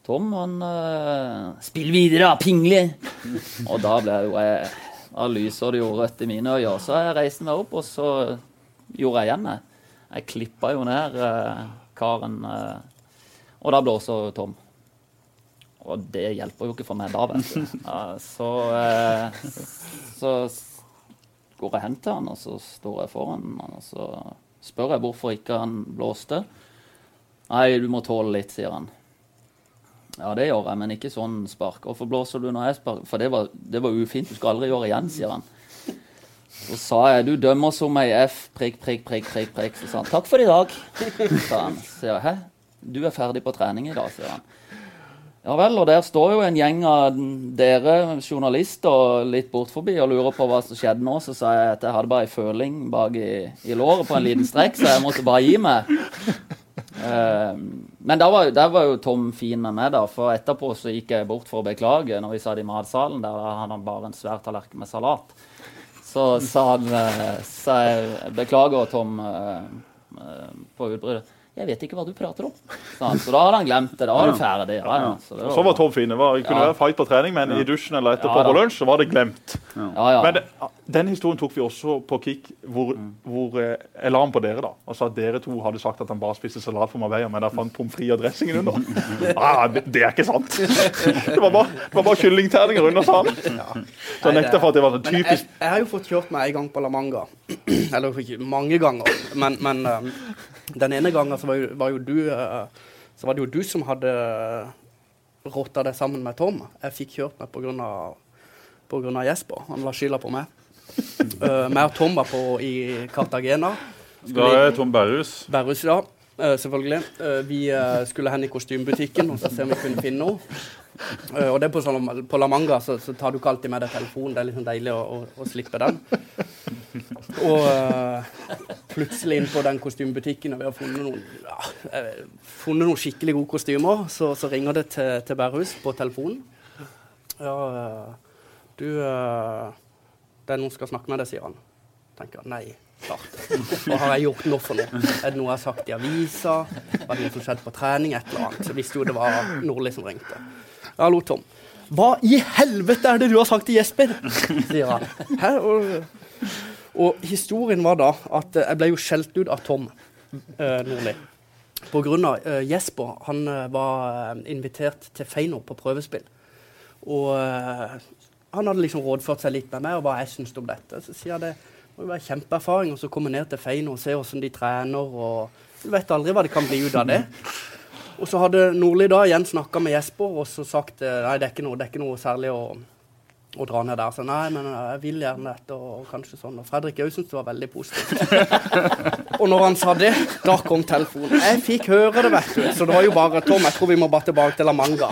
Tom, 0.04 0.34
han 0.36 0.58
uh, 0.60 1.60
Spill 1.64 1.94
videre, 1.96 2.28
da, 2.28 2.36
pingle! 2.36 2.82
og 3.72 3.78
da 3.80 3.94
ble 4.04 4.18
jo 4.26 4.34
jeg 4.36 4.66
Da 5.14 5.28
lyser 5.32 5.72
det 5.72 5.80
jo 5.80 5.94
rødt 5.96 6.24
i 6.26 6.28
mine 6.28 6.58
øyne. 6.58 6.74
Så 6.84 6.98
jeg 6.98 7.14
reiste 7.16 7.48
meg 7.48 7.62
opp, 7.62 7.72
og 7.80 7.86
så 7.88 8.08
gjorde 8.92 9.22
jeg 9.22 9.30
igjen 9.30 9.48
det. 9.48 9.56
Jeg 10.10 10.28
klippa 10.34 10.74
jo 10.74 10.84
ned 10.90 11.16
uh, 11.16 11.62
karen, 11.96 12.36
uh, 12.44 13.16
og 13.64 13.76
da 13.78 13.82
blåser 13.86 14.36
Tom. 14.36 14.58
Og 15.88 16.04
det 16.12 16.34
hjelper 16.36 16.68
jo 16.68 16.76
ikke 16.76 16.88
for 16.90 17.00
meg 17.00 17.16
da, 17.16 17.24
vet 17.32 17.56
du. 17.56 17.64
Så, 18.34 18.50
så 20.20 20.36
går 21.64 21.78
jeg 21.78 21.86
hen 21.88 21.96
til 22.04 22.18
han, 22.20 22.28
og 22.32 22.40
så 22.40 22.58
står 22.62 23.04
jeg 23.04 23.14
foran 23.14 23.48
han, 23.62 23.78
og 23.80 23.86
så 23.86 24.10
spør 24.64 24.96
jeg 24.96 25.04
hvorfor 25.04 25.34
ikke 25.36 25.62
han 25.64 25.80
blåste. 25.98 26.44
Nei, 27.50 27.66
du 27.82 27.90
må 27.92 28.04
tåle 28.06 28.32
litt, 28.38 28.54
sier 28.54 28.72
han. 28.74 28.88
Ja, 30.20 30.32
det 30.38 30.46
gjør 30.46 30.70
jeg, 30.70 30.78
men 30.78 30.94
ikke 30.94 31.10
sånn 31.10 31.42
spark. 31.50 31.88
Hvorfor 31.88 32.08
blåser 32.10 32.42
du 32.44 32.52
når 32.54 32.70
jeg 32.70 32.80
sparker? 32.80 33.10
For 33.10 33.22
det 33.22 33.32
var, 33.34 33.50
det 33.54 33.82
var 33.84 33.98
ufint, 33.98 34.30
du 34.30 34.38
skal 34.38 34.54
aldri 34.54 34.70
gjøre 34.70 34.90
igjen, 34.92 35.10
sier 35.12 35.34
han. 35.34 35.46
Så 36.54 36.78
sa 36.80 37.00
jeg, 37.16 37.26
du 37.28 37.34
dømmer 37.42 37.74
som 37.76 37.98
ei 38.00 38.12
F, 38.24 38.46
prikk, 38.56 38.78
prikk, 38.84 39.02
prikk, 39.08 39.30
prikk, 39.34 39.54
prikk. 39.56 39.80
Så 39.80 39.90
sa 39.90 40.04
han, 40.04 40.12
takk 40.12 40.30
for 40.30 40.44
i 40.44 40.48
dag, 40.48 40.72
sa 41.50 41.64
han. 41.66 41.80
Så 41.82 42.12
jeg, 42.12 42.20
hæ? 42.24 42.36
Du 42.84 43.02
er 43.04 43.16
ferdig 43.16 43.42
på 43.44 43.56
trening 43.56 43.90
i 43.90 43.96
dag, 43.96 44.12
sier 44.14 44.36
han. 44.36 44.46
Ja 45.44 45.58
vel, 45.60 45.74
og 45.76 45.90
der 45.90 46.00
står 46.00 46.38
jo 46.38 46.44
en 46.46 46.56
gjeng 46.56 46.86
av 46.88 47.18
dere 47.60 48.16
journalister 48.24 49.26
litt 49.28 49.50
bort 49.52 49.74
forbi 49.74 49.98
og 50.00 50.08
lurer 50.14 50.32
på 50.32 50.46
hva 50.48 50.62
som 50.64 50.78
skjedde 50.80 51.04
nå. 51.04 51.18
Så 51.20 51.36
sa 51.36 51.52
jeg 51.58 51.74
at 51.74 51.84
jeg 51.84 51.92
hadde 51.92 52.12
bare 52.14 52.24
ei 52.24 52.32
føling 52.32 52.78
bak 52.94 53.18
i, 53.20 53.34
i 53.68 53.76
låret 53.76 54.08
på 54.08 54.16
en 54.16 54.24
liten 54.24 54.48
strekk, 54.48 54.80
så 54.80 54.94
jeg 54.94 55.04
måtte 55.04 55.26
bare 55.28 55.44
gi 55.44 55.58
meg. 55.60 55.92
Uh, 56.94 57.60
men 58.00 58.22
der 58.22 58.32
var, 58.32 58.54
der 58.56 58.72
var 58.72 58.88
jo 58.88 58.96
Tom 59.04 59.28
fin 59.36 59.60
med 59.60 59.76
meg, 59.76 59.92
da, 59.92 60.06
for 60.08 60.32
etterpå 60.32 60.72
så 60.80 60.94
gikk 60.96 61.12
jeg 61.12 61.28
bort 61.28 61.52
for 61.52 61.60
å 61.60 61.68
beklage 61.68 62.24
når 62.24 62.38
vi 62.38 62.42
satt 62.46 62.64
i 62.64 62.66
matsalen. 62.68 63.20
Der 63.26 63.36
hadde 63.36 63.68
han 63.76 63.84
bare 63.84 64.14
en 64.14 64.16
svær 64.16 64.40
tallerken 64.46 64.80
med 64.80 64.88
salat. 64.88 65.36
Så 66.08 66.38
sa 66.46 66.70
han 66.72 66.88
uh, 66.88 67.44
sa 67.44 67.82
jeg, 67.90 68.34
Beklager, 68.40 68.88
Tom, 68.96 69.20
uh, 69.20 70.24
på 70.80 70.94
utbruddet. 70.96 71.40
Jeg 71.54 71.68
vet 71.70 71.84
ikke 71.86 71.94
hva 72.00 72.04
du 72.08 72.16
prater 72.18 72.48
om. 72.48 72.54
Så 73.22 73.30
da 73.30 73.42
hadde 73.46 73.58
han 73.60 73.68
glemt 73.68 73.92
det. 73.94 74.08
Da 74.10 74.14
var 74.18 74.32
det 74.32 74.38
ferdig. 74.40 74.78
Ja, 74.80 74.96
ja. 75.04 75.10
Så 75.22 75.36
det 75.38 75.44
var, 75.46 75.52
så 75.54 75.64
var 75.68 75.76
Tom 75.78 75.92
fin. 75.94 76.10
Det 76.10 76.16
var, 76.18 76.40
kunne 76.42 76.64
Ja. 76.64 76.70
være 76.72 76.78
fight 76.80 76.98
på 76.98 77.06
trening, 77.06 77.34
men 77.36 77.52
i 77.60 77.64
dusjen 77.68 77.98
eller 78.00 78.18
etterpå 78.18 78.40
Ja, 78.42 78.46
på 78.48 78.56
lunsj 78.58 78.80
så 78.82 78.86
var 78.90 78.98
det 78.98 79.06
glemt. 79.12 79.54
ja, 79.78 80.08
ja. 80.16 80.24
Men 80.26 80.34
det, 80.34 80.44
den 80.98 81.08
historien 81.14 81.38
tok 81.38 81.54
vi 81.56 81.62
også 81.62 82.00
på 82.10 82.18
Kick, 82.24 82.50
hvor, 82.66 82.96
hvor 83.24 83.60
eh, 83.62 83.78
jeg 84.02 84.12
la 84.16 84.24
den 84.26 84.34
på 84.34 84.42
dere. 84.42 84.62
da, 84.66 84.72
og 84.88 84.98
sa 84.98 85.06
at 85.12 85.16
dere 85.16 85.40
to 85.40 85.60
hadde 85.62 85.80
sagt 85.80 86.02
at 86.02 86.10
han 86.10 86.20
bare 86.20 86.36
spiste 86.36 86.60
salat 86.64 86.90
for 86.90 86.98
Marbella, 87.04 87.30
men 87.30 87.46
der 87.46 87.54
fant 87.54 87.72
pommes 87.74 87.94
frites 87.94 88.18
og 88.18 88.24
dressingen 88.26 88.58
under. 88.64 88.82
ah, 89.38 89.68
det, 89.70 89.86
det 89.94 90.04
er 90.08 90.10
ikke 90.16 90.26
sant! 90.26 90.58
Det 90.58 91.38
var 91.38 91.54
bare, 91.54 91.70
det 91.70 91.94
var 92.00 92.04
bare 92.10 92.18
kyllingterninger 92.24 92.90
under, 92.90 93.06
sa 93.06 93.22
han. 93.22 93.86
Så 94.24 94.32
jeg 94.32 94.40
nekter 94.42 94.58
for 94.58 94.74
at 94.74 94.80
det 94.80 94.84
var 94.88 94.98
så 94.98 95.04
typisk. 95.06 95.46
jeg, 95.46 95.62
jeg 95.62 95.70
har 95.76 95.86
jo 95.86 95.92
fått 95.94 96.10
kjørt 96.10 96.34
meg 96.34 96.50
en 96.50 96.58
gang 96.58 96.68
på 96.74 96.82
La 96.82 96.90
Manga. 96.90 97.28
Eller 97.94 98.20
ikke 98.26 98.42
mange 98.42 98.82
ganger, 98.82 99.14
men, 99.38 99.58
men 99.62 99.86
um, 99.86 100.12
den 100.72 100.96
ene 100.96 101.12
gangen 101.12 101.38
så 101.40 101.50
var 101.50 101.60
jo, 101.60 101.70
var 101.80 101.92
jo 101.92 102.00
du 102.00 102.16
uh, 102.32 102.66
Så 103.20 103.28
var 103.28 103.36
det 103.36 103.44
jo 103.44 103.52
du 103.52 103.62
som 103.68 103.84
hadde 103.88 104.12
rotta 105.44 105.84
deg 105.84 105.96
sammen 105.96 106.24
med 106.24 106.38
Tom. 106.40 106.62
Jeg 106.82 106.96
fikk 106.96 107.18
kjørt 107.18 107.42
meg 107.42 107.52
pga. 107.52 107.90
På 108.90 109.00
grunn 109.02 109.18
av 109.18 109.26
Jesper. 109.26 109.64
Han 109.70 109.84
la 109.84 109.94
skylda 109.96 110.20
på 110.22 110.32
meg. 110.34 110.48
Uh, 111.42 111.68
meg 111.74 111.84
og 111.88 111.94
Tom 111.98 112.16
var 112.16 112.30
på 112.30 112.42
i 112.64 112.74
Cartagena. 113.14 113.74
Da 114.24 114.50
er 114.56 114.76
Tom 114.76 114.92
Berrus. 114.94 115.44
Berrus, 115.52 115.84
ja. 115.84 116.00
Uh, 116.38 116.56
selvfølgelig. 116.60 117.02
Uh, 117.20 117.42
vi 117.50 117.66
uh, 117.74 118.02
skulle 118.10 118.32
hen 118.34 118.48
i 118.48 118.52
kostymebutikken 118.52 119.30
og 119.34 119.42
så 119.42 119.52
se 119.54 119.66
om 119.66 119.74
vi 119.74 119.80
kunne 119.82 120.02
finne 120.04 120.24
noe. 120.24 120.62
Eh, 121.34 121.50
og 121.50 121.60
det 121.60 121.68
er 121.68 121.74
på, 121.74 121.82
sånn, 121.84 122.26
på 122.30 122.40
La 122.40 122.48
Manga 122.52 122.80
så, 122.84 123.00
så 123.02 123.16
tar 123.18 123.34
du 123.34 123.40
ikke 123.40 123.54
alltid 123.54 123.74
med 123.74 123.84
deg 123.86 123.94
telefonen. 123.96 124.36
Det 124.36 124.44
er 124.44 124.58
sånn 124.58 124.68
deilig 124.68 124.94
å, 124.94 125.02
å, 125.02 125.20
å 125.42 125.50
slippe 125.50 125.82
den. 125.82 126.00
Og 127.44 127.66
uh, 127.66 128.22
plutselig 128.94 129.40
inn 129.42 129.50
på 129.50 129.64
den 129.66 129.80
kostymebutikken, 129.82 130.54
og 130.54 130.62
vi 130.62 130.68
har 130.68 130.76
funnet 130.78 131.02
noen, 131.02 131.24
ja, 131.42 131.58
eh, 131.90 132.22
funnet 132.62 132.86
noen 132.86 133.00
skikkelig 133.00 133.36
gode 133.40 133.52
kostymer, 133.56 134.06
så, 134.14 134.34
så 134.38 134.50
ringer 134.52 134.78
det 134.78 134.86
til, 134.94 135.18
til 135.26 135.40
Bærhus 135.40 135.74
på 135.84 135.96
telefonen. 135.98 136.44
Ja, 137.40 137.56
uh, 137.56 138.38
du 138.78 138.88
uh, 139.02 139.74
Det 140.46 140.54
er 140.54 140.62
noen 140.62 140.70
som 140.70 140.78
skal 140.84 140.94
snakke 140.94 141.12
med 141.12 141.24
deg, 141.24 141.32
sier 141.32 141.46
han. 141.48 141.58
Tenker 142.20 142.44
han, 142.44 142.52
nei, 142.54 142.76
klart. 143.04 143.26
Hva 143.88 143.98
har 144.04 144.14
jeg 144.16 144.28
gjort 144.28 144.46
nå 144.52 144.60
for 144.62 144.78
noe? 144.78 145.02
Er 145.24 145.34
det 145.34 145.40
noe 145.40 145.50
jeg 145.50 145.56
har 145.56 145.64
sagt 145.64 145.90
i 145.90 145.96
avisa? 145.98 146.60
Var 146.94 147.16
det 147.16 147.26
noe 147.26 147.34
som 147.34 147.48
skjedde 147.48 147.66
på 147.66 147.74
trening? 147.76 148.14
Et 148.14 148.30
eller 148.30 148.52
annet. 148.52 148.68
Så 148.68 148.78
visste 148.78 149.00
jo 149.00 149.08
det 149.08 149.18
var 149.18 149.56
Nordli 149.66 149.92
som 149.96 150.06
ringte. 150.08 150.38
Hallo, 150.94 151.22
Tom. 151.26 151.42
Hva 151.94 152.16
i 152.22 152.38
helvete 152.58 153.10
er 153.10 153.22
det 153.22 153.32
du 153.32 153.38
har 153.40 153.48
sagt 153.50 153.66
til 153.66 153.80
Jesper? 153.80 154.12
sier 154.70 154.90
han. 154.92 155.06
Hæ? 155.42 155.52
Og, 155.58 156.52
og 156.94 157.24
historien 157.26 157.82
var 157.86 157.98
da 157.98 158.12
at 158.40 158.58
eh, 158.60 158.68
jeg 158.68 158.80
ble 158.82 158.90
jo 158.92 159.00
skjelt 159.02 159.40
ut 159.40 159.50
av 159.50 159.64
Tom 159.66 159.88
eh, 159.90 160.82
Nordli. 160.86 161.16
På 161.90 162.04
grunn 162.06 162.28
av 162.30 162.46
eh, 162.46 162.62
Jesper. 162.70 163.16
Han 163.26 163.42
eh, 163.50 163.66
var 163.74 164.06
eh, 164.36 164.44
invitert 164.54 165.10
til 165.18 165.30
Feino 165.30 165.64
på 165.66 165.78
prøvespill. 165.82 166.26
Og 167.10 167.34
eh, 167.40 167.98
han 168.54 168.70
hadde 168.70 168.86
liksom 168.86 169.02
rådført 169.02 169.42
seg 169.42 169.58
litt 169.58 169.74
med 169.74 169.88
meg 169.88 169.98
og 169.98 170.06
hva 170.06 170.20
jeg 170.22 170.30
syntes 170.36 170.58
om 170.62 170.70
dette. 170.70 171.02
Så 171.02 171.18
sier 171.18 171.34
jeg 171.36 171.46
det 171.48 171.54
må 171.98 172.06
jo 172.06 172.14
være 172.14 172.26
kjempeerfaring 172.30 172.94
å 172.94 173.14
komme 173.14 173.34
ned 173.34 173.50
til 173.50 173.62
Feino 173.62 173.98
og 173.98 174.02
se 174.02 174.14
hvordan 174.14 174.46
de 174.46 174.54
trener. 174.54 175.18
og 175.26 175.82
Du 175.82 175.90
vet 175.94 176.14
aldri 176.14 176.38
hva 176.38 176.46
det 176.46 176.54
kan 176.54 176.70
bli 176.70 176.86
ut 176.86 177.02
av 177.02 177.10
det. 177.10 177.24
Og 178.20 178.30
så 178.30 178.42
hadde 178.44 178.72
Nordli 178.78 179.08
da 179.12 179.24
igjen 179.28 179.46
snakka 179.48 179.82
med 179.84 179.96
Jesper 179.96 180.42
og 180.42 180.48
så 180.50 180.66
sagt 180.68 181.02
eh, 181.02 181.22
nei, 181.26 181.38
det 181.42 181.48
er 181.48 181.56
ikke 181.56 181.66
noe, 181.66 181.80
det 181.80 181.88
er 181.88 181.94
ikke 181.94 182.04
noe 182.04 182.20
særlig 182.22 182.52
å, 182.54 182.76
å 183.54 183.66
dra 183.70 183.84
ned 183.86 184.00
der. 184.00 184.12
Så 184.16 184.26
nei, 184.26 184.48
men 184.54 184.66
eh, 184.70 184.86
jeg 184.94 185.02
vil 185.04 185.24
gjerne 185.24 185.54
dette, 185.54 185.76
og 185.78 186.08
kanskje 186.10 186.40
sånn. 186.40 186.60
Og 186.62 186.68
Fredrik 186.68 187.02
òg 187.04 187.12
syntes 187.14 187.32
det 187.32 187.38
var 187.38 187.48
veldig 187.50 187.70
positivt. 187.74 188.24
og 189.42 189.46
når 189.52 189.66
han 189.68 189.78
sa 189.80 189.96
det, 189.98 190.12
da 190.46 190.56
kom 190.66 190.86
telefonen. 190.88 191.36
Jeg 191.44 191.62
fikk 191.68 191.90
høre 191.94 192.26
det, 192.26 192.32
vet 192.34 192.52
du. 192.56 192.64
Så 192.78 192.88
det 192.90 192.98
var 192.98 193.06
jo 193.06 193.14
bare 193.16 193.44
Tom, 193.46 193.66
jeg 193.68 193.78
tror 193.78 193.92
vi 193.92 194.00
må 194.02 194.10
bare 194.14 194.28
tilbake 194.30 194.58
til 194.60 194.70
La 194.70 194.76
Manga. 194.78 195.12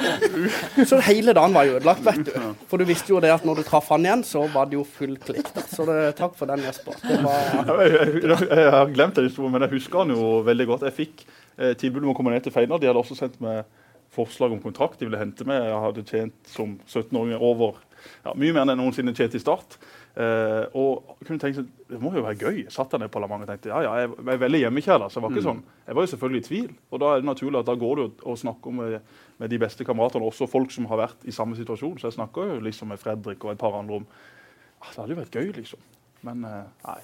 Så 0.88 1.02
hele 1.06 1.36
dagen 1.38 1.58
var 1.58 1.68
jo 1.70 1.78
ødelagt, 1.78 2.06
vet 2.08 2.32
du. 2.32 2.32
For 2.72 2.82
du 2.82 2.88
visste 2.90 3.14
jo 3.14 3.22
det 3.24 3.34
at 3.34 3.46
når 3.48 3.62
du 3.62 3.68
traff 3.68 3.92
han 3.94 4.08
igjen, 4.08 4.26
så 4.28 4.48
var 4.54 4.72
det 4.72 4.80
jo 4.80 4.88
full 4.98 5.18
klikk. 5.22 5.52
Så 5.72 5.86
det, 5.90 6.00
takk 6.20 6.34
for 6.40 6.50
den, 6.50 6.66
Jesper. 6.66 6.98
Det 7.06 7.20
var 7.26 7.86
jeg, 7.86 8.24
jeg, 8.24 8.50
jeg 8.50 8.74
har 8.78 8.96
glemt 8.96 9.20
den 9.20 9.30
historien, 9.30 9.54
men 9.54 9.68
jeg 9.68 9.76
husker 9.78 10.04
han 10.04 10.16
jo 10.16 10.34
veldig 10.48 10.68
godt. 10.74 10.90
Jeg 10.90 10.98
fikk 10.98 11.24
eh, 11.28 11.76
tilbud 11.78 12.06
om 12.06 12.16
å 12.16 12.18
komme 12.18 12.34
ned 12.34 12.46
til 12.46 12.56
Feinar. 12.56 12.82
De 12.82 12.90
hadde 12.90 13.06
også 13.06 13.20
sendt 13.20 13.38
meg 13.44 13.64
forslag 14.12 14.52
om 14.52 14.60
kontrakt. 14.64 15.00
De 15.00 15.08
ville 15.08 15.20
hente 15.20 15.46
meg. 15.48 15.64
Jeg 15.70 15.84
hadde 15.86 16.06
tjent 16.08 16.52
som 16.52 16.76
17-åring 16.90 17.38
over 17.40 17.80
ja, 18.26 18.34
mye 18.34 18.54
mer 18.54 18.64
enn 18.64 18.74
jeg 18.74 18.80
noensinne 18.82 19.14
tjent 19.18 19.38
i 19.38 19.42
start. 19.42 19.78
Uh, 20.12 20.66
og 20.76 21.14
kunne 21.24 21.40
tenke 21.40 21.62
seg, 21.62 21.68
Det 21.88 22.00
må 22.02 22.12
jo 22.16 22.24
være 22.26 22.50
gøy. 22.50 22.66
Satt 22.74 22.92
på 22.92 23.22
La 23.24 23.30
Manga 23.32 23.46
og 23.46 23.52
tenkte 23.54 23.72
ja, 23.72 23.80
ja, 23.86 23.94
jeg, 24.02 24.10
jeg 24.18 24.34
er 24.34 24.42
veldig 24.42 24.62
hjemmekjær. 24.66 25.06
Så 25.08 25.20
det 25.20 25.24
var 25.26 25.36
ikke 25.36 25.46
sånn. 25.48 25.64
Jeg 25.88 25.98
var 25.98 26.08
jo 26.08 26.12
selvfølgelig 26.14 26.42
i 26.42 26.48
tvil. 26.50 26.74
Og 26.92 27.04
da 27.04 27.14
er 27.14 27.22
det 27.22 27.30
naturlig 27.30 27.62
at 27.62 27.70
da 27.70 27.78
går 27.80 28.02
du 28.02 28.04
og, 28.08 28.36
snakker 28.42 28.76
med, 28.76 29.00
med 29.40 29.54
de 29.54 29.62
beste 29.62 29.88
kameratene, 29.88 30.28
også 30.28 30.50
folk 30.52 30.74
som 30.76 30.90
har 30.92 31.06
vært 31.06 31.24
i 31.24 31.36
samme 31.36 31.56
situasjon. 31.60 31.98
Så 32.02 32.10
jeg 32.10 32.20
snakker 32.20 32.56
jo 32.56 32.60
liksom 32.68 32.92
med 32.92 33.02
Fredrik 33.02 33.48
og 33.48 33.56
et 33.56 33.62
par 33.62 33.80
andre 33.80 34.02
om 34.02 34.06
ah, 34.10 34.92
Det 34.92 35.00
hadde 35.00 35.16
jo 35.16 35.22
vært 35.24 35.40
gøy, 35.40 35.50
liksom. 35.62 35.88
Men 36.26 36.44
uh, 36.46 36.66
nei. 36.86 37.00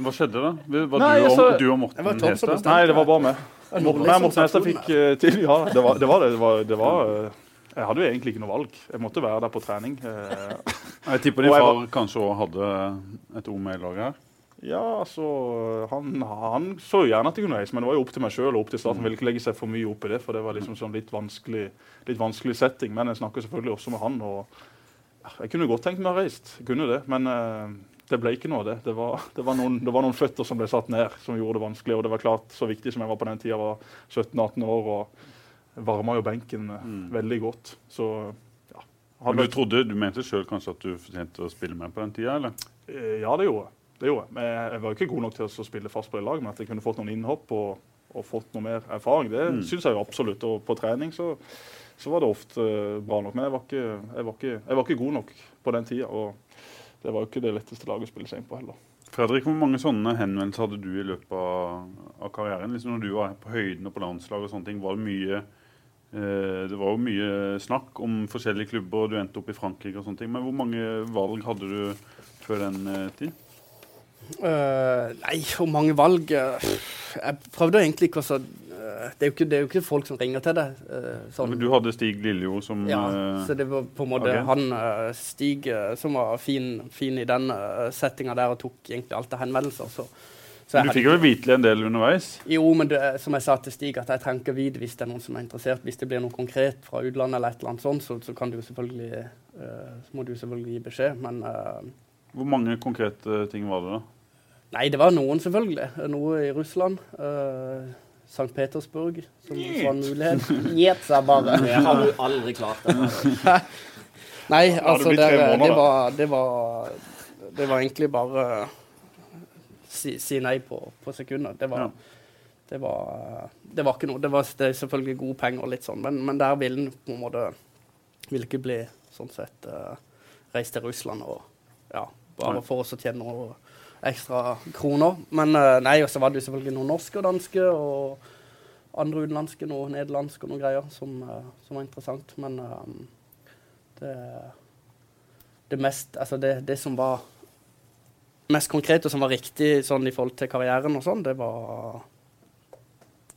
Hva 0.00 0.12
skjedde 0.12 0.40
da? 0.40 0.52
Var 0.68 1.02
Nei, 1.02 1.16
du, 1.20 1.26
og, 1.26 1.34
så, 1.36 1.44
du 1.60 1.66
og 1.72 1.78
Morten 1.80 2.04
var 2.04 2.16
Tom 2.20 2.36
som 2.36 2.52
Hestad? 2.52 2.68
Nei, 2.68 2.86
det 2.88 2.96
var 2.96 3.08
bare 3.08 3.24
meg. 3.26 3.44
Morten, 3.72 4.04
som 4.08 4.24
Morten 4.26 4.42
Hestad 4.44 4.66
fikk 4.66 4.82
uh, 4.88 5.12
til 5.20 5.38
Ja, 5.44 5.58
det 5.68 5.84
var 5.84 6.00
det. 6.00 6.08
Var 6.08 6.24
det. 6.24 6.30
det, 6.34 6.40
var, 6.40 6.64
det 6.68 6.78
var, 6.80 7.12
eh, 7.12 7.41
jeg 7.72 7.86
hadde 7.88 8.02
jo 8.02 8.08
egentlig 8.08 8.34
ikke 8.34 8.42
noe 8.42 8.52
valg. 8.52 8.74
Jeg 8.92 9.00
måtte 9.00 9.22
være 9.24 9.44
der 9.44 9.52
på 9.52 9.62
trening. 9.64 9.96
eh. 10.04 10.76
Jeg 11.12 11.22
tipper 11.24 11.42
din 11.42 11.50
far 11.50 11.86
kanskje 11.90 12.20
også 12.22 12.34
hadde 12.38 12.66
et 13.40 13.48
med 13.58 13.74
i 13.74 13.82
laget 13.82 14.04
her. 14.04 14.20
Ja, 14.62 15.00
altså 15.00 15.24
han, 15.90 16.22
han 16.22 16.66
så 16.78 17.00
jo 17.02 17.08
gjerne 17.10 17.32
at 17.32 17.38
jeg 17.38 17.48
kunne 17.48 17.58
reise, 17.58 17.74
men 17.74 17.82
det 17.82 17.88
var 17.88 17.96
jo 17.96 18.02
opp 18.04 18.12
til 18.14 18.22
meg 18.22 18.30
sjøl 18.30 18.52
og 18.52 18.60
opp 18.60 18.68
til 18.70 18.78
staten. 18.78 19.00
Mm. 19.00 19.08
ville 19.08 19.18
ikke 19.18 19.26
legge 19.26 19.42
seg 19.42 19.56
for 19.58 19.72
mye 19.72 19.88
opp 19.90 20.06
i 20.06 20.12
det, 20.12 20.20
for 20.22 20.38
det 20.38 20.42
var 20.44 20.54
liksom 20.54 20.76
sånn 20.78 20.94
litt 20.94 21.10
vanskelig, 21.10 21.64
litt 22.06 22.20
vanskelig 22.20 22.54
setting. 22.60 22.92
Men 22.94 23.10
jeg 23.10 23.18
snakker 23.18 23.42
selvfølgelig 23.42 23.72
også 23.74 23.94
med 23.96 24.02
han, 24.04 24.20
og 24.22 25.32
jeg 25.40 25.50
kunne 25.50 25.66
godt 25.72 25.82
tenkt 25.88 25.98
meg 25.98 26.12
å 26.12 26.14
ha 26.14 26.22
reist. 26.22 26.54
Jeg 26.60 26.68
kunne 26.70 26.86
det, 26.92 27.00
men 27.10 27.26
eh, 27.32 27.74
det 28.12 28.20
ble 28.22 28.36
ikke 28.36 28.52
noe 28.52 28.62
av 28.62 28.70
det. 28.70 28.78
Det 28.86 28.94
var, 28.94 29.26
det, 29.34 29.48
var 29.50 29.58
noen, 29.58 29.80
det 29.82 29.96
var 29.98 30.06
noen 30.06 30.14
føtter 30.14 30.46
som 30.46 30.62
ble 30.62 30.70
satt 30.70 30.94
ned, 30.94 31.18
som 31.26 31.38
gjorde 31.40 31.58
det 31.58 31.66
vanskelig. 31.66 31.98
Og 31.98 32.06
det 32.06 32.14
var 32.14 32.22
klart, 32.22 32.54
så 32.54 32.70
viktig 32.70 32.94
som 32.94 33.02
jeg 33.02 33.10
var 33.10 33.18
på 33.18 33.28
den 33.32 33.42
tida, 33.42 33.58
var 33.58 33.82
17-18 34.14 34.62
år. 34.62 34.94
og 34.94 35.31
varma 35.74 36.16
jo 36.18 36.22
benken 36.26 36.66
mm. 36.68 37.04
veldig 37.14 37.38
godt. 37.40 37.76
Så 37.88 38.08
ja. 38.72 38.82
Men 39.24 39.36
du 39.44 39.46
trodde, 39.52 39.84
du 39.88 39.94
mente 39.94 40.24
sjøl 40.26 40.44
kanskje 40.48 40.74
at 40.74 40.82
du 40.84 40.96
fortjente 41.00 41.44
å 41.46 41.50
spille 41.52 41.76
med 41.78 41.94
på 41.94 42.02
den 42.04 42.12
tida, 42.16 42.36
eller? 42.40 42.52
Eh, 42.88 43.20
Ja, 43.22 43.36
det 43.38 43.46
gjorde 43.48 43.68
jeg. 43.68 43.78
Det 44.02 44.10
gjorde 44.10 44.24
jeg. 44.26 44.34
Men 44.34 44.44
jeg 44.50 44.80
var 44.82 44.90
jo 44.90 44.96
ikke 44.98 45.10
god 45.14 45.22
nok 45.28 45.34
til 45.38 45.46
å 45.46 45.64
spille 45.68 45.88
fast 45.92 46.10
på 46.10 46.18
det 46.18 46.24
laget, 46.26 46.42
men 46.42 46.50
at 46.52 46.58
jeg 46.58 46.68
kunne 46.68 46.82
fått 46.82 46.98
noen 46.98 47.12
innhopp 47.14 47.52
og, 47.54 47.78
og 48.12 48.24
fått 48.26 48.50
noe 48.56 48.64
mer 48.66 48.82
erfaring, 48.92 49.30
det 49.30 49.44
Mm. 49.52 49.62
syns 49.62 49.84
jeg 49.86 49.94
jo 49.94 50.00
absolutt. 50.02 50.42
Og 50.44 50.64
på 50.66 50.74
trening 50.76 51.12
så, 51.14 51.36
så 51.96 52.10
var 52.10 52.20
det 52.20 52.28
ofte 52.34 52.60
eh, 52.60 52.98
bra 53.00 53.20
nok. 53.22 53.34
Men 53.38 53.44
jeg 53.46 53.52
var, 53.54 53.62
ikke, 53.68 53.84
jeg, 54.16 54.24
var 54.26 54.32
ikke, 54.34 54.54
jeg 54.58 54.76
var 54.76 54.82
ikke 54.88 54.98
god 55.04 55.12
nok 55.20 55.32
på 55.62 55.72
den 55.78 55.84
tida. 55.84 56.08
Og 56.10 56.34
det 57.02 57.12
var 57.14 57.20
jo 57.22 57.30
ikke 57.30 57.40
det 57.46 57.54
letteste 57.54 57.86
laget 57.88 58.10
å 58.10 58.12
spille 58.12 58.28
seg 58.28 58.42
inn 58.42 58.48
på 58.50 58.58
heller. 58.58 58.74
Fredrik, 59.12 59.44
hvor 59.44 59.54
mange 59.54 59.78
sånne 59.78 60.14
henvendelser 60.16 60.64
hadde 60.66 60.78
du 60.82 60.92
i 60.98 61.04
løpet 61.04 61.32
av, 61.36 61.88
av 62.18 62.30
karrieren? 62.32 62.72
Liksom 62.72 62.94
når 62.94 63.02
du 63.06 63.10
var 63.12 63.34
på 63.42 63.50
høyden 63.52 63.86
og 63.86 63.92
på 63.94 64.00
landslag 64.02 64.42
og 64.46 64.50
sånne 64.50 64.64
ting, 64.70 64.78
var 64.82 64.96
det 64.96 65.04
mye 65.04 65.40
eh, 65.40 65.50
Det 66.12 66.76
var 66.76 66.92
jo 66.92 67.00
mye 67.00 67.58
snakk 67.62 68.00
om 68.04 68.26
forskjellige 68.28 68.74
klubber, 68.74 69.06
og 69.06 69.12
du 69.12 69.16
endte 69.16 69.40
opp 69.40 69.48
i 69.48 69.56
Frankrike 69.56 69.96
og 69.96 70.04
sånne 70.04 70.20
ting. 70.20 70.32
Men 70.34 70.44
hvor 70.44 70.56
mange 70.58 70.82
valg 71.08 71.46
hadde 71.46 71.70
du 71.70 72.12
før 72.44 72.66
den 72.66 72.82
eh, 72.90 73.08
tid? 73.18 73.32
Uh, 74.38 75.12
nei, 75.18 75.38
hvor 75.56 75.66
mange 75.68 75.96
valg 75.98 76.30
eh, 76.30 76.66
Jeg 77.18 77.50
prøvde 77.52 77.80
egentlig 77.82 78.08
ikke 78.08 78.22
å 78.22 78.24
så 78.24 78.36
eh, 78.38 79.10
det, 79.18 79.26
er 79.26 79.32
ikke, 79.32 79.46
det 79.50 79.56
er 79.56 79.64
jo 79.64 79.68
ikke 79.68 79.82
folk 79.84 80.06
som 80.08 80.16
ringer 80.20 80.44
til 80.44 80.54
deg. 80.56 80.78
eh, 80.88 81.24
sånn. 81.34 81.56
Du 81.60 81.66
hadde 81.72 81.92
Stig 81.92 82.22
Lillejord 82.24 82.64
som 82.64 82.86
Ja, 82.88 83.02
eh, 83.10 83.40
så 83.48 83.56
det 83.58 83.66
var 83.68 83.84
på 83.84 84.06
en 84.06 84.12
måte 84.14 84.30
okay. 84.30 84.44
han 84.48 84.76
eh, 84.78 85.08
Stig 85.18 85.66
eh, 85.72 85.90
som 85.98 86.16
var 86.16 86.38
fin, 86.40 86.76
fin 86.94 87.18
i 87.18 87.26
den 87.28 87.50
settinga 87.92 88.36
der 88.38 88.54
og 88.54 88.60
tok 88.62 88.92
egentlig 88.94 89.18
alt 89.18 89.34
av 89.36 89.42
henvendelser. 89.42 89.90
Så, 89.92 90.06
så 90.72 90.80
jeg 90.80 90.88
Du 90.88 90.96
fikk 90.96 91.04
jo 91.10 91.14
vite 91.20 91.52
en 91.52 91.64
del 91.64 91.82
underveis. 91.84 92.26
Jo, 92.48 92.62
men 92.72 92.88
det, 92.88 92.98
som 93.20 93.34
jeg 93.36 93.44
sa 93.44 93.58
til 93.60 93.74
Stig, 93.74 93.98
at 94.00 94.08
jeg 94.08 94.22
trenger 94.22 94.40
ikke 94.40 94.54
vite 94.56 94.80
hvis 94.80 94.94
det 94.96 95.04
er 95.04 95.10
noen 95.10 95.20
som 95.20 95.36
er 95.36 95.44
interessert. 95.44 95.82
Hvis 95.84 96.00
det 96.00 96.08
blir 96.08 96.22
noe 96.24 96.32
konkret 96.32 96.80
fra 96.86 97.02
utlandet, 97.04 97.36
eller 97.36 97.52
et 97.52 97.60
eller 97.60 97.74
annet 97.74 97.84
sånt, 97.84 98.06
så, 98.06 98.16
så 98.24 98.32
kan 98.38 98.48
du 98.48 98.56
selvfølgelig 98.64 99.20
uh, 99.60 99.92
så 100.06 100.16
må 100.16 100.24
du 100.24 100.32
selvfølgelig 100.32 100.78
gi 100.78 100.80
beskjed. 100.88 101.20
Men 101.20 101.44
uh, 101.44 101.84
Hvor 102.32 102.48
mange 102.54 102.78
konkrete 102.80 103.44
ting 103.52 103.68
var 103.68 103.84
det, 103.84 103.98
da? 103.98 104.02
nei, 104.78 104.88
det 104.88 105.02
var 105.04 105.12
noen, 105.12 105.44
selvfølgelig. 105.44 106.08
Noe 106.08 106.40
i 106.46 106.50
Russland. 106.56 107.04
Uh, 107.20 107.92
St. 108.32 108.48
Petersburg, 108.56 109.20
som 109.44 109.60
var 109.60 109.92
en 109.92 110.00
mulighet. 110.00 110.52
Gjet, 110.80 111.04
seg 111.04 111.26
bare. 111.28 111.60
Det 111.60 111.80
har 111.84 112.00
du 112.00 112.14
aldri 112.16 112.56
klart. 112.56 112.80
Det. 112.88 113.58
Nei, 114.48 114.66
altså 114.80 115.12
det, 115.12 115.26
det, 115.60 115.74
var, 115.76 116.14
det, 116.16 116.32
var, 116.32 116.94
det 117.60 117.68
var 117.68 117.82
egentlig 117.84 118.08
bare 118.12 118.46
si, 120.02 120.16
si 120.22 120.40
nei 120.42 120.58
på, 120.66 120.78
på 121.04 121.14
sekunder. 121.16 121.56
Det 121.58 121.68
var, 121.70 121.86
Ja. 121.86 121.90
det 122.68 122.80
var 122.82 123.50
Det 123.62 123.84
var 123.86 123.96
ikke 123.96 124.10
noe. 124.10 124.20
Det 124.22 124.30
var 124.32 124.46
det 124.58 124.72
selvfølgelig 124.76 125.18
gode 125.20 125.38
penger 125.40 125.64
og 125.64 125.72
litt 125.72 125.86
sånn, 125.86 126.02
men, 126.04 126.20
men 126.26 126.40
der 126.40 126.56
ville 126.60 126.90
på 126.90 127.14
en 127.14 127.22
måte 127.22 127.52
Ville 128.30 128.46
ikke 128.46 128.62
bli 128.64 128.78
sånn 129.12 129.28
sett 129.28 129.66
uh, 129.68 129.96
reist 130.54 130.72
til 130.72 130.84
Russland 130.86 131.24
og 131.26 131.40
ja, 131.92 132.06
bare 132.38 132.62
for 132.64 132.80
oss 132.80 132.94
å 132.94 132.98
tjene 133.00 133.18
noen 133.20 133.50
ekstra 134.08 134.54
kroner. 134.72 135.18
Men 135.34 135.52
uh, 135.58 135.80
nei, 135.84 135.98
og 136.04 136.08
så 136.08 136.22
var 136.22 136.32
det 136.32 136.40
jo 136.40 136.46
selvfølgelig 136.46 136.72
noen 136.78 136.92
norske 136.94 137.18
og 137.20 137.26
danske 137.26 137.66
og 137.66 138.30
andre 139.02 139.26
utenlandske, 139.26 139.68
noe 139.68 139.90
nederlandske 139.92 140.46
og 140.46 140.54
noe 140.54 140.62
greier 140.62 140.88
som, 140.94 141.18
uh, 141.26 141.42
som 141.66 141.76
var 141.76 141.84
interessant. 141.84 142.32
Men 142.40 142.56
um, 142.62 142.96
det, 144.00 144.14
det 145.74 145.80
mest 145.82 146.16
Altså 146.16 146.40
det, 146.40 146.54
det 146.68 146.78
som 146.80 146.96
var 146.96 147.20
mest 148.52 148.70
konkret 148.72 149.06
og 149.06 149.12
som 149.12 149.22
var 149.24 149.32
riktig 149.32 149.74
sånn 149.86 150.06
i 150.08 150.14
forhold 150.14 150.36
til 150.38 150.50
karrieren 150.52 150.98
og 150.98 151.04
sånn, 151.04 151.24
det 151.26 151.34
var 151.38 152.02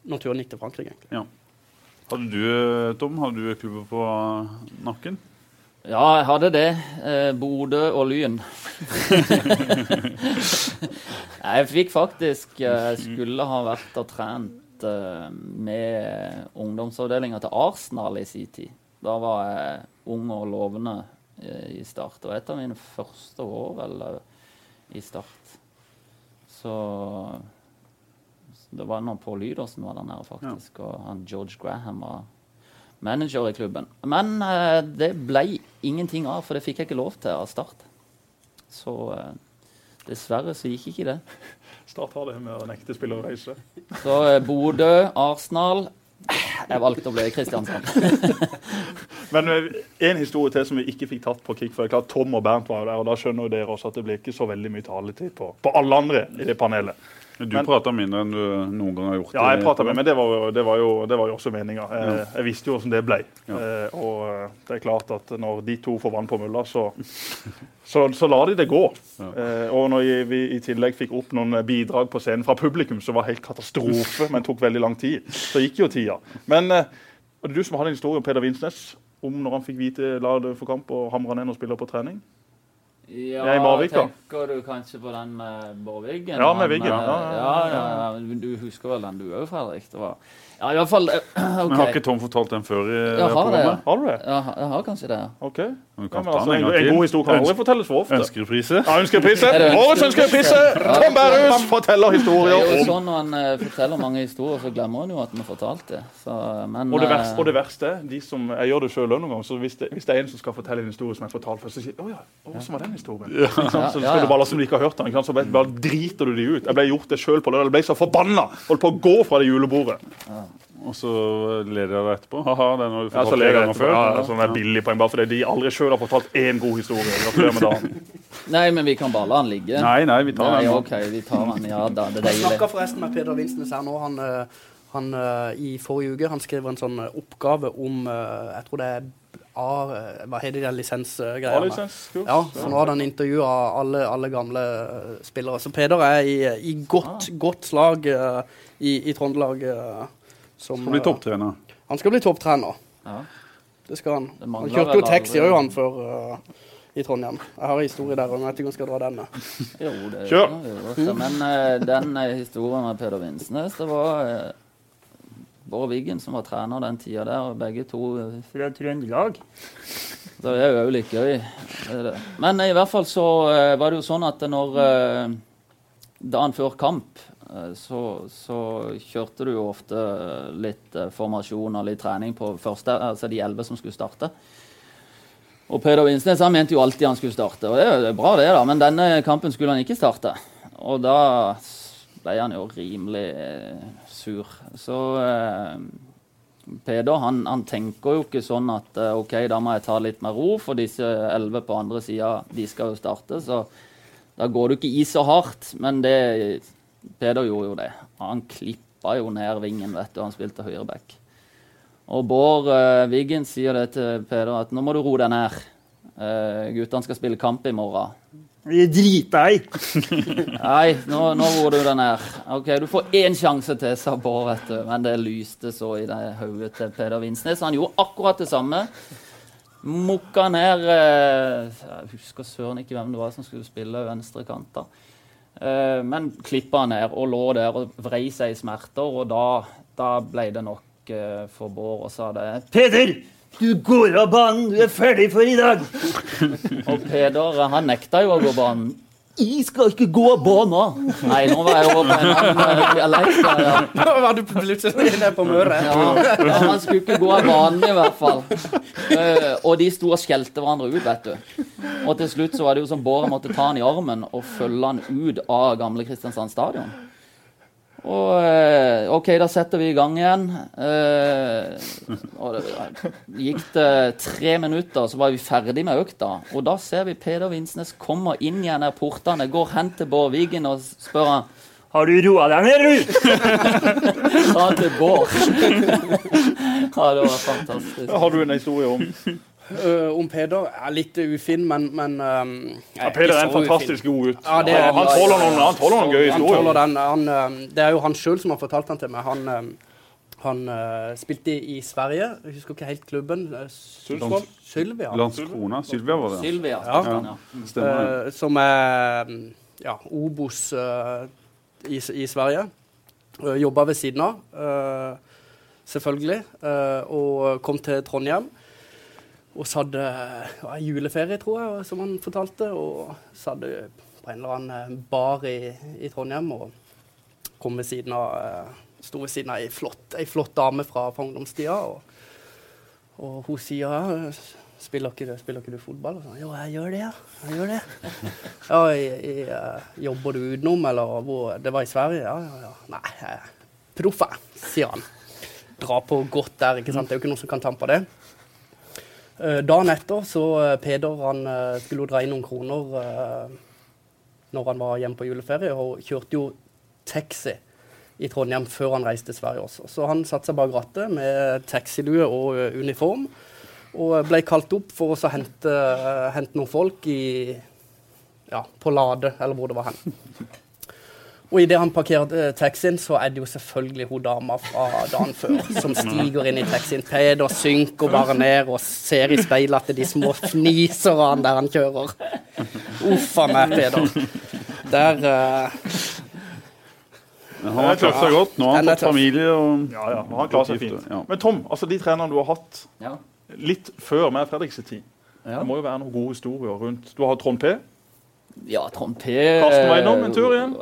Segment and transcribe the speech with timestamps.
[0.06, 1.12] når turen gikk til Frankrike, egentlig.
[1.16, 1.24] Ja.
[2.12, 4.02] Hadde du, eh, Tom, hadde du klubber på
[4.86, 5.18] nakken?
[5.86, 6.70] Ja, jeg hadde det.
[7.06, 8.40] Eh, Bodø og Lyn.
[11.46, 18.26] jeg fikk faktisk Jeg skulle ha vært og trent eh, med ungdomsavdelinga til Arsenal i
[18.30, 18.74] sin tid.
[19.06, 19.86] Da var jeg
[20.16, 20.96] ung og lovende
[21.42, 22.22] eh, i Start.
[22.26, 24.18] Og et av mine første år eh,
[24.94, 25.58] i Start.
[26.52, 26.76] Så
[28.56, 30.80] så det var når Paul som var der nede, faktisk.
[30.80, 32.24] Og han George Graham var
[33.00, 33.86] manager i klubben.
[34.04, 37.86] Men eh, det ble ingenting av, for det fikk jeg ikke lov til av Start.
[38.72, 39.36] Så eh,
[40.08, 41.20] dessverre så gikk ikke det.
[41.92, 43.56] Start har det med å nekte spillere å reise.
[44.02, 45.88] Så eh, Bodø, Arsenal
[46.26, 47.86] Jeg valgte å bli Kristiansand.
[49.34, 49.68] Men eh,
[50.10, 51.74] en historie til som vi ikke fikk tatt på kick.
[51.74, 53.76] for det er klart Tom og Bernt var jo der, og da skjønner jo dere
[53.76, 56.58] også at det blir ikke så veldig mye taletid på, på alle andre i det
[56.60, 57.14] panelet.
[57.38, 59.34] Men Du prata mindre enn du noen gang har gjort.
[59.36, 61.52] Ja, jeg prata med men det var, jo, det, var jo, det var jo også
[61.52, 61.88] meninga.
[61.92, 63.18] Jeg, jeg visste jo hvordan det ble.
[63.50, 63.58] Ja.
[63.58, 66.86] Eh, og eh, det er klart at når de to får vann på mølla, så,
[67.84, 68.84] så, så lar de det gå.
[69.20, 69.32] Ja.
[69.44, 73.20] Eh, og når vi i tillegg fikk opp noen bidrag på scenen fra publikum, som
[73.20, 76.20] var helt katastrofe, men tok veldig lang tid, så gikk jo tida.
[76.52, 76.88] Men eh,
[77.44, 78.94] det du som har en historie om Peder Vinsnes
[79.26, 81.90] om når han fikk vite la det for kamp og hamra ned noen spillere på
[81.90, 82.22] trening?
[83.06, 86.40] Ja, Jeg er tenker du kanskje på den med Bård Wiggen?
[86.42, 88.36] Ja, med Wiggen, eh, ja, Ja, ja, ja, ja.
[88.42, 89.86] Du husker vel den du òg, Fredrik?
[89.92, 90.16] Det var
[90.60, 91.20] Ja, i hvert fall eh,
[91.66, 91.70] OK.
[91.70, 93.34] Men har ikke Tom fortalt den før i jeg har det, ja.
[93.36, 93.82] programmet?
[93.86, 94.18] Har du det?
[94.26, 95.20] Ja, jeg har kanskje det.
[95.20, 95.28] ja.
[95.50, 95.60] OK.
[95.96, 96.96] Du Ja, kan men ta altså, den en, en gang en til.
[96.96, 98.18] god historie kan aldri fortelles for ofte.
[98.20, 98.80] Ønskeprise.
[98.84, 99.48] Ja, ønskeprise.
[99.56, 100.58] Er det ønske- Årets ønskeprise!
[100.84, 104.60] Tom Berrhus forteller Det historier er jo om sånn Når en eh, forteller mange historier,
[104.66, 106.02] så glemmer en jo at en har fortalt det.
[106.24, 106.36] Så,
[106.74, 109.06] men, og det, eh, verste, og det verste er, de som, jeg gjør det også
[109.14, 111.28] noen ganger, så hvis det, hvis det er en som skal fortelle en historie som
[111.30, 113.32] har fortalt før, så sier jeg, å ja, å, hvordan var den historien?
[113.32, 113.96] Ikke sant?
[113.96, 115.30] Så Ja, ja, skal du bare la som de ikke har hørt den, ikke sant?
[115.32, 116.68] så bare, bare driter du de ut.
[116.68, 119.16] Jeg ble gjort det selv på lørdag, jeg ble så forbanna, holdt på å gå
[119.32, 119.98] fra det julebordet.
[120.86, 121.12] Og så
[121.66, 122.44] ler dere etterpå.
[122.46, 123.80] Haha, den har du Ja, så fortalt ler tre ganger etterpå.
[123.82, 123.96] før.
[124.20, 127.16] Ja, sånn er billig poeng, bare fordi de aldri selv har fortalt én god historie.
[127.24, 128.06] Gratulerer med dagen.
[128.56, 129.82] Nei, men vi kan bare la han ligge.
[129.82, 131.68] Nei, nei, vi tar Nei, den Okay, vi tar den.
[131.72, 133.96] Ja da, det Jeg snakka forresten med Peder Vinsnes her nå.
[134.04, 134.64] Han, eh,
[134.94, 138.90] han eh, i forrige uke han skriver en sånn eh, oppgave om Jeg tror det
[139.00, 139.08] er
[139.56, 139.68] A,
[140.28, 141.88] Hva heter de lisensgreiene?
[142.28, 144.64] Ja, så nå hadde han intervjua alle, alle gamle
[145.24, 145.62] spillere.
[145.64, 146.36] Så Peder er i,
[146.72, 149.64] i godt, godt slag i, i Trøndelag.
[150.66, 151.56] Som, Skal bli eh, topptrener.
[151.94, 152.80] Han skal bli topptrener.
[153.06, 153.20] Ja.
[153.86, 154.30] Det skal han.
[154.40, 156.62] Det Han kjørte jo taxi òg, han, før uh,
[156.98, 157.38] i Trondheim.
[157.54, 159.20] Jeg har en historie der, og jeg vet ikke om jeg skal dra den.
[159.22, 159.40] eh.
[159.86, 160.56] Jo, det Kjør.
[161.06, 161.16] jo.
[161.22, 164.54] Men uh, den eh, historien med Peder Vinsnes, det var uh,
[165.70, 169.38] Bård Wiggen som var trener den tida der, og begge to uh, fra Trøndelag.
[170.46, 171.38] Det er jo litt gøy.
[171.88, 172.16] det det.
[172.44, 175.36] Men eh, i hvert fall så eh, var det jo sånn at når eh,
[176.36, 177.35] Dagen før kamp eh,
[177.78, 178.60] så, så
[178.98, 180.00] kjørte du jo ofte
[180.58, 184.32] litt eh, formasjon og litt trening på første, altså de elleve som skulle starte.
[185.66, 188.36] Og Peder Vinsnes han mente jo alltid han skulle starte, og det er jo bra
[188.40, 190.36] det, da, men denne kampen skulle han ikke starte.
[190.86, 191.18] Og da
[192.26, 194.50] ble han jo rimelig eh, sur.
[194.78, 195.80] Så eh,
[196.86, 200.24] Peder han, han, tenker jo ikke sånn at eh, OK, da må jeg ta litt
[200.26, 203.42] mer ro, for disse elleve på andre sida de skal jo starte.
[203.46, 203.64] Så
[204.36, 205.76] da går du ikke i så hardt.
[205.82, 206.16] Men det,
[207.20, 207.92] Peder gjorde jo det.
[208.22, 210.24] Han klippa jo ned vingen, vet du.
[210.24, 211.18] Han spilte høyreback.
[212.06, 215.58] Og Bård uh, Wiggen sier det til Peder at nå må du roe deg ned.
[216.16, 218.14] Uh, guttene skal spille kamp i morgen.
[218.66, 219.60] Driter i!
[220.58, 222.30] Nei, nå, nå roer du deg ned.
[222.56, 224.78] Ok, Du får én sjanse til, sa Bård, vet du.
[224.88, 227.62] Men det lyste så i det hodet til Peder Vinsnes.
[227.66, 228.86] Han gjorde akkurat det samme.
[229.86, 234.82] Mokka ned uh, Jeg husker søren ikke hvem det var som skulle spille venstre kant.
[234.82, 235.06] Uh,
[235.56, 239.46] men klippa ned og lå der og vrei seg i smerter, og da,
[239.96, 241.14] da ble det nok
[241.56, 242.50] for Bård og sa det.
[242.76, 243.14] Peder!
[243.56, 244.68] Du går av banen!
[244.74, 245.80] Du er ferdig for i dag!
[246.92, 248.90] og Peder han nekta jo å gå banen.
[249.36, 251.10] Jeg skal ikke gå av banen!
[251.28, 253.42] Nei, nå var jeg over på en annen dialekt.
[254.00, 255.80] Nå var du plutselig nede på Møre.
[255.84, 258.46] Ja, ja, han skulle ikke gå av banen, i hvert fall.
[259.12, 261.66] Uh, og de sto og skjelte hverandre ut, vet du.
[262.06, 264.46] Og til slutt så var det jo som Bård måtte ta han i armen og
[264.56, 266.88] følge han ut av gamle Kristiansand stadion.
[268.06, 270.46] Og eh, OK, da setter vi i gang igjen.
[270.78, 271.74] Eh,
[272.38, 272.64] og det
[273.48, 273.90] gikk det
[274.22, 276.36] tre minutter, så var vi ferdig med økta.
[276.54, 280.36] Og da ser vi Peder Vinsnes kommer inn igjen her portene, går hen til Bård
[280.36, 281.50] Vigen og spør han
[281.96, 282.96] har du roa deg ned, du?
[284.58, 285.32] Han til Bård.
[286.98, 288.10] ja, det var fantastisk.
[288.12, 289.06] Har du en historie om
[289.66, 292.50] Uh, om Peder er litt ufin, men, men um,
[292.94, 294.44] ja, Peder er en fantastisk god gutt.
[294.46, 297.70] Ja, er, han, han, tåler noen, han tåler noen gøye historier.
[297.74, 299.26] det er jo han sjøl som har fortalt den til meg.
[299.26, 299.72] Han, um,
[300.44, 302.28] han uh, spilte i, i, Sverige.
[302.46, 303.48] Jeg husker ikke helt klubben.
[303.56, 303.64] Uh,
[304.62, 305.10] Sylvia.
[305.18, 305.80] Landskrona.
[305.88, 306.42] Sylvia var det.
[306.44, 307.00] Sylvia, ja.
[307.26, 307.34] ja.
[307.74, 309.32] Uh, som er
[309.82, 310.68] ja, Obos
[311.90, 312.68] i, i, Sverige.
[313.42, 315.18] Jobba ved siden av,
[315.86, 316.38] selvfølgelig.
[317.12, 318.48] og kom til Trondheim.
[319.56, 322.72] Og så hadde ja, juleferie, tror jeg, som han fortalte.
[322.76, 323.88] Og så hadde
[324.22, 326.74] på en eller annen bar i, i Trondheim og
[327.62, 331.26] kom ved siden av eh, sto ved siden av ei flott, flott dame fra, fra
[331.26, 331.78] ungdomstida.
[331.88, 332.02] Og,
[333.22, 334.30] og, hun sier
[334.82, 336.20] spiller ikke, spiller ikke du fotball?
[336.20, 337.12] Og sånn, jo, jeg gjør det, ja.
[337.46, 337.82] Jeg gjør det.
[338.72, 342.26] ja, i, i, uh, Jobber du utenom, eller hvor Det var i Sverige?
[342.26, 342.74] Ja, ja, ja.
[342.92, 343.40] Nei, jeg
[343.96, 344.26] proff,
[344.60, 345.06] sier han.
[345.80, 347.08] Dra på godt der, ikke sant.
[347.08, 348.02] Det er jo ikke noen som kan tampe det.
[349.36, 353.50] Uh, dagen etter så uh, Peder han uh, skulle jo dra inn noen kroner
[354.56, 356.44] når han var hjemme på juleferie, og kjørte jo
[357.04, 357.52] taxi
[358.24, 359.90] i Trondheim før han reiste til Sverige også.
[359.92, 363.26] Så han satte seg bak rattet med taxilue og uniform,
[364.00, 365.74] og ble kalt opp for å hente,
[366.38, 367.52] hente noen folk i,
[368.48, 370.16] ja, på Lade, eller hvor det var hen.
[371.56, 375.32] Og idet han parkerer eh, taxien, så er det jo selvfølgelig hun dama fra dagen
[375.38, 377.04] før som stiger inn i taxien.
[377.08, 381.62] Peder synker bare ned og ser i speilet at de små fniser av han der
[381.62, 382.12] han kjører.
[383.08, 384.12] Uff a meg, Peder.
[384.92, 385.80] Der uh...
[387.64, 388.60] Han har klart seg godt.
[388.60, 390.22] Nå har han fått familie og Ja, ja.
[390.36, 391.08] Han klarer seg fint.
[391.08, 391.24] Ja.
[391.30, 392.84] Men Tom, altså de trenerne du har hatt
[393.56, 395.08] litt før med Fredriks tid,
[395.46, 397.78] det må jo være noen gode historier rundt Du har Trond P.
[398.64, 399.60] Ja, Trond P.
[399.62, 400.76] Karsten var innom en tur igjen.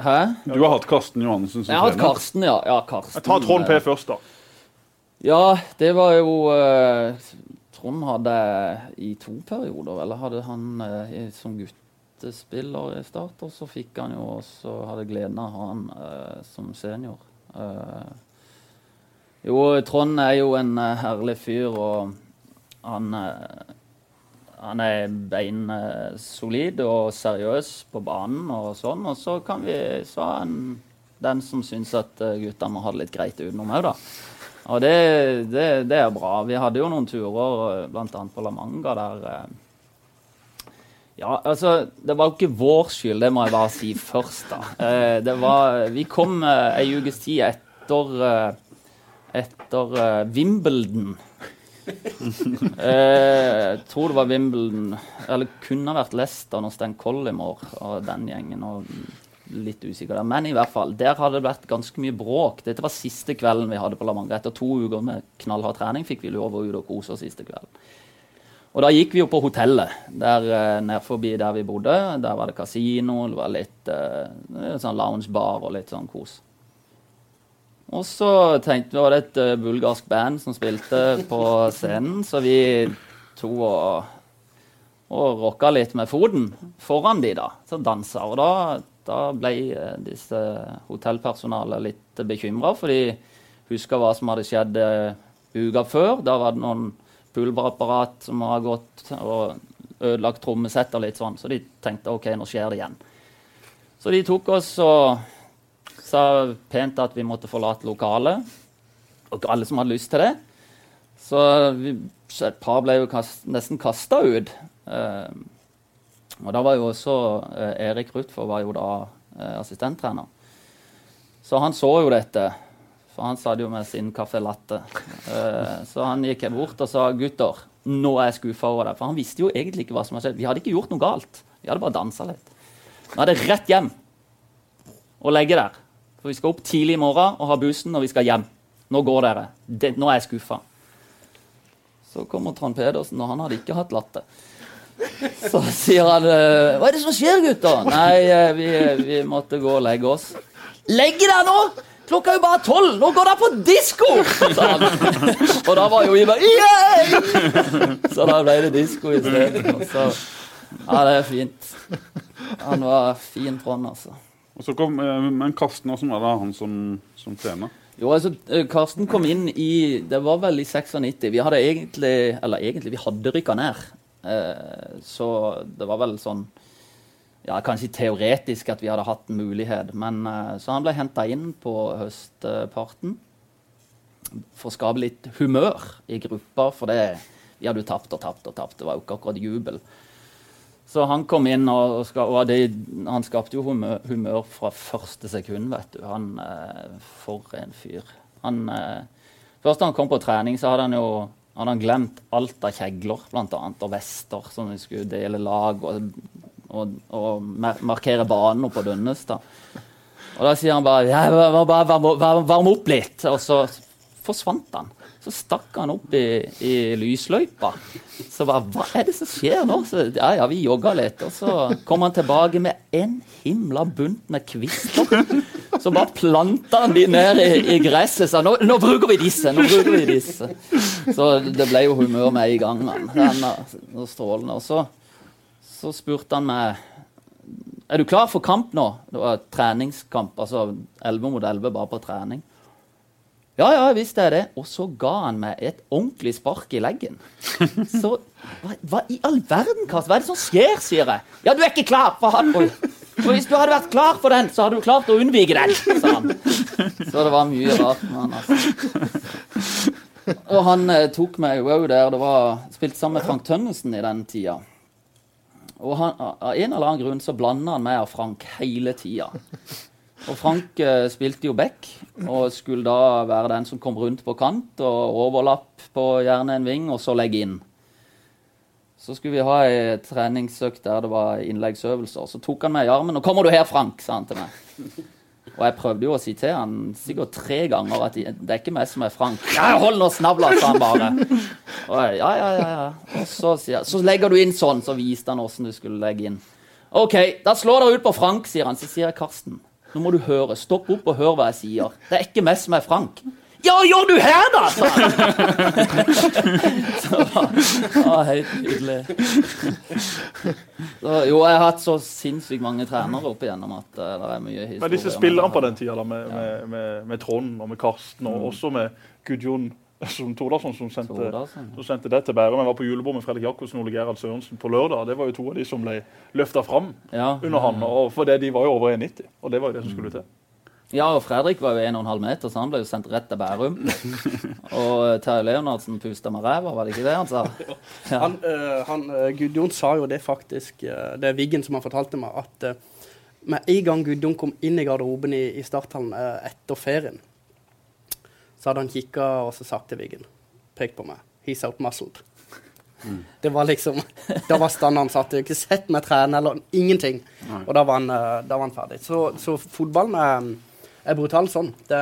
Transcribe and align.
Hæ? 0.00 0.34
Du 0.44 0.60
har 0.60 0.68
hatt 0.68 0.86
Karsten 0.86 1.22
Johansen 1.22 1.64
som 1.64 1.64
trener? 1.64 1.74
Jeg 1.74 1.80
har 1.80 1.90
hatt 1.90 2.00
Karsten, 2.00 2.42
ja. 2.42 2.56
ja 2.66 2.80
Karsten, 2.88 3.22
Ta 3.24 3.38
Trond 3.40 3.66
P 3.66 3.78
først, 3.80 4.12
da. 4.12 4.18
Ja, 5.24 5.58
det 5.80 5.94
var 5.96 6.12
jo 6.18 6.34
uh, 6.52 7.16
Trond 7.74 8.04
hadde 8.04 8.36
i 9.00 9.14
to 9.20 9.38
perioder, 9.48 10.02
eller 10.04 10.20
hadde 10.20 10.42
han 10.44 10.66
uh, 10.84 11.16
som 11.34 11.56
guttespiller 11.56 12.98
i 13.00 13.02
start, 13.06 13.40
og 13.40 13.50
så 13.54 13.68
fikk 13.70 13.96
han 14.02 14.14
jo 14.14 14.28
også 14.36 14.76
hadde 14.92 15.08
gleden 15.08 15.40
av 15.40 15.48
å 15.48 15.56
ha 15.56 15.70
han 15.72 15.82
uh, 15.96 16.44
som 16.52 16.70
senior. 16.76 17.18
jo, 19.46 19.56
Trond 19.88 20.20
er 20.20 20.36
jo 20.42 20.52
en 20.58 20.76
herlig 20.76 21.38
fyr, 21.40 21.72
og 21.72 22.12
han 22.84 23.08
han 24.66 24.82
er 24.82 25.12
beinsolid 25.30 26.80
og 26.82 27.12
seriøs 27.14 27.70
på 27.92 28.02
banen 28.04 28.50
og 28.50 28.72
sånn. 28.78 29.04
Og 29.06 29.18
så 29.18 29.38
kan 29.46 29.62
vi 29.66 29.76
så 30.08 30.24
er 30.24 30.40
han 30.40 30.56
den 31.22 31.42
som 31.44 31.62
syns 31.64 31.94
at 31.96 32.20
eh, 32.20 32.38
gutta 32.42 32.68
må 32.68 32.82
ha 32.84 32.92
det 32.92 33.04
litt 33.04 33.14
greit 33.14 33.38
utenom 33.40 33.70
òg, 33.72 33.86
da. 33.86 33.94
Og 34.66 34.82
det, 34.82 34.96
det, 35.52 35.68
det, 35.88 36.00
er 36.02 36.10
bra. 36.10 36.40
Vi 36.44 36.58
hadde 36.58 36.80
jo 36.82 36.90
noen 36.90 37.06
turer, 37.08 37.62
eh, 37.84 37.86
bl.a. 37.92 38.24
på 38.34 38.44
La 38.44 38.52
Manga, 38.54 38.96
der 38.98 39.30
eh, 39.32 39.46
Ja, 41.16 41.38
altså, 41.38 41.86
det 41.96 42.12
var 42.12 42.28
jo 42.28 42.34
ikke 42.34 42.52
vår 42.58 42.90
skyld, 42.92 43.22
det 43.24 43.30
må 43.32 43.46
jeg 43.46 43.54
bare 43.54 43.72
si 43.72 43.94
først, 43.96 44.50
da. 44.50 44.58
Det 45.24 45.32
var 45.40 45.86
Vi 45.94 46.04
kom 46.12 46.42
ei 46.44 46.90
ukes 46.92 47.22
tid 47.22 47.40
etter, 47.46 48.58
etter 49.32 49.94
Wimbledon 50.28 51.14
eh, 52.90 53.76
tror 53.90 54.10
det 54.10 54.18
var 54.18 54.30
Wimbledon, 54.30 54.96
eller 55.28 55.52
kunne 55.62 55.94
vært 55.96 56.16
Leicester 56.18 56.64
når 56.64 56.74
Stan 56.74 56.96
Collymore 56.98 57.70
og 57.80 58.02
den 58.06 58.26
gjengen. 58.32 58.66
og 58.66 58.90
litt 59.54 59.84
usikker 59.84 60.16
der. 60.16 60.26
Men 60.26 60.48
i 60.48 60.54
hvert 60.56 60.72
fall, 60.72 60.94
der 60.98 61.18
hadde 61.18 61.38
det 61.38 61.46
vært 61.46 61.68
ganske 61.70 62.02
mye 62.02 62.14
bråk. 62.16 62.64
Dette 62.66 62.82
var 62.84 62.90
siste 62.90 63.36
kvelden 63.38 63.70
vi 63.70 63.78
hadde 63.80 63.98
på 63.98 64.06
La 64.08 64.14
Manga. 64.16 64.38
Etter 64.38 64.54
to 64.54 64.66
uker 64.86 65.04
med 65.06 65.26
knallhard 65.42 65.78
trening 65.78 66.06
fikk 66.08 66.24
vi 66.26 66.32
lov 66.34 66.56
å 66.56 66.64
ut 66.66 66.80
og 66.80 66.88
kose 66.88 67.14
oss 67.14 67.22
siste 67.22 67.46
kvelden. 67.46 67.70
Og 68.76 68.84
da 68.84 68.90
gikk 68.92 69.14
vi 69.14 69.22
jo 69.22 69.28
på 69.32 69.40
hotellet 69.40 69.94
der 70.10 70.44
nede 70.44 70.80
ned 70.84 71.04
forbi 71.04 71.32
der 71.40 71.54
vi 71.56 71.64
bodde. 71.64 71.94
Der 72.20 72.36
var 72.36 72.50
det 72.50 72.58
kasino, 72.58 73.22
det 73.30 73.38
var 73.38 73.54
litt 73.54 73.92
eh, 73.92 74.74
sånn 74.82 74.98
loungebar 74.98 75.64
og 75.64 75.72
litt 75.78 75.94
sånn 75.94 76.10
kos. 76.12 76.40
Og 77.94 78.02
så 78.06 78.58
tenkte 78.64 78.96
vi 78.96 79.02
var 79.02 79.14
det 79.14 79.20
et 79.20 79.38
eh, 79.42 79.58
bulgarsk 79.60 80.08
band 80.10 80.40
som 80.42 80.54
spilte 80.56 81.22
på 81.30 81.40
scenen, 81.74 82.24
så 82.26 82.40
vi 82.42 82.58
to 83.38 83.50
og, 83.62 84.08
og 85.14 85.44
rocka 85.44 85.70
litt 85.70 85.94
med 85.94 86.10
foten 86.10 86.48
foran 86.82 87.22
de 87.22 87.30
da, 87.38 87.52
som 87.70 87.84
dansa. 87.86 88.24
Og 88.26 88.34
da, 88.40 88.50
da 89.06 89.20
ble 89.36 89.52
eh, 89.70 89.94
disse 90.02 90.40
hotellpersonalet 90.88 91.84
litt 91.84 92.24
bekymra, 92.26 92.74
for 92.74 92.90
de 92.90 93.14
huska 93.70 94.00
hva 94.02 94.10
som 94.18 94.34
hadde 94.34 94.46
skjedd 94.48 94.82
eh, 94.82 95.14
uka 95.54 95.86
før. 95.86 96.24
Da 96.26 96.36
var 96.42 96.56
det 96.56 96.64
noen 96.64 96.90
pulverapparat 97.36 98.26
som 98.26 98.42
har 98.48 98.66
gått 98.66 99.12
og 99.20 99.60
ødelagt 100.00 100.42
trommesett 100.42 100.94
og 100.96 101.06
litt 101.06 101.18
sånn, 101.20 101.38
så 101.38 101.48
de 101.48 101.60
tenkte 101.84 102.12
OK, 102.12 102.32
nå 102.34 102.48
skjer 102.48 102.72
det 102.72 102.80
igjen. 102.80 102.98
Så 104.02 104.12
de 104.12 104.20
tok 104.26 104.50
oss 104.58 104.74
og 104.82 105.35
sa 106.06 106.22
pent 106.72 107.02
at 107.02 107.16
vi 107.16 107.26
måtte 107.26 107.50
forlate 107.50 107.88
lokalet. 107.88 108.44
Og 109.34 109.48
alle 109.50 109.66
som 109.68 109.80
hadde 109.80 109.94
lyst 109.94 110.12
til 110.12 110.22
det. 110.22 110.32
Så, 111.26 111.40
vi, 111.78 111.96
et 112.46 112.58
par 112.62 112.82
ble 112.84 113.00
jo 113.00 113.10
kast, 113.10 113.46
nesten 113.50 113.80
kasta 113.80 114.20
ut. 114.22 114.52
Eh, 114.86 115.28
og 116.44 116.52
da 116.52 116.62
var 116.62 116.76
jo 116.76 116.90
også 116.90 117.16
eh, 117.56 117.74
Erik 117.88 118.12
Ruthfor 118.14 118.48
var 118.50 118.62
jo 118.62 118.74
da 118.76 118.88
eh, 119.38 119.56
assistenttrener. 119.58 120.28
Så 121.46 121.58
han 121.62 121.74
så 121.76 121.90
jo 122.04 122.12
dette. 122.12 122.50
For 123.16 123.24
han 123.24 123.38
satt 123.40 123.62
jo 123.62 123.70
med 123.72 123.86
sin 123.88 124.10
caffè 124.14 124.42
latte. 124.44 124.82
Eh, 125.32 125.78
så 125.88 126.04
han 126.04 126.24
gikk 126.26 126.44
bort 126.54 126.82
og 126.84 126.90
sa 126.90 127.08
gutter, 127.16 127.62
nå 127.88 128.12
er 128.20 128.28
jeg 128.28 128.40
skuffa 128.42 128.72
over 128.74 128.90
deg. 128.90 128.98
For 128.98 129.08
han 129.08 129.16
visste 129.18 129.46
jo 129.46 129.52
egentlig 129.54 129.86
ikke 129.86 129.96
hva 129.96 130.04
som 130.04 130.18
hadde 130.18 130.28
skjedd. 130.28 130.40
Vi 130.42 130.48
hadde 130.48 130.62
ikke 130.62 130.74
gjort 130.74 130.92
noe 130.92 131.02
galt. 131.02 131.42
Vi 131.62 131.70
hadde 131.70 131.82
bare 131.82 131.96
dansa 131.96 132.28
litt. 132.28 132.52
Nå 133.14 133.22
er 133.22 133.30
det 133.30 133.40
rett 133.46 133.70
hjem 133.72 133.88
og 135.22 135.32
legge 135.32 135.56
der. 135.58 135.78
For 136.26 136.32
vi 136.32 136.40
skal 136.40 136.50
opp 136.50 136.62
tidlig 136.66 136.96
i 136.96 136.98
morgen 136.98 137.36
og 137.38 137.50
ha 137.52 137.56
bussen, 137.62 137.94
og 137.94 138.02
vi 138.02 138.08
skal 138.10 138.24
hjem. 138.26 138.42
Nå 138.90 139.02
går 139.06 139.20
dere. 139.22 139.44
Det, 139.62 139.92
nå 139.94 140.08
er 140.10 140.16
jeg 140.16 140.24
skuffa. 140.24 140.56
Så 142.10 142.24
kommer 142.26 142.50
Trond 142.56 142.74
Pedersen, 142.74 143.20
og 143.22 143.30
han 143.30 143.44
hadde 143.44 143.60
ikke 143.60 143.76
hatt 143.76 143.94
latte. 143.94 144.24
Så 145.52 145.60
sier 145.70 146.10
han 146.10 146.26
eh, 146.26 146.80
Hva 146.80 146.88
er 146.88 146.98
det 146.98 147.04
som 147.04 147.14
skjer, 147.14 147.44
gutter? 147.44 147.86
Nei, 147.86 148.26
eh, 148.26 148.50
vi, 148.58 148.66
vi 149.04 149.20
måtte 149.22 149.62
gå 149.62 149.70
og 149.76 149.86
legge 149.86 150.10
oss. 150.16 150.26
Legge 150.90 151.30
deg 151.30 151.46
nå! 151.46 151.56
Klokka 152.10 152.34
er 152.34 152.40
jo 152.40 152.44
bare 152.48 152.62
tolv! 152.72 152.98
Nå 152.98 153.14
går 153.14 153.30
dere 153.30 153.38
på 153.44 153.54
disko! 153.70 154.12
sa 154.58 154.70
han. 154.74 154.86
Og 155.62 155.72
da 155.78 155.88
var 155.94 156.10
jo 156.10 156.18
vi 156.18 156.26
bare 156.26 156.42
Yay! 156.42 157.24
Så 158.10 158.26
da 158.26 158.42
ble 158.42 158.60
det 158.66 158.74
disko 158.80 159.14
stedet. 159.14 159.62
ja, 159.94 161.00
det 161.06 161.18
er 161.20 161.26
fint. 161.30 161.74
Han 162.66 162.90
var 162.90 163.14
fin, 163.30 163.62
Trond, 163.62 163.92
altså. 163.94 164.18
Kom, 164.64 165.00
eh, 165.00 165.30
Men 165.30 165.52
Karsten, 165.52 165.90
hvordan 165.90 166.10
var 166.14 166.22
det 166.22 166.38
han 166.40 166.52
som, 166.54 167.00
som 167.16 167.36
trener? 167.36 167.72
Jo, 168.00 168.10
altså, 168.12 168.32
eh, 168.48 168.66
Karsten 168.68 169.08
kom 169.08 169.24
inn 169.24 169.48
i 169.48 170.00
Det 170.00 170.20
var 170.24 170.38
vel 170.40 170.60
i 170.60 170.64
96. 170.64 171.30
Vi 171.32 171.42
hadde 171.42 171.60
egentlig 171.60 172.38
Eller 172.42 172.64
egentlig, 172.64 172.92
vi 172.96 173.02
hadde 173.04 173.32
rykka 173.34 173.56
ned. 173.56 173.82
Eh, 174.24 174.96
så 175.04 175.28
det 175.66 175.88
var 175.88 176.00
vel 176.00 176.16
sånn 176.18 176.46
ja, 177.46 177.60
Kanskje 177.60 177.92
teoretisk 177.92 178.72
at 178.72 178.80
vi 178.82 178.88
hadde 178.90 179.04
hatt 179.06 179.28
en 179.30 179.38
mulighet. 179.38 179.92
Men, 179.94 180.24
så 180.58 180.72
han 180.72 180.82
ble 180.82 180.96
henta 180.96 181.28
inn 181.30 181.52
på 181.62 181.74
høstparten 181.94 183.12
for 184.50 184.66
å 184.66 184.74
skape 184.74 184.98
litt 184.98 185.28
humør 185.38 185.78
i 186.10 186.18
gruppa. 186.18 186.72
For 186.74 186.90
det, 186.90 187.20
vi 187.60 187.68
hadde 187.68 187.84
jo 187.84 187.86
tapt 187.86 188.16
og 188.16 188.24
tapt 188.24 188.50
og 188.50 188.56
tapt. 188.56 188.80
Det 188.80 188.88
var 188.88 188.98
jo 188.98 189.04
ikke 189.04 189.20
akkurat 189.20 189.38
jubel. 189.38 189.78
Så 190.86 191.04
han 191.10 191.24
kom 191.26 191.48
inn, 191.50 191.66
og, 191.68 192.04
skal, 192.06 192.30
og 192.30 192.46
det, 192.46 192.60
han 193.08 193.24
skapte 193.26 193.58
jo 193.58 193.64
humør, 193.66 193.98
humør, 194.06 194.44
fra 194.46 194.70
første 194.70 195.30
sekund, 195.30 195.68
vet 195.72 195.96
du. 195.96 196.04
Han, 196.06 196.36
eh, 196.42 197.08
For 197.24 197.56
en 197.58 197.74
fyr. 197.74 198.06
Han, 198.44 198.68
eh, 198.70 199.32
først 199.64 199.82
da 199.82 199.88
han 199.90 199.96
kom 199.96 200.10
på 200.12 200.20
trening, 200.22 200.58
så 200.60 200.70
hadde 200.70 200.86
han 200.86 200.96
jo 200.98 201.08
hadde 201.56 201.72
han 201.72 201.80
glemt 201.80 202.18
alt 202.36 202.64
av 202.68 202.74
kjegler 202.76 203.22
annet, 203.32 203.82
og 203.82 203.90
vester, 203.90 204.48
som 204.52 204.68
vi 204.68 204.76
skulle 204.76 205.08
dele 205.08 205.40
lag 205.40 205.80
og, 205.88 206.10
og, 206.68 206.96
og 207.16 207.46
markere 207.80 208.26
banen 208.28 208.68
på 208.70 208.84
Dønnestad. 208.84 209.40
Og 210.36 210.44
da 210.44 210.52
sier 210.52 210.76
han 210.76 210.84
bare 210.84 212.44
varm 212.44 212.68
opp 212.68 212.90
litt. 212.92 213.24
Og 213.30 213.38
så 213.40 213.62
forsvant 214.26 214.76
han. 214.76 214.90
Så 215.26 215.32
stakk 215.34 215.74
han 215.74 215.90
opp 215.90 216.12
i, 216.14 216.38
i 216.62 216.74
lysløypa. 216.94 217.72
Så 218.30 218.44
bare 218.46 218.62
Hva 218.70 218.84
er 218.94 219.08
det 219.08 219.14
som 219.16 219.26
skjer 219.26 219.64
nå? 219.66 219.80
Så, 219.88 220.04
ja, 220.14 220.28
ja, 220.38 220.44
vi 220.46 220.60
jogga 220.62 220.92
litt. 220.94 221.24
Og 221.26 221.32
så 221.34 221.54
kom 221.88 222.04
han 222.06 222.14
tilbake 222.14 222.60
med 222.62 222.94
en 222.94 223.16
himla 223.40 223.82
bunt 223.90 224.30
med 224.30 224.46
kvister. 224.46 225.10
Så 225.82 225.90
bare 225.90 226.14
planta 226.14 226.84
han 226.84 226.94
de 226.94 227.08
ned 227.10 227.42
i, 227.42 227.48
i 227.74 227.80
gresset. 227.82 228.30
Sa 228.30 228.44
nå, 228.46 228.54
nå 228.62 228.78
bruker 228.78 229.10
vi 229.10 229.18
disse! 229.24 229.50
Nå 229.50 229.66
bruker 229.66 229.96
vi 229.96 230.04
disse. 230.14 230.46
Så 231.10 231.30
det 231.42 231.66
ble 231.72 231.88
jo 231.88 231.98
humør 231.98 232.30
med 232.38 232.54
i 232.54 232.62
gang. 232.62 232.86
Han. 232.86 233.42
Var 233.42 234.06
strålende. 234.06 234.60
Og 234.60 234.62
så, 234.62 234.84
så 235.66 235.90
spurte 235.96 236.38
han 236.38 236.46
meg 236.46 236.84
er 237.86 238.02
du 238.02 238.06
klar 238.06 238.30
for 238.30 238.42
kamp 238.42 238.72
nå? 238.74 238.84
Det 239.10 239.20
var 239.20 239.42
treningskamp. 239.54 240.38
altså 240.38 240.68
11 241.02 241.34
mot 241.34 241.42
11 241.42 241.70
bare 241.70 241.90
på 241.90 242.00
trening. 242.02 242.46
Ja, 243.56 243.70
ja, 243.72 243.84
visst 243.96 244.18
er 244.20 244.34
det. 244.34 244.42
Og 244.60 244.66
så 244.68 244.84
ga 245.00 245.14
han 245.26 245.38
meg 245.40 245.62
et 245.64 245.78
ordentlig 245.88 246.34
spark 246.36 246.74
i 246.76 246.82
leggen. 246.84 247.16
Så 248.02 248.18
hva, 248.60 248.74
hva 248.84 249.00
i 249.08 249.16
all 249.24 249.38
verden, 249.48 249.86
Karsten? 249.88 250.10
Hva 250.10 250.18
er 250.18 250.24
det 250.24 250.28
som 250.28 250.38
skjer, 250.38 250.76
sier 250.84 251.08
jeg. 251.08 251.24
Ja, 251.46 251.54
du 251.56 251.64
er 251.64 251.72
ikke 251.72 251.86
klar 251.88 252.18
for 252.20 252.36
han. 252.36 252.52
Oi. 252.58 252.68
Og 253.24 253.30
hvis 253.32 253.48
du 253.48 253.54
hadde 253.56 253.72
vært 253.72 253.88
klar 253.94 254.20
for 254.20 254.34
den, 254.34 254.50
så 254.52 254.66
hadde 254.66 254.76
du 254.76 254.84
klart 254.84 255.08
å 255.08 255.16
unnvike 255.16 255.56
den, 255.56 255.72
sa 256.02 256.18
han. 256.18 256.34
Så 257.08 257.16
det 257.16 257.32
var 257.32 257.48
mye 257.48 257.78
rart 257.80 258.04
med 258.04 258.18
han, 258.20 258.36
altså. 258.36 259.96
Og 260.50 260.62
han 260.66 260.88
eh, 260.90 261.08
tok 261.14 261.38
meg 261.40 261.64
òg 261.64 261.86
der. 261.88 262.10
Det 262.12 262.20
var 262.20 262.58
spilt 262.74 262.96
sammen 262.98 263.20
med 263.20 263.28
Frank 263.28 263.44
Tønnesen 263.46 263.94
i 263.96 264.02
den 264.04 264.24
tida. 264.28 264.58
Og 265.80 265.96
han, 266.00 266.16
av 266.18 266.52
en 266.52 266.72
eller 266.72 266.86
annen 266.90 267.02
grunn 267.02 267.22
så 267.22 267.32
blanda 267.36 267.76
han 267.76 267.84
meg 267.86 268.02
og 268.02 268.10
Frank 268.12 268.44
hele 268.58 268.92
tida. 268.98 269.30
Og 270.26 270.34
Frank 270.34 270.80
eh, 270.82 271.06
spilte 271.12 271.46
jo 271.46 271.54
back, 271.54 271.86
og 272.26 272.50
skulle 272.54 272.82
da 272.86 273.22
være 273.28 273.52
den 273.52 273.66
som 273.68 273.78
kom 273.82 273.98
rundt 273.98 274.24
på 274.26 274.34
kant 274.38 274.82
og 274.82 275.18
overlapp 275.26 275.84
på 275.94 276.06
gjerne 276.26 276.56
en 276.58 276.66
ving, 276.66 276.88
og 276.90 276.98
så 277.02 277.14
legge 277.14 277.44
inn. 277.44 277.58
Så 278.98 279.14
skulle 279.14 279.36
vi 279.36 279.44
ha 279.46 279.58
ei 279.68 279.98
treningsøkt 280.02 280.82
der 280.82 281.04
det 281.04 281.10
var 281.12 281.42
innleggsøvelser. 281.44 282.26
Så 282.26 282.40
tok 282.42 282.64
han 282.66 282.74
meg 282.74 282.88
i 282.88 282.90
armen. 282.90 283.14
'Nå 283.14 283.22
kommer 283.22 283.46
du 283.46 283.52
her, 283.54 283.62
Frank', 283.68 284.02
sa 284.02 284.16
han 284.16 284.26
til 284.26 284.40
meg. 284.40 284.50
Og 285.56 285.62
jeg 285.62 285.76
prøvde 285.78 286.04
jo 286.04 286.16
å 286.16 286.18
si 286.20 286.34
til 286.34 286.52
han 286.52 286.72
sikkert 286.98 287.30
tre 287.36 287.60
ganger 287.70 288.02
at 288.08 288.16
det 288.18 288.50
er 288.50 288.58
ikke 288.58 288.74
meg 288.74 288.88
som 288.90 289.04
er 289.06 289.14
Frank. 289.14 289.40
Ja, 289.54 289.76
hold 289.78 290.00
nå 290.00 290.08
snavla, 290.10 290.50
sa 290.58 290.72
han 290.72 290.82
bare. 290.82 291.12
Og 291.86 291.94
jeg, 292.02 292.18
ja, 292.18 292.32
ja, 292.40 292.50
ja, 292.56 292.66
ja. 292.72 293.20
Og 293.20 293.30
så 293.30 293.54
sier 293.62 293.86
så 293.86 294.02
legger 294.02 294.32
du 294.32 294.40
inn 294.40 294.52
sånn. 294.56 294.82
Så 294.82 294.96
viste 294.98 295.30
han 295.30 295.40
åssen 295.40 295.68
du 295.68 295.72
skulle 295.76 296.02
legge 296.02 296.26
inn. 296.32 296.40
OK, 296.96 297.16
da 297.46 297.54
slår 297.54 297.84
dere 297.86 298.00
ut 298.00 298.04
på 298.04 298.16
Frank, 298.16 298.50
sier 298.50 298.66
han. 298.66 298.76
Så 298.76 298.90
sier 298.90 299.06
jeg 299.06 299.18
Karsten. 299.22 299.60
Nå 299.94 300.02
må 300.04 300.12
du 300.14 300.20
høre. 300.26 300.56
Stopp 300.58 300.90
opp 300.92 301.06
og 301.12 301.18
hør 301.18 301.36
hva 301.38 301.50
jeg 301.52 301.60
sier. 301.62 301.98
Det 302.10 302.18
er 302.18 302.28
ikke 302.28 302.44
meg 302.44 302.58
som 302.60 302.76
er 302.76 302.84
Frank. 302.84 303.22
Ja, 303.66 303.74
gjør 303.82 304.04
du 304.08 304.16
her, 304.20 304.46
da?! 304.54 304.64
sa 304.70 304.88
han. 304.88 305.10
så 307.02 307.18
det 307.94 308.02
var 308.04 308.22
helt 308.28 308.52
nydelig. 308.62 308.98
Så, 311.00 311.14
jo, 311.30 311.40
jeg 311.40 311.56
har 311.56 311.64
hatt 311.64 311.82
så 311.82 311.96
sinnssykt 312.02 312.62
mange 312.62 312.86
trenere 312.88 313.32
opp 313.32 313.42
igjennom 313.42 313.78
at 313.78 313.90
uh, 313.98 314.12
det 314.20 314.30
er 314.36 314.44
mye 314.44 314.60
historie. 314.60 314.82
Men 314.84 314.94
disse 314.94 315.14
spillerne 315.14 315.52
på 315.54 315.64
den 315.64 315.78
tida, 315.78 315.96
da, 315.98 316.04
med, 316.06 316.28
med, 316.30 316.68
med, 316.74 317.02
med 317.10 317.22
Trond 317.22 317.56
og 317.64 317.72
med 317.72 317.80
Karsten, 317.80 318.30
og 318.30 318.50
også 318.52 318.70
med 318.76 319.02
Gudjon 319.26 319.70
som 320.16 320.34
Tordarsson, 320.36 320.74
som 320.74 320.88
ja. 320.90 321.46
som 321.48 321.84
sendte 321.84 322.10
det 322.12 322.24
til 322.26 322.34
Bærum. 322.36 322.60
Jeg 322.60 322.68
var 322.68 322.76
på 322.76 322.84
julebord 322.84 323.14
med 323.16 323.24
Fredrik 323.24 323.46
Jacobsen 323.46 323.80
og 323.80 323.86
Ole 323.86 323.94
Gerhard 323.94 324.18
Sørensen 324.20 324.58
på 324.60 324.68
lørdag. 324.68 325.06
Det 325.08 325.16
var 325.16 325.30
jo 325.30 325.36
to 325.38 325.46
av 325.50 325.54
de 325.56 325.64
som 325.64 325.84
ble 325.84 326.00
løfta 326.36 326.62
fram 326.66 326.92
Ja. 327.12 327.38
under 327.42 327.62
han. 327.64 327.82
Og 327.82 328.12
for 328.12 328.28
det, 328.28 328.40
de 328.40 328.52
var 328.52 328.66
jo 328.68 328.74
over 328.76 328.96
1,90, 328.96 329.24
og 329.42 329.52
det 329.52 329.60
var 329.62 329.72
jo 329.72 329.78
det 329.78 329.84
som 329.86 329.94
skulle 329.94 330.10
til. 330.10 330.26
Ja, 330.94 331.08
og 331.16 331.22
Fredrik 331.24 331.58
var 331.60 331.74
jo 331.74 331.82
1,5 331.82 332.20
meter, 332.22 332.48
så 332.48 332.60
han 332.60 332.70
ble 332.70 332.78
jo 332.84 332.86
sendt 332.86 333.08
rett 333.10 333.24
til 333.26 333.40
Bærum. 333.40 333.80
Og 334.82 335.22
Terje 335.24 335.42
Leonardsen 335.42 335.98
pusta 335.98 336.30
med 336.30 336.44
ræva, 336.44 336.70
var 336.76 336.86
det 336.86 336.92
ikke 336.94 337.06
det 337.08 337.16
han 337.16 337.26
sa? 337.26 337.42
Ja. 338.12 338.20
Han, 338.22 338.36
uh, 338.44 338.84
han, 338.86 339.02
eh, 339.10 339.32
Gudjon 339.34 339.72
sa 339.74 339.96
jo 339.98 340.06
det 340.06 340.20
faktisk, 340.22 340.84
uh, 340.86 341.16
det 341.18 341.32
er 341.32 341.40
Viggen 341.40 341.64
som 341.66 341.74
har 341.74 341.82
fortalte 341.82 342.20
meg, 342.20 342.30
at 342.38 342.68
eh, 342.68 342.78
med 343.46 343.66
en 343.66 343.84
gang 343.88 344.04
Gudjon 344.06 344.34
kom 344.38 344.52
inn 344.62 344.78
i 344.78 344.84
garderoben 344.86 345.34
i, 345.34 345.42
i 345.58 345.64
starthallen 345.66 346.14
eh, 346.14 346.48
etter 346.52 346.78
ferien, 346.78 347.18
så 348.66 348.72
hadde 348.72 348.82
han 348.82 348.88
kikka 348.90 349.24
og 349.46 349.52
så 349.54 349.62
sagt 349.62 349.92
til 349.92 350.00
Viggen, 350.00 350.24
pekt 350.74 350.96
på 350.98 351.04
meg, 351.06 351.20
'He's 351.46 351.62
outmuscled'. 351.62 352.18
Det 353.40 353.52
var 353.54 353.64
liksom 353.64 354.00
Da 354.48 354.58
var 354.58 354.68
standarden 354.68 355.08
satt. 355.08 355.34
Ikke 355.38 355.54
sett 355.54 355.88
meg 355.88 356.02
trene 356.02 356.40
eller 356.40 356.58
ingenting. 356.72 357.20
Og 357.66 357.74
da 357.74 357.84
var 357.84 358.00
han, 358.00 358.10
eh, 358.10 358.42
da 358.42 358.56
var 358.56 358.66
han 358.66 358.74
ferdig. 358.74 358.98
Så, 359.04 359.36
så 359.38 359.54
fotballen 359.60 360.16
er, 360.18 360.48
er 361.04 361.14
brutal 361.14 361.46
sånn. 361.48 361.70
Det, 361.86 362.00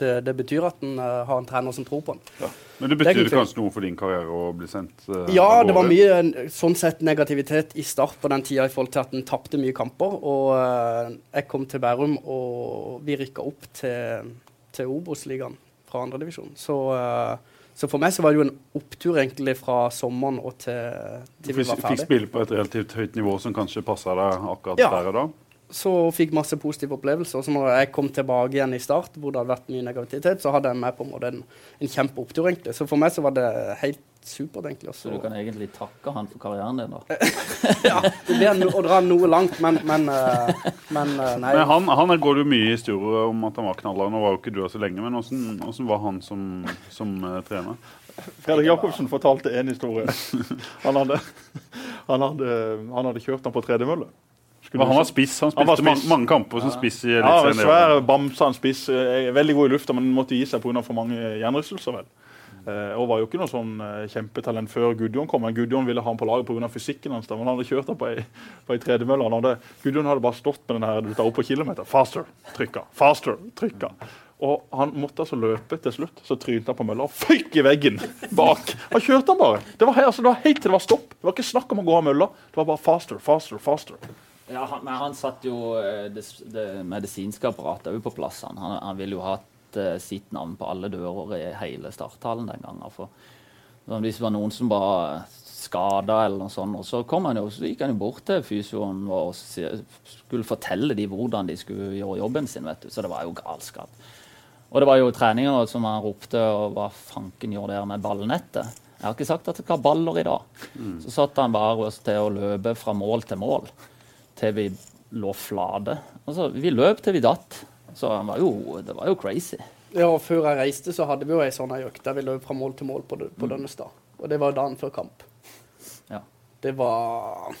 det, 0.00 0.20
det 0.26 0.34
betyr 0.34 0.66
at 0.66 0.82
en 0.82 0.98
eh, 0.98 1.24
har 1.28 1.38
en 1.38 1.46
trener 1.46 1.76
som 1.76 1.86
tror 1.86 2.02
på 2.02 2.16
den. 2.16 2.50
Men 2.78 2.90
det 2.90 2.96
Det 2.96 3.04
betydde 3.04 3.20
ingen 3.20 3.36
kanskje 3.36 3.60
noe 3.60 3.70
for 3.70 3.86
din 3.86 3.96
karriere 3.96 4.26
å 4.34 4.48
bli 4.56 4.66
sendt 4.66 5.06
Uh, 5.06 5.28
Ja, 5.30 5.62
det 5.62 5.76
var 5.76 5.86
mye 5.86 6.48
sånn 6.50 6.74
sett 6.74 7.04
negativitet 7.06 7.76
i 7.78 7.84
start 7.86 8.18
på 8.18 8.30
den 8.32 8.42
tida 8.42 8.66
i 8.66 8.72
forhold 8.72 8.90
til 8.96 9.04
at 9.04 9.14
en 9.14 9.22
tapte 9.28 9.60
mye 9.60 9.76
kamper. 9.76 10.16
Og 10.18 10.48
uh, 10.58 11.14
jeg 11.36 11.46
kom 11.52 11.68
til 11.70 11.84
Bærum, 11.84 12.18
og 12.24 13.04
vi 13.06 13.20
rykka 13.20 13.44
opp 13.46 13.68
til, 13.78 14.32
til 14.74 14.90
Obos-ligaen 14.90 15.56
fra 15.88 16.02
andredivisjon. 16.06 16.52
Så, 16.58 16.76
uh, 16.94 17.62
så 17.74 17.88
for 17.90 18.02
meg 18.02 18.14
så 18.14 18.24
var 18.24 18.34
det 18.34 18.40
jo 18.40 18.46
en 18.48 18.56
opptur 18.78 19.18
egentlig 19.22 19.56
fra 19.60 19.78
sommeren 19.94 20.40
og 20.42 20.58
til, 20.62 20.98
til 21.44 21.56
vi 21.56 21.64
var 21.64 21.78
ferdig. 21.78 21.82
Du 21.82 21.88
fikk 21.94 22.04
spille 22.06 22.30
på 22.30 22.42
et 22.44 22.54
relativt 22.54 22.94
høyt 22.98 23.18
nivå 23.18 23.38
som 23.42 23.54
kanskje 23.56 23.84
passa 23.86 24.14
deg 24.18 24.46
akkurat 24.56 24.82
Ja. 24.82 24.90
der 24.94 25.10
og 25.12 25.18
da? 25.18 25.24
Så 25.74 25.90
fikk 26.14 26.34
masse 26.36 26.54
positive 26.62 26.94
opplevelser. 26.94 27.42
Så 27.42 27.50
når 27.50 27.72
jeg 27.72 27.92
kom 27.94 28.08
tilbake 28.14 28.54
igjen 28.54 28.76
i 28.76 28.82
start, 28.82 29.16
hvor 29.18 29.34
det 29.34 29.40
hadde 29.42 29.54
vært 29.56 29.70
mye 29.74 29.86
negativitet, 29.88 30.42
så 30.42 30.52
hadde 30.54 30.70
jeg 30.70 30.78
med 30.78 30.94
på 30.94 31.06
en 31.06 31.10
måte 31.10 31.30
en, 31.32 31.40
en 31.82 31.90
kjempeopptur, 31.90 32.46
egentlig. 32.46 32.76
Så 32.76 32.86
for 32.86 33.00
meg 33.00 33.10
så 33.14 33.24
var 33.24 33.34
det 33.34 33.48
helt 33.80 34.02
supert, 34.22 34.68
egentlig. 34.68 34.94
Så 34.94 35.10
du 35.10 35.18
kan 35.20 35.34
egentlig 35.36 35.68
takke 35.74 36.14
han 36.14 36.28
for 36.30 36.38
karrieren 36.44 36.78
din, 36.78 36.94
da. 36.94 37.18
ja, 37.90 37.98
det 38.06 38.38
blir 38.38 38.54
no, 38.60 38.70
å 38.70 38.84
dra 38.86 39.00
noe 39.04 39.30
langt, 39.30 39.58
men, 39.64 39.80
men, 39.88 40.06
uh, 40.08 40.70
men 40.94 41.12
uh, 41.18 41.34
nei. 41.42 41.52
Men 41.58 41.66
han, 41.72 41.90
han 41.90 42.14
går 42.22 42.38
det 42.38 42.44
jo 42.44 42.52
mye 42.54 42.70
historier 42.70 43.28
om 43.32 43.44
at 43.50 43.58
han 43.60 43.68
var 43.68 43.82
knallhard. 43.82 44.14
Nå 44.14 44.22
var 44.22 44.36
jo 44.36 44.40
ikke 44.40 44.54
du 44.54 44.62
her 44.62 44.72
så 44.72 44.80
lenge, 44.82 45.02
men 45.02 45.18
hvordan 45.18 45.90
var 45.90 46.02
han 46.06 46.22
som, 46.24 46.46
som 46.94 47.18
uh, 47.26 47.40
trener? 47.50 47.82
Fredrik 48.46 48.68
Jacobsen 48.70 49.10
fortalte 49.10 49.50
en 49.58 49.74
historie. 49.74 50.06
Han 50.86 51.02
hadde, 51.02 51.18
han 52.06 52.22
hadde, 52.28 52.60
han 52.94 53.10
hadde 53.10 53.22
kjørt 53.24 53.42
han 53.42 53.54
på 53.54 53.64
tredemølle. 53.66 54.06
Men 54.78 54.86
han 54.90 54.96
var 54.96 55.04
spiss. 55.04 55.40
Han 55.40 55.52
Han 55.56 55.66
spilte 55.76 55.96
spiss. 55.96 56.08
mange, 56.10 56.26
kamper 56.26 56.60
som 56.60 56.70
spiss 56.74 57.04
i 57.04 57.12
Ja, 57.14 57.22
Eliteserien. 57.22 57.62
svær 57.66 58.00
bamse, 58.06 58.44
han 58.44 58.54
spiss. 58.54 58.88
eh, 58.88 59.30
Veldig 59.32 59.54
god 59.54 59.70
i 59.70 59.74
lufta, 59.74 59.92
men 59.94 60.12
måtte 60.14 60.34
gi 60.36 60.44
seg 60.46 60.60
pga. 60.62 60.82
for 60.82 60.94
mange 60.94 61.14
hjernerystelser. 61.38 61.92
vel. 61.92 62.04
Uh, 62.66 62.96
og 62.98 63.08
var 63.08 63.18
jo 63.20 63.26
ikke 63.26 63.36
noe 63.36 63.46
sånn 63.50 63.72
uh, 63.78 64.06
kjempetalent 64.08 64.70
før 64.72 64.94
Gudjon 64.96 65.26
kom. 65.28 65.42
men 65.42 65.52
Gudjon 65.52 65.84
ville 65.84 66.00
ha 66.00 66.08
ham 66.08 66.16
på 66.16 66.24
laget 66.24 66.46
pga. 66.48 66.66
fysikken 66.72 67.12
hans. 67.12 67.28
men 67.28 67.38
Han 67.44 67.46
hadde 67.58 67.66
kjørt 67.68 67.86
ham 67.88 67.96
på 67.96 68.06
ei, 68.08 68.24
på 68.66 68.72
ei 68.72 68.78
tredemølle. 68.78 69.28
Hadde- 69.28 69.58
Gudjon 69.82 70.06
hadde 70.06 70.22
bare 70.24 70.32
stått 70.32 70.60
med 70.68 70.80
den 70.80 70.88
her 70.88 71.00
du 71.02 71.12
tar 71.12 71.26
opp 71.26 71.34
på 71.34 71.44
kilometer. 71.44 71.84
Faster, 71.84 72.24
trykka. 72.56 72.84
Faster, 72.94 73.36
trykka. 73.54 73.90
Og 74.40 74.62
han 74.72 74.92
måtte 74.96 75.20
altså 75.26 75.36
løpe 75.36 75.76
til 75.80 75.92
slutt. 75.92 76.24
Så 76.24 76.36
trynte 76.40 76.72
han 76.72 76.74
på 76.76 76.86
mølla 76.88 77.04
og 77.04 77.10
føyk 77.12 77.54
i 77.54 77.60
veggen 77.62 78.00
bak. 78.32 78.74
Han 78.90 79.00
kjørte 79.00 79.28
han 79.28 79.38
bare. 79.38 79.60
Det 79.78 79.86
var, 79.86 79.94
altså, 80.00 80.22
det 80.24 80.30
var 80.32 80.40
helt 80.42 80.62
til 80.62 80.70
det 80.70 80.72
var 80.72 80.80
stopp. 80.88 81.10
Det 81.10 81.22
var 81.22 81.32
ikke 81.36 81.44
snakk 81.52 81.70
om 81.72 81.80
å 81.80 81.84
gå 81.84 81.98
av 81.98 82.04
mølla. 82.04 82.30
Det 82.50 82.56
var 82.56 82.64
bare 82.64 82.78
faster, 82.80 83.18
faster, 83.18 83.58
faster. 83.58 83.96
Ja, 84.46 84.64
han, 84.68 84.84
men 84.84 84.94
han 85.00 85.14
satt 85.16 85.44
jo 85.46 85.76
eh, 85.80 86.10
det, 86.12 86.24
det 86.52 86.66
medisinske 86.84 87.48
apparatet 87.48 87.94
òg 87.94 88.02
på 88.04 88.12
plass. 88.18 88.42
Han, 88.44 88.58
han, 88.60 88.98
ville 88.98 89.16
jo 89.16 89.24
hatt 89.24 89.78
uh, 89.78 89.94
sitt 90.02 90.34
navn 90.36 90.52
på 90.60 90.68
alle 90.68 90.90
dører 90.92 91.38
i 91.38 91.46
hele 91.62 91.92
starttalen 91.94 92.50
den 92.50 92.64
gangen. 92.64 92.92
For 92.92 93.08
hvis 94.04 94.20
det 94.20 94.26
var 94.26 94.34
noen 94.34 94.52
som 94.52 94.68
var 94.72 95.24
skada 95.64 96.18
eller 96.26 96.42
noe 96.42 96.52
sånt, 96.52 96.76
og 96.76 96.84
så 96.84 97.00
kom 97.08 97.24
han 97.30 97.40
jo, 97.40 97.48
så 97.52 97.64
gikk 97.64 97.86
han 97.86 97.94
jo 97.94 98.02
bort 98.02 98.24
til 98.28 98.44
fysioen 98.44 99.06
og 99.08 99.32
skulle 99.36 100.44
fortelle 100.44 100.96
dem 100.96 101.12
hvordan 101.12 101.48
de 101.48 101.56
skulle 101.56 101.94
gjøre 101.96 102.20
jobben 102.20 102.48
sin. 102.50 102.68
vet 102.68 102.84
du. 102.84 102.92
Så 102.92 103.04
det 103.04 103.12
var 103.12 103.24
jo 103.24 103.32
galskap. 103.38 103.88
Og 104.74 104.82
det 104.82 104.88
var 104.90 104.98
jo 104.98 105.12
treninger 105.14 105.68
som 105.70 105.86
han 105.88 106.02
ropte 106.04 106.40
og 106.40 106.74
hva 106.76 106.90
fanken 106.92 107.52
gjør 107.54 107.70
dere 107.70 107.88
med 107.88 108.04
ballnettet? 108.04 108.80
Jeg 108.98 109.06
har 109.06 109.16
ikke 109.16 109.28
sagt 109.28 109.48
at 109.48 109.58
det 109.60 109.68
har 109.68 109.80
baller 109.84 110.20
i 110.20 110.24
dag. 110.26 110.44
Så 111.04 111.12
satt 111.12 111.40
han 111.40 111.52
bare 111.54 111.90
til 112.04 112.20
å 112.20 112.32
løpe 112.32 112.72
fra 112.76 112.94
mål 112.96 113.24
til 113.28 113.40
mål 113.40 113.68
til 114.38 114.54
vi 114.56 114.66
lå 115.14 115.32
flate. 115.36 115.98
Altså, 116.26 116.48
vi 116.54 116.70
løp 116.74 117.02
til 117.04 117.14
vi 117.18 117.20
datt. 117.24 117.60
Så 117.94 118.10
han 118.10 118.26
var 118.26 118.40
jo, 118.42 118.80
det 118.82 118.94
var 118.98 119.06
jo 119.06 119.14
crazy. 119.20 119.58
Ja, 119.94 120.08
og 120.10 120.18
Før 120.24 120.48
jeg 120.48 120.58
reiste, 120.58 120.90
så 120.96 121.04
hadde 121.06 121.26
vi 121.28 121.36
jo 121.36 121.42
ei 121.44 121.52
sånn 121.54 121.70
økt 121.76 122.02
der 122.02 122.16
vi 122.16 122.24
løp 122.26 122.42
fra 122.42 122.56
mål 122.58 122.72
til 122.74 122.88
mål 122.88 123.04
på, 123.06 123.20
på 123.38 123.46
Dønnestad. 123.50 123.92
Og 124.18 124.26
det 124.32 124.40
var 124.42 124.56
dagen 124.56 124.74
før 124.80 124.90
kamp. 124.96 125.22
Ja. 126.10 126.18
Det 126.64 126.72
var 126.78 127.54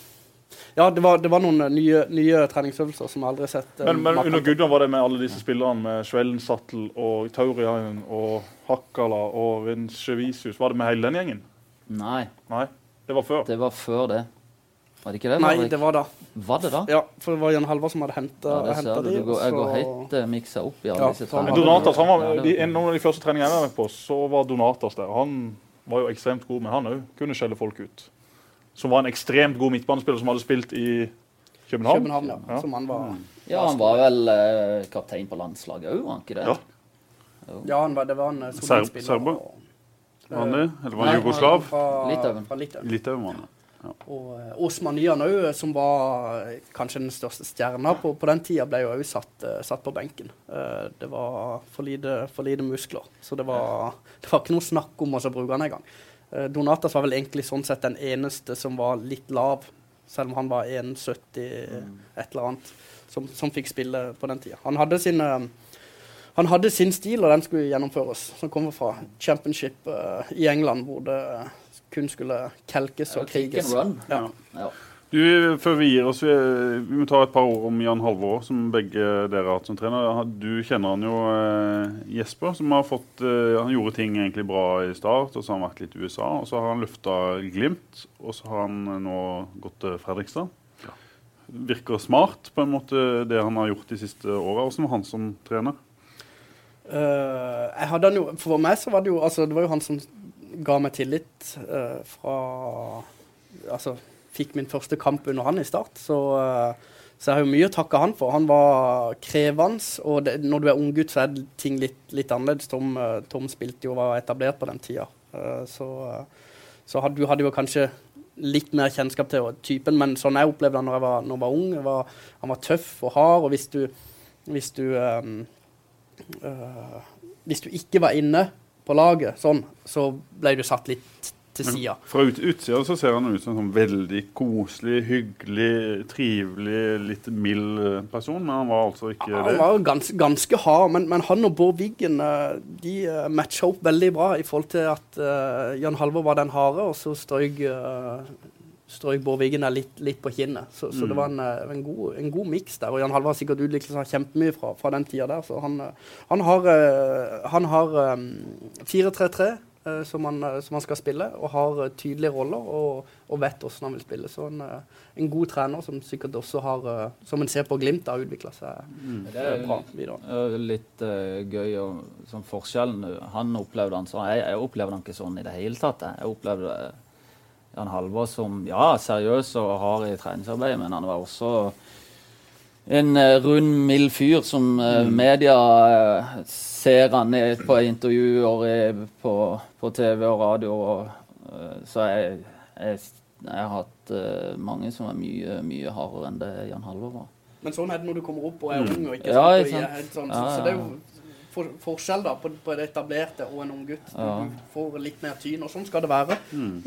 Ja, 0.74 0.88
det 0.90 1.02
var, 1.04 1.18
det 1.22 1.30
var 1.30 1.38
noen 1.44 1.60
nye, 1.70 2.00
nye 2.10 2.40
treningsøvelser 2.50 3.06
som 3.10 3.22
jeg 3.22 3.28
aldri 3.30 3.44
har 3.46 3.52
sett. 3.52 3.78
eh, 3.80 3.86
Men, 3.86 4.02
men 4.02 4.18
under. 4.24 4.40
Gudjon 4.42 4.70
var 4.70 4.82
det 4.82 4.88
med 4.90 5.02
alle 5.06 5.20
disse 5.22 5.38
spillerne, 5.38 5.82
med 5.82 6.06
Svellensattel 6.08 6.88
og 6.98 7.30
Tauriainen 7.34 8.00
og 8.10 8.42
Hakkala 8.66 9.20
og 9.38 9.68
Renskjevisius. 9.68 10.58
Var 10.58 10.74
det 10.74 10.80
med 10.80 10.90
hele 10.90 11.06
den 11.06 11.18
gjengen? 11.20 11.42
Nei, 11.94 12.24
Nei, 12.50 12.64
det 13.06 13.14
var 13.14 13.22
før. 13.28 13.44
det 13.46 13.58
var 13.60 13.70
før 13.70 14.06
det. 14.10 14.22
Var 15.04 15.12
det 15.12 15.18
ikke 15.20 15.30
det? 15.34 15.38
Nei, 15.44 15.68
det 15.68 15.78
var 15.80 15.92
da. 15.92 16.02
Var 16.34 16.58
det 16.64 16.70
da? 16.72 16.80
Ja, 16.88 17.02
for 17.20 17.34
det 17.36 17.40
var 17.42 17.52
Jan 17.52 17.66
Halvard 17.68 17.92
som 17.92 18.00
hadde 18.06 18.14
henta 18.16 18.54
Ja, 18.64 18.74
det 18.80 18.94
de. 19.04 19.16
du 19.18 19.24
går, 19.28 19.40
jeg 19.44 19.52
går 19.52 19.72
helt 19.74 20.14
uh, 20.16 20.26
miksa 20.32 20.62
opp 20.64 20.78
i 20.86 20.88
alle 20.94 21.02
Ja, 21.02 21.10
disse 21.12 21.28
hadde- 21.28 21.56
Donatas, 21.58 21.96
han 22.00 22.08
var, 22.08 22.24
de, 22.46 22.54
en, 22.64 22.72
Noen 22.72 22.88
av 22.88 22.96
de 22.96 23.02
første 23.04 23.20
treningene 23.20 23.50
jeg 23.50 23.54
var 23.58 23.66
med 23.68 23.74
på, 23.76 23.86
så 23.92 24.16
var 24.32 24.44
Donatas 24.48 24.96
der. 24.96 25.10
Han 25.12 25.56
var 25.92 26.06
jo 26.06 26.08
ekstremt 26.14 26.46
god, 26.48 26.62
men 26.64 26.72
han 26.72 26.88
òg 26.88 27.02
kunne 27.20 27.36
skjelle 27.36 27.56
folk 27.60 27.80
ut. 27.84 28.06
Som 28.74 28.90
var 28.90 29.04
en 29.04 29.10
ekstremt 29.12 29.58
god 29.60 29.70
midtbanespiller 29.76 30.18
som 30.18 30.28
hadde 30.32 30.40
spilt 30.42 30.72
i 30.72 30.86
København. 31.70 32.00
København, 32.00 32.26
ja. 32.32 32.38
Ja. 32.54 32.60
Som 32.64 32.72
han 32.72 32.86
var. 32.88 33.04
Ja, 33.46 33.66
han 33.68 33.76
var 33.78 33.98
vel 34.00 34.22
uh, 34.32 34.86
kaptein 34.90 35.28
på 35.28 35.36
landslaget 35.36 35.92
òg, 35.92 36.00
var 36.06 36.12
han 36.16 36.24
ikke 36.24 36.38
det? 36.40 36.46
Ja. 36.48 36.56
Ja, 37.68 37.82
han 37.84 37.92
var, 37.94 38.06
det 38.08 38.16
var 38.16 38.32
en 38.32 38.42
eh, 38.48 38.52
solid 38.56 38.86
spiller. 38.88 39.04
serber? 39.06 39.36
og- 39.36 39.60
Var 40.30 40.38
han 40.46 40.52
det? 40.56 40.70
Eller 40.86 40.96
var 40.96 41.06
han 41.12 41.18
jugoslav? 41.20 41.60
Fra 41.68 41.82
Litauen. 42.08 42.46
Fra 42.48 42.56
Litauen. 42.56 42.88
Litauen 42.88 43.22
var 43.28 43.34
han. 43.36 43.48
Og 44.12 44.30
eh, 44.38 44.54
Osman 44.64 44.96
Nyan 44.98 45.24
òg, 45.24 45.50
som 45.56 45.74
var 45.76 46.48
eh, 46.48 46.64
kanskje 46.76 47.02
den 47.02 47.12
største 47.14 47.46
stjerna 47.46 47.94
på, 48.00 48.14
på 48.18 48.30
den 48.30 48.42
tida, 48.46 48.66
ble 48.68 48.82
jo 48.84 48.94
òg 48.94 49.04
satt, 49.08 49.32
eh, 49.44 49.60
satt 49.66 49.84
på 49.84 49.94
benken. 49.94 50.32
Det 50.98 51.08
var 51.10 51.62
for 51.74 51.86
lite, 51.86 52.24
for 52.32 52.46
lite 52.46 52.64
muskler, 52.66 53.06
så 53.24 53.36
det 53.38 53.46
var, 53.48 53.96
det 54.22 54.32
var 54.32 54.42
ikke 54.42 54.56
noe 54.56 54.64
snakk 54.64 55.06
om 55.06 55.16
å 55.18 55.22
bruke 55.28 55.56
han 55.56 55.66
engang. 55.66 55.86
Donatas 56.50 56.94
var 56.96 57.04
vel 57.04 57.14
egentlig 57.18 57.44
sånn 57.46 57.62
sett 57.66 57.84
den 57.84 57.96
eneste 58.02 58.56
som 58.58 58.78
var 58.78 58.98
litt 58.98 59.30
lav, 59.34 59.66
selv 60.06 60.32
om 60.32 60.38
han 60.40 60.50
var 60.50 60.66
1,70 60.66 61.44
et 62.16 62.32
eller 62.32 62.48
annet, 62.48 62.72
som, 63.08 63.28
som 63.28 63.52
fikk 63.54 63.70
spille 63.70 64.08
på 64.18 64.30
den 64.30 64.42
tida. 64.42 64.58
Han 64.64 64.78
hadde 64.80 64.98
sin 65.02 65.20
eh, 65.20 65.46
han 66.34 66.48
hadde 66.50 66.70
sin 66.74 66.90
stil, 66.90 67.22
og 67.22 67.30
den 67.30 67.44
skulle 67.44 67.68
gjennomføres. 67.68 68.32
Som 68.40 68.50
kommer 68.50 68.74
fra 68.74 68.96
championship 69.22 69.86
uh, 69.86 70.26
i 70.34 70.48
England, 70.50 70.82
hvor 70.88 71.04
det 71.06 71.18
kun 71.94 72.10
skulle 72.12 72.40
kelkes 72.70 73.14
og 73.20 73.30
kriges. 73.30 73.70
Ja. 74.10 74.26
Ja. 74.54 74.68
Du, 75.14 75.20
før 75.62 75.76
vi 75.78 75.92
gir 75.92 76.08
oss, 76.10 76.24
vi, 76.24 76.32
vi 76.88 76.96
må 76.98 77.04
ta 77.06 77.20
et 77.22 77.30
par 77.30 77.46
ord 77.46 77.68
om 77.68 77.76
Jan 77.84 78.00
Halvor, 78.02 78.40
som 78.42 78.64
begge 78.74 78.98
dere 79.30 79.44
har 79.46 79.60
hatt 79.60 79.68
som 79.70 79.76
trener. 79.78 80.24
Du 80.42 80.58
kjenner 80.66 80.96
han 80.96 81.04
jo, 81.06 81.12
eh, 81.30 81.92
Jesper, 82.16 82.56
som 82.58 82.74
har 82.74 82.82
fått 82.88 83.22
eh, 83.22 83.54
Han 83.60 83.70
gjorde 83.70 83.94
ting 84.00 84.16
egentlig 84.16 84.46
bra 84.48 84.64
i 84.82 84.90
start, 84.98 85.36
og 85.36 85.44
så 85.44 85.52
har 85.52 85.60
han 85.60 85.68
vært 85.68 85.84
litt 85.84 85.94
i 85.94 86.02
USA. 86.02 86.32
Og 86.40 86.48
så 86.50 86.58
har 86.58 86.72
han 86.72 86.82
løfta 86.82 87.14
Glimt, 87.46 88.02
og 88.18 88.34
så 88.34 88.50
har 88.50 88.64
han 88.64 88.80
eh, 88.88 89.00
nå 89.06 89.20
gått 89.62 89.78
til 89.84 89.94
Fredrikstad. 90.02 90.50
Virker 91.70 92.02
smart, 92.02 92.50
på 92.56 92.64
en 92.64 92.74
måte, 92.74 93.06
det 93.30 93.38
han 93.38 93.60
har 93.60 93.70
gjort 93.70 93.94
de 93.94 94.00
siste 94.00 94.34
åra. 94.34 94.64
Hvordan 94.64 94.88
var 94.88 94.96
han 94.96 95.06
som 95.06 95.30
trener? 95.46 95.78
Uh, 96.84 97.70
jeg 97.70 97.86
hadde 97.88 98.10
han 98.10 98.18
jo, 98.18 98.24
For 98.36 98.60
meg 98.60 98.74
så 98.76 98.90
var 98.92 99.00
det 99.00 99.08
jo 99.08 99.22
altså, 99.24 99.46
Det 99.48 99.56
var 99.56 99.64
jo 99.64 99.70
han 99.70 99.80
som 99.80 99.96
ga 100.66 100.78
meg 100.82 100.96
tillit 100.96 101.54
uh, 101.68 102.00
fra 102.06 102.36
Altså 103.70 103.94
fikk 104.34 104.56
min 104.58 104.66
første 104.66 104.98
kamp 104.98 105.28
under 105.30 105.46
han 105.46 105.60
i 105.62 105.66
start. 105.66 105.94
Så, 106.00 106.16
uh, 106.34 106.74
så 107.18 107.30
jeg 107.30 107.36
har 107.36 107.44
jo 107.44 107.52
mye 107.52 107.68
å 107.68 107.74
takke 107.74 108.00
han 108.02 108.14
for. 108.18 108.34
Han 108.34 108.48
var 108.50 109.14
krevende, 109.22 109.84
og 110.02 110.24
det, 110.26 110.40
når 110.42 110.64
du 110.64 110.70
er 110.72 110.80
unggutt, 110.80 111.14
så 111.14 111.22
er 111.22 111.36
ting 111.60 111.78
litt, 111.78 112.00
litt 112.10 112.34
annerledes. 112.34 112.66
Tom, 112.72 112.96
uh, 112.98 113.20
Tom 113.30 113.46
spilte 113.52 113.86
jo 113.86 113.94
og 113.94 114.00
var 114.00 114.16
etablert 114.18 114.58
på 114.58 114.68
den 114.70 114.82
tida. 114.82 115.06
Så 115.66 115.86
så 116.86 117.00
had, 117.00 117.16
du 117.16 117.26
hadde 117.28 117.44
jo 117.44 117.52
kanskje 117.54 117.88
litt 118.44 118.72
mer 118.76 118.90
kjennskap 118.92 119.30
til 119.32 119.52
typen, 119.64 119.96
men 119.98 120.16
sånn 120.18 120.36
jeg 120.38 120.50
opplevde 120.50 120.80
han 120.80 120.88
når 120.88 120.98
jeg 120.98 121.04
var, 121.04 121.22
når 121.24 121.36
jeg 121.36 121.44
var 121.44 121.56
ung. 121.58 121.68
Jeg 121.76 121.86
var, 121.86 122.16
han 122.42 122.52
var 122.52 122.60
tøff 122.64 122.88
og 123.06 123.14
hard, 123.14 123.46
og 123.46 123.54
hvis 123.54 123.68
du, 123.72 123.80
hvis 124.50 124.72
du 124.76 124.86
um, 124.98 125.44
Hvis 127.44 127.60
du 127.60 127.66
ikke 127.74 128.00
var 128.00 128.14
inne 128.16 128.46
på 128.84 128.96
laget 128.96 129.40
sånn, 129.40 129.62
så 129.88 130.10
ble 130.40 130.56
du 130.58 130.64
satt 130.66 130.90
litt 130.92 131.32
til 131.54 131.68
sida. 131.68 131.94
Fra 132.10 132.24
ut, 132.26 132.38
utsida 132.42 132.80
så 132.86 132.96
ser 132.98 133.14
han 133.16 133.28
ut 133.30 133.42
som 133.42 133.54
en 133.54 133.60
sånn 133.60 133.72
veldig 133.74 134.22
koselig, 134.36 135.02
hyggelig, 135.08 136.06
trivelig, 136.10 136.82
litt 137.04 137.28
mild 137.30 137.82
eh, 137.82 138.00
person, 138.10 138.40
men 138.42 138.54
han 138.62 138.72
var 138.72 138.88
altså 138.88 139.12
ikke 139.14 139.30
Han 139.30 139.48
det. 139.48 139.58
var 139.60 139.84
gans, 139.86 140.10
ganske 140.24 140.60
hard, 140.64 140.94
men, 140.96 141.08
men 141.12 141.24
han 141.28 141.46
og 141.46 141.54
Bård 141.58 141.78
Wiggen 141.80 142.18
uh, 142.22 142.56
de 142.82 142.96
uh, 143.06 143.28
matcha 143.30 143.68
opp 143.70 143.84
veldig 143.86 144.10
bra 144.16 144.32
i 144.40 144.46
forhold 144.46 144.72
til 144.74 144.90
at 144.90 145.20
uh, 145.20 145.78
Jan 145.80 145.98
Halvor 146.00 146.26
var 146.26 146.40
den 146.40 146.52
harde, 146.54 146.90
og 146.90 146.98
så 146.98 147.14
strøyk 147.18 147.62
uh, 147.68 148.26
strøk 148.94 149.24
Bård 149.26 149.42
Wiggen 149.42 149.66
der 149.66 149.74
litt, 149.74 150.00
litt 150.04 150.22
på 150.24 150.32
kinnet. 150.34 150.72
Så, 150.74 150.92
så 150.94 151.08
det 151.10 151.16
var 151.18 151.32
en, 151.32 151.42
eh, 151.42 151.74
en 151.74 151.84
god, 151.84 152.16
en 152.20 152.30
god 152.34 152.50
miks 152.54 152.80
der. 152.82 152.94
Og 152.94 153.02
Jan 153.02 153.14
Halvard 153.14 153.34
har 153.34 153.40
sikkert 153.40 153.62
utviklet 153.66 153.92
seg 153.92 154.10
kjempemye 154.14 154.54
fra, 154.56 154.74
fra 154.78 154.94
den 154.94 155.06
tida 155.08 155.28
der. 155.30 155.44
Så 155.46 155.60
han, 155.64 155.78
eh, 155.80 156.16
han 156.30 156.44
har, 156.48 156.72
eh, 156.72 157.38
han 157.52 157.70
har 157.74 158.00
um, 158.14 158.26
4-3-3. 158.84 159.54
eh, 159.84 160.02
som, 160.08 160.24
han, 160.24 160.62
som 160.62 160.78
han 160.78 160.80
skal 160.80 160.96
spille, 160.96 161.26
og 161.36 161.50
har 161.52 161.80
tydelige 162.00 162.32
roller 162.32 162.68
og, 162.72 163.10
og 163.28 163.40
vet 163.42 163.60
hvordan 163.60 163.88
han 163.88 163.96
vil 163.98 164.04
spille. 164.04 164.30
Så 164.32 164.46
en, 164.48 164.62
en 164.64 165.30
god 165.30 165.50
trener 165.52 165.84
som 165.84 166.00
sikkert 166.00 166.38
også 166.40 166.62
har, 166.64 166.88
som 167.28 167.44
en 167.44 167.50
ser 167.52 167.66
på 167.68 167.76
Glimt, 167.82 168.08
har 168.08 168.22
utvikla 168.24 168.52
seg 168.56 168.96
Det 169.28 169.36
eh, 169.36 169.50
er 169.58 169.66
bra 169.66 169.82
videre. 169.92 170.46
litt 170.56 171.04
uh, 171.04 171.42
gøy 171.44 171.76
og 171.82 172.28
sånn 172.30 172.46
forskjellen. 172.48 173.04
Han 173.36 173.56
opplevde 173.60 174.00
han 174.00 174.08
sånn. 174.08 174.24
Jeg, 174.32 174.46
jeg 174.46 174.64
opplevde 174.64 174.96
han 174.96 175.04
ikke 175.04 175.18
sånn 175.20 175.40
i 175.42 175.44
det 175.46 175.56
hele 175.58 175.80
tatt. 175.80 176.06
Jeg, 176.08 176.32
opplevde 176.32 176.78
Jan 177.74 177.90
Halvor 177.90 178.28
som 178.30 178.62
ja, 178.68 178.94
seriøs 179.00 179.54
og 179.60 179.72
hard 179.82 180.06
i 180.08 180.16
treningsarbeidet, 180.20 180.78
men 180.82 180.94
han 180.94 181.06
var 181.08 181.22
også 181.22 181.50
en 182.86 183.16
eh, 183.16 183.38
rund, 183.42 183.70
mild 183.88 184.10
fyr 184.12 184.42
som 184.44 184.76
mm. 184.76 185.10
media 185.16 185.56
eh, 185.88 186.32
ser 186.46 187.08
han 187.16 187.32
på 187.66 187.78
intervjuer 187.80 189.06
på, 189.22 189.34
på 189.80 189.90
TV 189.96 190.26
og 190.28 190.40
radio. 190.40 190.74
Og, 190.74 191.06
eh, 191.48 191.78
så 191.88 192.08
jeg, 192.10 192.42
jeg, 192.76 192.98
jeg 193.44 193.56
har 193.62 193.72
hatt 193.78 194.12
eh, 194.12 194.52
mange 194.60 194.92
som 194.92 195.08
er 195.08 195.16
mye, 195.16 195.62
mye 195.64 195.96
hardere 195.96 196.28
enn 196.28 196.42
det 196.42 196.52
Jan 196.70 196.84
Halvor 196.84 197.16
var. 197.22 197.32
Men 197.64 197.72
sånn 197.72 197.90
er 197.94 198.02
det 198.02 198.10
når 198.10 198.20
du 198.20 198.24
kommer 198.26 198.50
opp 198.50 198.62
og 198.68 198.74
er 198.76 198.84
ung. 198.84 199.08
og 199.08 199.16
ikke 199.16 199.32
Ja, 199.32 199.48
sant? 199.48 199.64
ikke 199.64 199.78
sant. 199.78 199.96
helt 199.96 200.16
sånn, 200.18 200.28
Ja, 200.28 200.34
så, 200.36 200.44
så 200.44 200.58
ja, 200.60 200.64
det 200.66 200.72
er 200.74 200.80
jo 200.82 201.13
for, 201.54 201.70
forskjell 201.84 202.24
da 202.26 202.34
på, 202.42 202.50
på 202.64 202.74
det 202.76 202.88
etablerte 202.90 203.46
og 203.48 203.62
en 203.64 203.70
ung 203.76 203.84
gutt. 203.88 204.10
Ja. 204.14 204.32
Du 204.50 204.66
får 204.74 204.98
litt 205.04 205.22
mer 205.22 205.38
tyn, 205.40 205.62
og 205.62 205.70
sånn 205.72 205.86
skal 205.88 206.02
det 206.04 206.10
være 206.10 206.36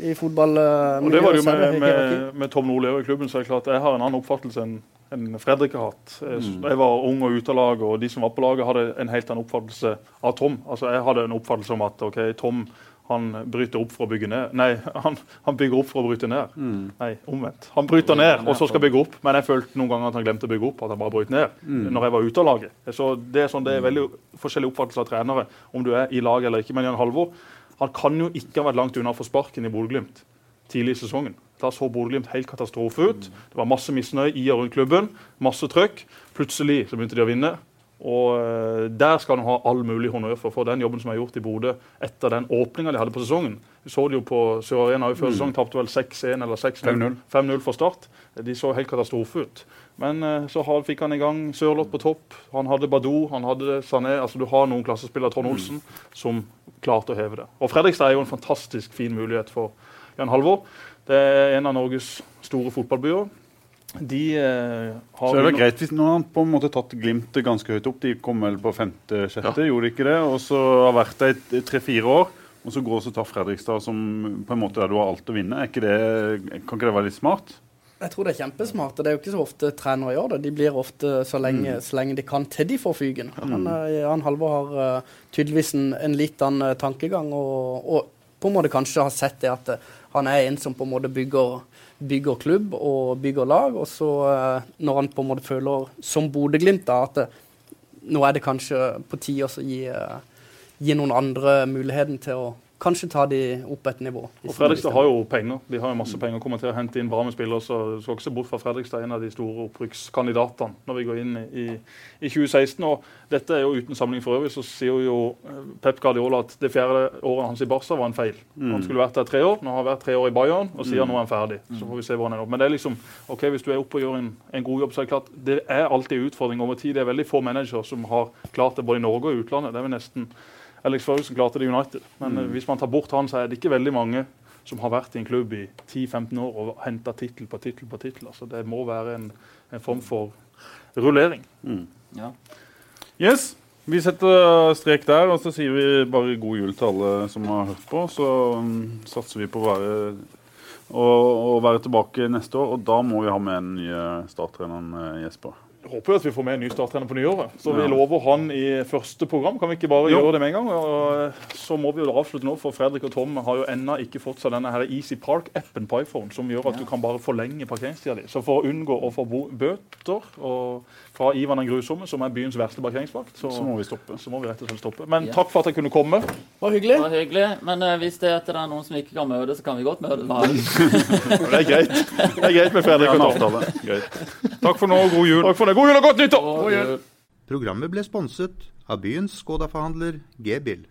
i 0.04 0.12
fotball. 0.18 0.54
Uh, 0.60 1.00
Og 1.06 1.10
det 1.14 1.24
var 1.24 1.32
det 1.34 1.40
jo 1.42 1.48
med, 1.48 1.64
det 1.64 1.80
med, 1.82 2.34
med 2.44 2.52
Tom 2.52 2.68
Nordli 2.70 2.92
i 3.00 3.04
klubben. 3.08 3.28
så 3.32 3.40
er 3.40 3.46
det 3.46 3.50
klart 3.52 3.66
Jeg 3.72 3.80
har 3.84 3.96
en 3.96 4.04
annen 4.04 4.20
oppfattelse 4.20 4.62
enn 4.66 4.78
en 5.10 5.38
Fredrik 5.40 5.72
har 5.72 5.86
hatt. 5.88 6.18
Jeg, 6.20 6.42
Mm. 6.44 6.64
jeg 6.68 6.76
var 6.76 7.04
ung 7.08 7.22
og 7.24 7.30
ute 7.32 7.48
av 7.48 7.56
laget, 7.56 7.82
og 7.88 8.00
de 8.02 8.08
som 8.12 8.22
var 8.26 8.30
på 8.36 8.42
laget, 8.44 8.66
hadde 8.68 8.82
en 9.00 9.08
helt 9.08 9.30
annen 9.32 9.40
oppfattelse 9.46 9.94
av 10.22 10.34
Tom. 10.36 10.58
Altså 10.68 10.90
Jeg 10.92 11.00
hadde 11.06 11.24
en 11.24 11.32
oppfattelse 11.38 11.72
om 11.72 11.84
at 11.86 12.02
ok, 12.04 12.18
Tom 12.36 12.66
han 13.08 13.28
bryter 13.48 13.80
opp 13.80 13.92
for 13.94 14.04
å 14.06 14.10
bygge 14.10 14.28
ned. 14.28 14.54
Nei, 14.58 14.70
han, 15.04 15.16
han 15.46 15.56
bygger 15.60 15.78
opp 15.80 15.88
for 15.90 16.04
å 16.04 16.10
bryte 16.10 16.28
ned. 16.30 16.54
Nei, 17.00 17.10
omvendt. 17.30 17.70
Han 17.74 17.88
bryter 17.88 18.18
ned, 18.20 18.42
og 18.46 18.56
så 18.58 18.68
skal 18.68 18.82
bygge 18.84 19.00
opp. 19.00 19.18
Men 19.24 19.38
jeg 19.40 19.46
følte 19.48 19.80
noen 19.80 19.88
ganger 19.94 20.10
at 20.12 20.18
han 20.20 20.26
glemte 20.26 20.48
å 20.48 20.52
bygge 20.52 20.68
opp. 20.70 20.82
At 20.84 20.92
han 20.94 21.00
bare 21.00 21.14
brøt 21.16 21.32
ned 21.34 21.62
når 21.64 22.08
jeg 22.08 22.14
var 22.16 22.28
ute 22.28 22.42
av 22.44 22.48
laget. 22.50 22.74
Så 22.92 23.10
Det 23.18 23.44
er 23.46 23.52
sånn, 23.52 23.64
det 23.64 23.76
er 23.78 23.86
veldig 23.88 24.06
forskjellig 24.42 24.70
oppfattelse 24.72 25.00
av 25.04 25.08
trenere, 25.08 25.46
om 25.72 25.84
du 25.86 25.94
er 25.96 26.12
i 26.12 26.20
lag 26.24 26.44
eller 26.44 26.64
ikke. 26.64 26.76
Men 26.76 26.84
Jan 26.90 27.00
Halvor 27.00 27.32
han 27.78 27.92
kan 27.94 28.16
jo 28.18 28.28
ikke 28.34 28.60
ha 28.60 28.68
vært 28.70 28.78
langt 28.80 28.96
unna 28.98 29.12
å 29.14 29.16
få 29.16 29.24
sparken 29.28 29.64
i 29.64 29.70
Bodø-Glimt 29.70 30.24
tidlig 30.68 30.96
i 30.96 31.00
sesongen. 31.00 31.36
Da 31.62 31.70
så 31.72 31.88
Bodø-Glimt 31.90 32.28
helt 32.34 32.48
katastrofe 32.50 33.06
ut. 33.10 33.28
Det 33.30 33.56
var 33.58 33.68
masse 33.70 33.94
misnøye 33.94 34.34
i 34.36 34.44
og 34.52 34.60
rundt 34.64 34.74
klubben. 34.74 35.08
Masse 35.40 35.66
trøkk. 35.70 36.02
Plutselig 36.36 36.88
så 36.90 36.98
begynte 36.98 37.16
de 37.18 37.24
å 37.24 37.28
vinne. 37.30 37.54
Og 37.98 38.38
eh, 38.38 38.84
Der 38.94 39.18
skal 39.18 39.40
han 39.40 39.46
ha 39.46 39.56
all 39.66 39.82
mulig 39.86 40.10
honnør 40.12 40.36
for, 40.38 40.54
for 40.54 40.68
den 40.68 40.80
jobben 40.84 41.00
som 41.02 41.10
er 41.10 41.18
gjort 41.18 41.36
i 41.36 41.42
Bodø 41.42 41.74
etter 42.04 42.30
den 42.30 42.46
åpninga 42.46 42.92
de 42.94 43.00
hadde 43.00 43.14
på 43.14 43.24
sesongen. 43.24 43.56
Vi 43.82 43.90
så 43.90 44.06
det 44.08 44.20
jo 44.20 44.24
på 44.28 44.40
Sør 44.62 44.86
Arena 44.86 45.10
i 45.10 45.18
før 45.18 45.32
sesong, 45.32 45.54
tapte 45.56 45.80
vel 45.80 45.90
6-1 45.90 46.44
eller 46.44 46.60
6-0. 46.60 46.84
5-0. 46.84 47.18
5-0 47.32 47.64
for 47.64 47.74
Start. 47.74 48.08
De 48.38 48.54
så 48.54 48.70
helt 48.76 48.90
katastrofe 48.90 49.46
ut. 49.46 49.64
Men 49.98 50.22
eh, 50.22 50.46
så 50.52 50.62
har, 50.62 50.84
fikk 50.86 51.02
han 51.02 51.16
i 51.16 51.18
gang 51.18 51.40
Sørloth 51.56 51.90
på 51.90 52.02
topp. 52.02 52.38
Han 52.52 52.70
hadde 52.70 52.90
Badou, 52.90 53.26
han 53.32 53.46
hadde 53.48 53.80
Sané. 53.86 54.14
altså 54.22 54.38
Du 54.38 54.46
har 54.46 54.70
noen 54.70 54.86
klassespillere, 54.86 55.34
Trond 55.34 55.50
Olsen, 55.50 55.82
som 56.14 56.44
klarte 56.84 57.16
å 57.16 57.18
heve 57.18 57.40
det. 57.42 57.48
Og 57.58 57.72
Fredrikstad 57.72 58.12
er 58.12 58.18
jo 58.18 58.22
en 58.22 58.30
fantastisk 58.30 58.94
fin 58.94 59.14
mulighet 59.14 59.50
for 59.50 59.74
Jan 60.18 60.30
Halvor. 60.30 60.62
Det 61.08 61.18
er 61.18 61.56
en 61.56 61.66
av 61.66 61.74
Norges 61.74 62.18
store 62.46 62.70
fotballbyer. 62.70 63.26
De 63.96 64.22
uh, 64.36 64.96
har 65.16 65.30
Så 65.32 65.38
er 65.40 65.46
det 65.46 65.54
greit 65.56 65.78
hvis 65.80 65.94
Nå 65.96 66.04
har 66.10 66.24
på 66.34 66.42
en 66.44 66.50
måte 66.52 66.68
tatt 66.72 66.92
Glimt 67.00 67.38
ganske 67.44 67.72
høyt 67.72 67.86
opp. 67.88 68.02
De 68.02 68.16
kom 68.20 68.44
vel 68.44 68.58
på 68.60 68.74
femte-sjette, 68.76 69.64
gjorde 69.64 69.88
de 69.88 69.92
ikke 69.94 70.08
det? 70.10 70.18
Og 70.28 70.36
så 70.44 70.58
har 70.84 70.98
vært 70.98 71.22
der 71.22 71.56
i 71.56 71.62
tre-fire 71.64 72.18
år. 72.18 72.34
Og 72.66 72.74
så 72.74 72.82
går 72.84 72.98
og 72.98 73.06
så 73.06 73.14
tar 73.14 73.24
Fredrikstad, 73.24 73.80
som 73.80 73.96
på 74.44 74.52
en 74.52 74.60
måte 74.60 74.82
der 74.82 74.90
du 74.90 74.98
har 74.98 75.08
alt 75.08 75.30
å 75.30 75.36
vinne. 75.36 75.56
Er 75.56 75.70
ikke 75.70 75.84
det, 75.84 75.96
kan 76.68 76.76
ikke 76.76 76.88
det 76.90 76.94
være 76.98 77.08
litt 77.08 77.16
smart? 77.16 77.54
Jeg 77.98 78.12
tror 78.12 78.28
det 78.28 78.34
er 78.34 78.42
kjempesmart. 78.44 78.98
og 78.98 79.04
Det 79.04 79.10
er 79.10 79.16
jo 79.16 79.20
ikke 79.22 79.34
så 79.34 79.42
ofte 79.42 79.70
trenere 79.78 80.14
gjør 80.14 80.34
det. 80.34 80.42
De 80.44 80.52
blir 80.54 80.76
ofte 80.78 81.14
så 81.26 81.40
lenge, 81.42 81.78
så 81.82 81.98
lenge 81.98 82.18
de 82.18 82.26
kan 82.26 82.44
til 82.50 82.68
de 82.68 82.78
får 82.78 82.94
fyken. 82.98 83.32
Men 83.40 83.66
eh, 83.72 83.96
Jan 84.02 84.22
Halvor 84.26 84.54
har 84.54 84.76
uh, 85.00 85.16
tydeligvis 85.34 85.72
en, 85.78 85.88
en 85.96 86.14
litt 86.18 86.44
annen 86.44 86.78
tankegang, 86.78 87.32
og, 87.34 87.88
og 87.88 88.14
på 88.38 88.50
en 88.50 88.54
måte 88.54 88.70
kanskje 88.70 89.02
har 89.02 89.14
sett 89.14 89.40
det 89.42 89.50
at 89.50 89.72
han 90.14 90.28
er 90.30 90.46
en 90.46 90.56
som 90.60 90.74
på 90.76 90.86
en 90.86 90.92
måte 90.94 91.10
bygger, 91.12 91.60
bygger 91.98 92.40
klubb 92.40 92.76
og 92.76 93.18
bygger 93.22 93.48
lag. 93.48 93.76
Og 93.76 93.88
så 93.90 94.08
eh, 94.30 94.70
når 94.78 95.02
han 95.02 95.10
på 95.12 95.24
en 95.24 95.30
måte 95.32 95.46
føler, 95.46 95.88
som 96.00 96.30
Bodø-Glimt, 96.32 96.88
at 96.88 97.18
det, 97.18 97.28
nå 98.08 98.22
er 98.24 98.36
det 98.36 98.44
kanskje 98.44 98.78
på 99.10 99.18
tide 99.20 99.48
å 99.48 99.64
gi, 99.64 99.82
eh, 99.92 100.46
gi 100.80 100.96
noen 100.96 101.12
andre 101.12 101.60
muligheten 101.68 102.20
til 102.24 102.46
å 102.46 102.48
kanskje 102.78 103.08
ta 103.10 103.24
de 103.26 103.40
opp 103.66 103.86
et 103.90 104.00
nivå. 104.06 104.22
Og 104.46 104.54
Fredrikstad 104.54 104.94
har 104.94 105.06
jo 105.08 105.22
penger. 105.30 105.58
De 105.66 105.80
har 105.82 105.90
jo 105.90 105.98
masse 105.98 106.18
penger. 106.20 106.40
Kommer 106.42 106.60
til 106.62 106.70
å 106.70 106.74
hente 106.76 107.00
inn 107.00 107.10
bra 107.10 107.24
med 107.26 107.34
spillere. 107.34 107.62
Så 107.64 107.78
du 107.96 108.02
skal 108.04 108.16
ikke 108.16 108.26
se 108.26 108.32
bort 108.36 108.50
fra 108.50 108.60
Fredrikstad, 108.62 109.02
en 109.02 109.16
av 109.16 109.22
de 109.22 109.30
store 109.34 109.66
opprykkskandidatene 109.66 110.86
når 110.86 110.98
vi 110.98 111.06
går 111.08 111.20
inn 111.22 111.32
i, 111.48 111.66
i 111.74 112.30
2016. 112.30 112.86
Og 112.86 113.06
dette 113.32 113.56
er 113.56 113.64
jo 113.64 113.74
uten 113.78 113.98
samling 113.98 114.22
for 114.24 114.38
øvrig, 114.38 114.52
så 114.54 114.62
sier 114.66 115.02
jo 115.04 115.16
eh, 115.48 115.60
Pep 115.84 115.98
Guardiola 116.02 116.42
at 116.44 116.54
det 116.62 116.70
fjerde 116.74 117.08
året 117.22 117.48
hans 117.48 117.64
i 117.64 117.68
Barca 117.70 117.98
var 117.98 118.10
en 118.10 118.16
feil. 118.16 118.38
Han 118.58 118.84
skulle 118.84 119.02
vært 119.02 119.18
der 119.18 119.28
tre 119.28 119.42
år. 119.44 119.58
Nå 119.62 119.74
har 119.74 119.82
han 119.82 119.88
vært 119.90 120.04
tre 120.06 120.14
år 120.18 120.30
i 120.30 120.36
Bayern 120.38 120.70
og 120.76 120.86
sier 120.86 121.08
nå 121.08 121.16
er 121.16 121.24
han 121.24 121.30
ferdig. 121.30 121.58
Så 121.72 121.82
får 121.82 122.00
vi 122.02 122.06
se 122.06 122.18
hvor 122.18 122.30
han 122.30 122.38
er 122.38 122.42
nå. 122.44 122.46
Men 122.50 122.62
det 122.62 122.68
er 122.68 122.76
liksom, 122.76 122.94
ok, 123.34 123.48
hvis 123.54 123.66
du 123.66 123.72
er 123.72 123.82
oppe 123.82 123.98
og 123.98 124.06
gjør 124.06 124.20
en, 124.20 124.30
en 124.54 124.68
god 124.70 124.86
jobb, 124.86 124.94
så 124.94 125.02
er 125.02 125.08
det 125.08 125.14
klart 125.16 125.32
det 125.48 125.58
er 125.66 125.88
alltid 125.88 126.30
utfordring 126.30 126.62
over 126.62 126.78
tid. 126.78 126.94
Det 126.94 127.02
er 127.02 127.10
veldig 127.10 127.26
få 127.26 127.42
managere 127.44 127.82
som 127.86 128.06
har 128.12 128.30
klart 128.54 128.78
det 128.78 128.86
både 128.86 129.02
i 129.02 129.06
Norge 129.08 129.32
og 129.32 129.34
i 129.34 129.42
utlandet. 129.42 129.74
Det 129.74 129.82
er 129.82 129.88
vel 129.88 129.96
nesten 129.96 130.30
Alex 130.86 131.06
Ferguson 131.06 131.36
klarte 131.36 131.58
det 131.58 131.66
i 131.66 131.72
United. 131.72 132.04
Men 132.22 132.38
mm. 132.38 132.50
hvis 132.54 132.68
man 132.68 132.78
tar 132.78 132.90
bort 132.92 133.12
han, 133.16 133.30
så 133.30 133.42
er 133.42 133.48
det 133.48 133.58
ikke 133.58 133.72
veldig 133.74 133.94
mange 133.94 134.24
som 134.68 134.80
har 134.82 134.92
vært 134.92 135.14
i 135.16 135.22
en 135.22 135.28
klubb 135.28 135.54
i 135.56 135.64
10-15 135.88 136.40
år 136.44 136.58
og 136.60 136.82
henta 136.84 137.14
tittel 137.16 137.48
på 137.48 137.60
tittel 137.62 137.88
på 137.88 138.00
tittel. 138.02 138.28
Altså, 138.28 138.48
det 138.50 138.66
må 138.68 138.84
være 138.88 139.16
en, 139.16 139.30
en 139.72 139.84
form 139.84 140.02
for 140.04 140.34
rullering. 140.96 141.44
Ja. 142.18 142.32
Yes. 143.18 143.54
Vi 143.88 144.02
setter 144.04 144.74
strek 144.76 145.06
der, 145.08 145.30
og 145.32 145.38
så 145.40 145.48
sier 145.54 145.72
vi 145.72 145.84
bare 146.12 146.34
god 146.36 146.58
jul 146.58 146.74
til 146.76 146.90
alle 146.90 147.12
som 147.32 147.46
har 147.48 147.70
hørt 147.70 147.86
på. 147.88 148.02
Så 148.12 148.26
um, 148.60 148.98
satser 149.08 149.40
vi 149.40 149.48
på 149.48 149.62
å 149.62 149.70
være, 149.70 149.94
å, 150.92 151.06
å 151.54 151.62
være 151.64 151.80
tilbake 151.86 152.28
neste 152.28 152.60
år, 152.60 152.74
og 152.76 152.84
da 152.84 152.98
må 153.00 153.22
vi 153.24 153.32
ha 153.32 153.38
med 153.40 153.56
den 153.56 153.70
nye 153.78 154.02
starttreneren 154.28 154.92
eh, 154.92 155.22
Jesper. 155.24 155.56
Håper 155.88 156.12
jo 156.12 156.18
at 156.20 156.24
vi 156.28 156.32
får 156.36 156.44
med 156.44 156.54
en 156.58 156.60
ny 156.60 156.68
starttrener 156.72 157.08
på 157.08 157.16
nyåret. 157.16 157.54
Så 157.62 157.72
vi 157.72 157.86
lover 157.88 158.20
han 158.26 158.50
i 158.52 158.64
første 158.84 159.24
program. 159.30 159.56
Kan 159.58 159.70
vi 159.70 159.76
ikke 159.78 159.88
bare 159.88 160.10
Jo. 160.12 160.18
gjøre 160.20 160.32
det 160.36 160.40
med 160.42 160.48
en 160.52 160.56
gang? 160.58 160.68
Og 160.74 161.22
eh, 161.28 161.32
så 161.56 161.78
må 161.80 161.92
vi 161.96 162.02
jo 162.04 162.12
avslutte 162.12 162.44
nå, 162.44 162.56
for 162.60 162.76
Fredrik 162.76 163.04
og 163.08 163.12
Tom 163.14 163.36
har 163.46 163.62
jo 163.62 163.64
ennå 163.72 163.96
ikke 164.04 164.20
fått 164.20 164.42
seg 164.44 164.52
denne 164.52 164.70
her 164.74 164.84
Easy 164.84 165.16
Park-appen 165.16 165.86
på 165.88 166.02
iPhone, 166.04 166.28
som 166.34 166.48
gjør 166.52 166.68
at 166.72 166.78
du 166.78 166.84
kan 166.88 167.00
bare 167.00 167.18
forlenge 167.18 167.64
parkeringstida 167.70 168.18
di. 168.20 168.26
Så 168.28 168.42
for 168.44 168.60
å 168.60 168.68
unngå 168.68 168.98
å 169.00 169.10
få 169.14 169.24
bøter 169.28 170.20
og 170.44 170.84
fra 171.18 171.32
Ivan 171.34 171.58
den 171.58 171.66
grusomme, 171.66 172.06
som 172.06 172.22
er 172.22 172.30
byens 172.30 172.54
verste 172.58 172.82
parkeringsvakt, 172.84 173.34
så, 173.40 173.50
Så 173.50 173.62
må 173.66 173.74
vi 173.76 173.84
stoppe. 173.86 174.14
så 174.22 174.30
må 174.30 174.38
vi 174.42 174.46
rett 174.46 174.60
og 174.62 174.68
slett 174.70 174.78
stoppe. 174.84 175.06
Men 175.10 175.26
Ja. 175.26 175.32
takk 175.34 175.50
for 175.50 175.60
at 175.60 175.66
jeg 175.66 175.74
kunne 175.74 175.90
komme. 175.90 176.20
Var 176.62 176.70
hyggelig. 176.76 176.98
Var 177.02 177.10
hyggelig. 177.16 177.46
Men 177.66 177.82
uh, 177.82 177.96
hvis 177.98 178.18
det, 178.22 178.30
er 178.30 178.36
at 178.38 178.46
det 178.46 178.54
er 178.54 178.68
noen 178.70 178.84
som 178.86 178.96
ikke 178.96 179.16
kan 179.18 179.28
møte, 179.28 179.56
så 179.58 179.64
kan 179.66 179.76
vi 179.80 179.82
godt 179.88 180.00
møte. 180.00 180.22
Det 181.50 181.58
er 181.58 181.66
greit. 181.66 181.90
Det 181.90 182.44
er 182.44 182.54
greit 182.54 182.72
med 182.76 182.86
Fredrik 182.86 183.08
og. 183.18 183.58
Greit. 183.82 184.20
Takk 184.62 184.78
for 184.78 184.86
nå, 184.86 185.00
god 185.10 185.26
jul. 185.26 185.42
Takk 185.42 185.56
for 185.58 185.66
det. 185.66 185.74
God 185.74 185.88
jul 185.90 185.96
og 185.98 186.02
godt 186.02 186.22
nyttår! 186.22 186.46
God 186.62 186.72
jul. 186.72 186.98
Programmet 187.48 187.90
ble 187.90 188.04
sponset 188.04 188.68
av 188.88 189.00
byens 189.02 189.34
Skoda-forhandler 189.42 190.20
G-bil. 190.38 190.86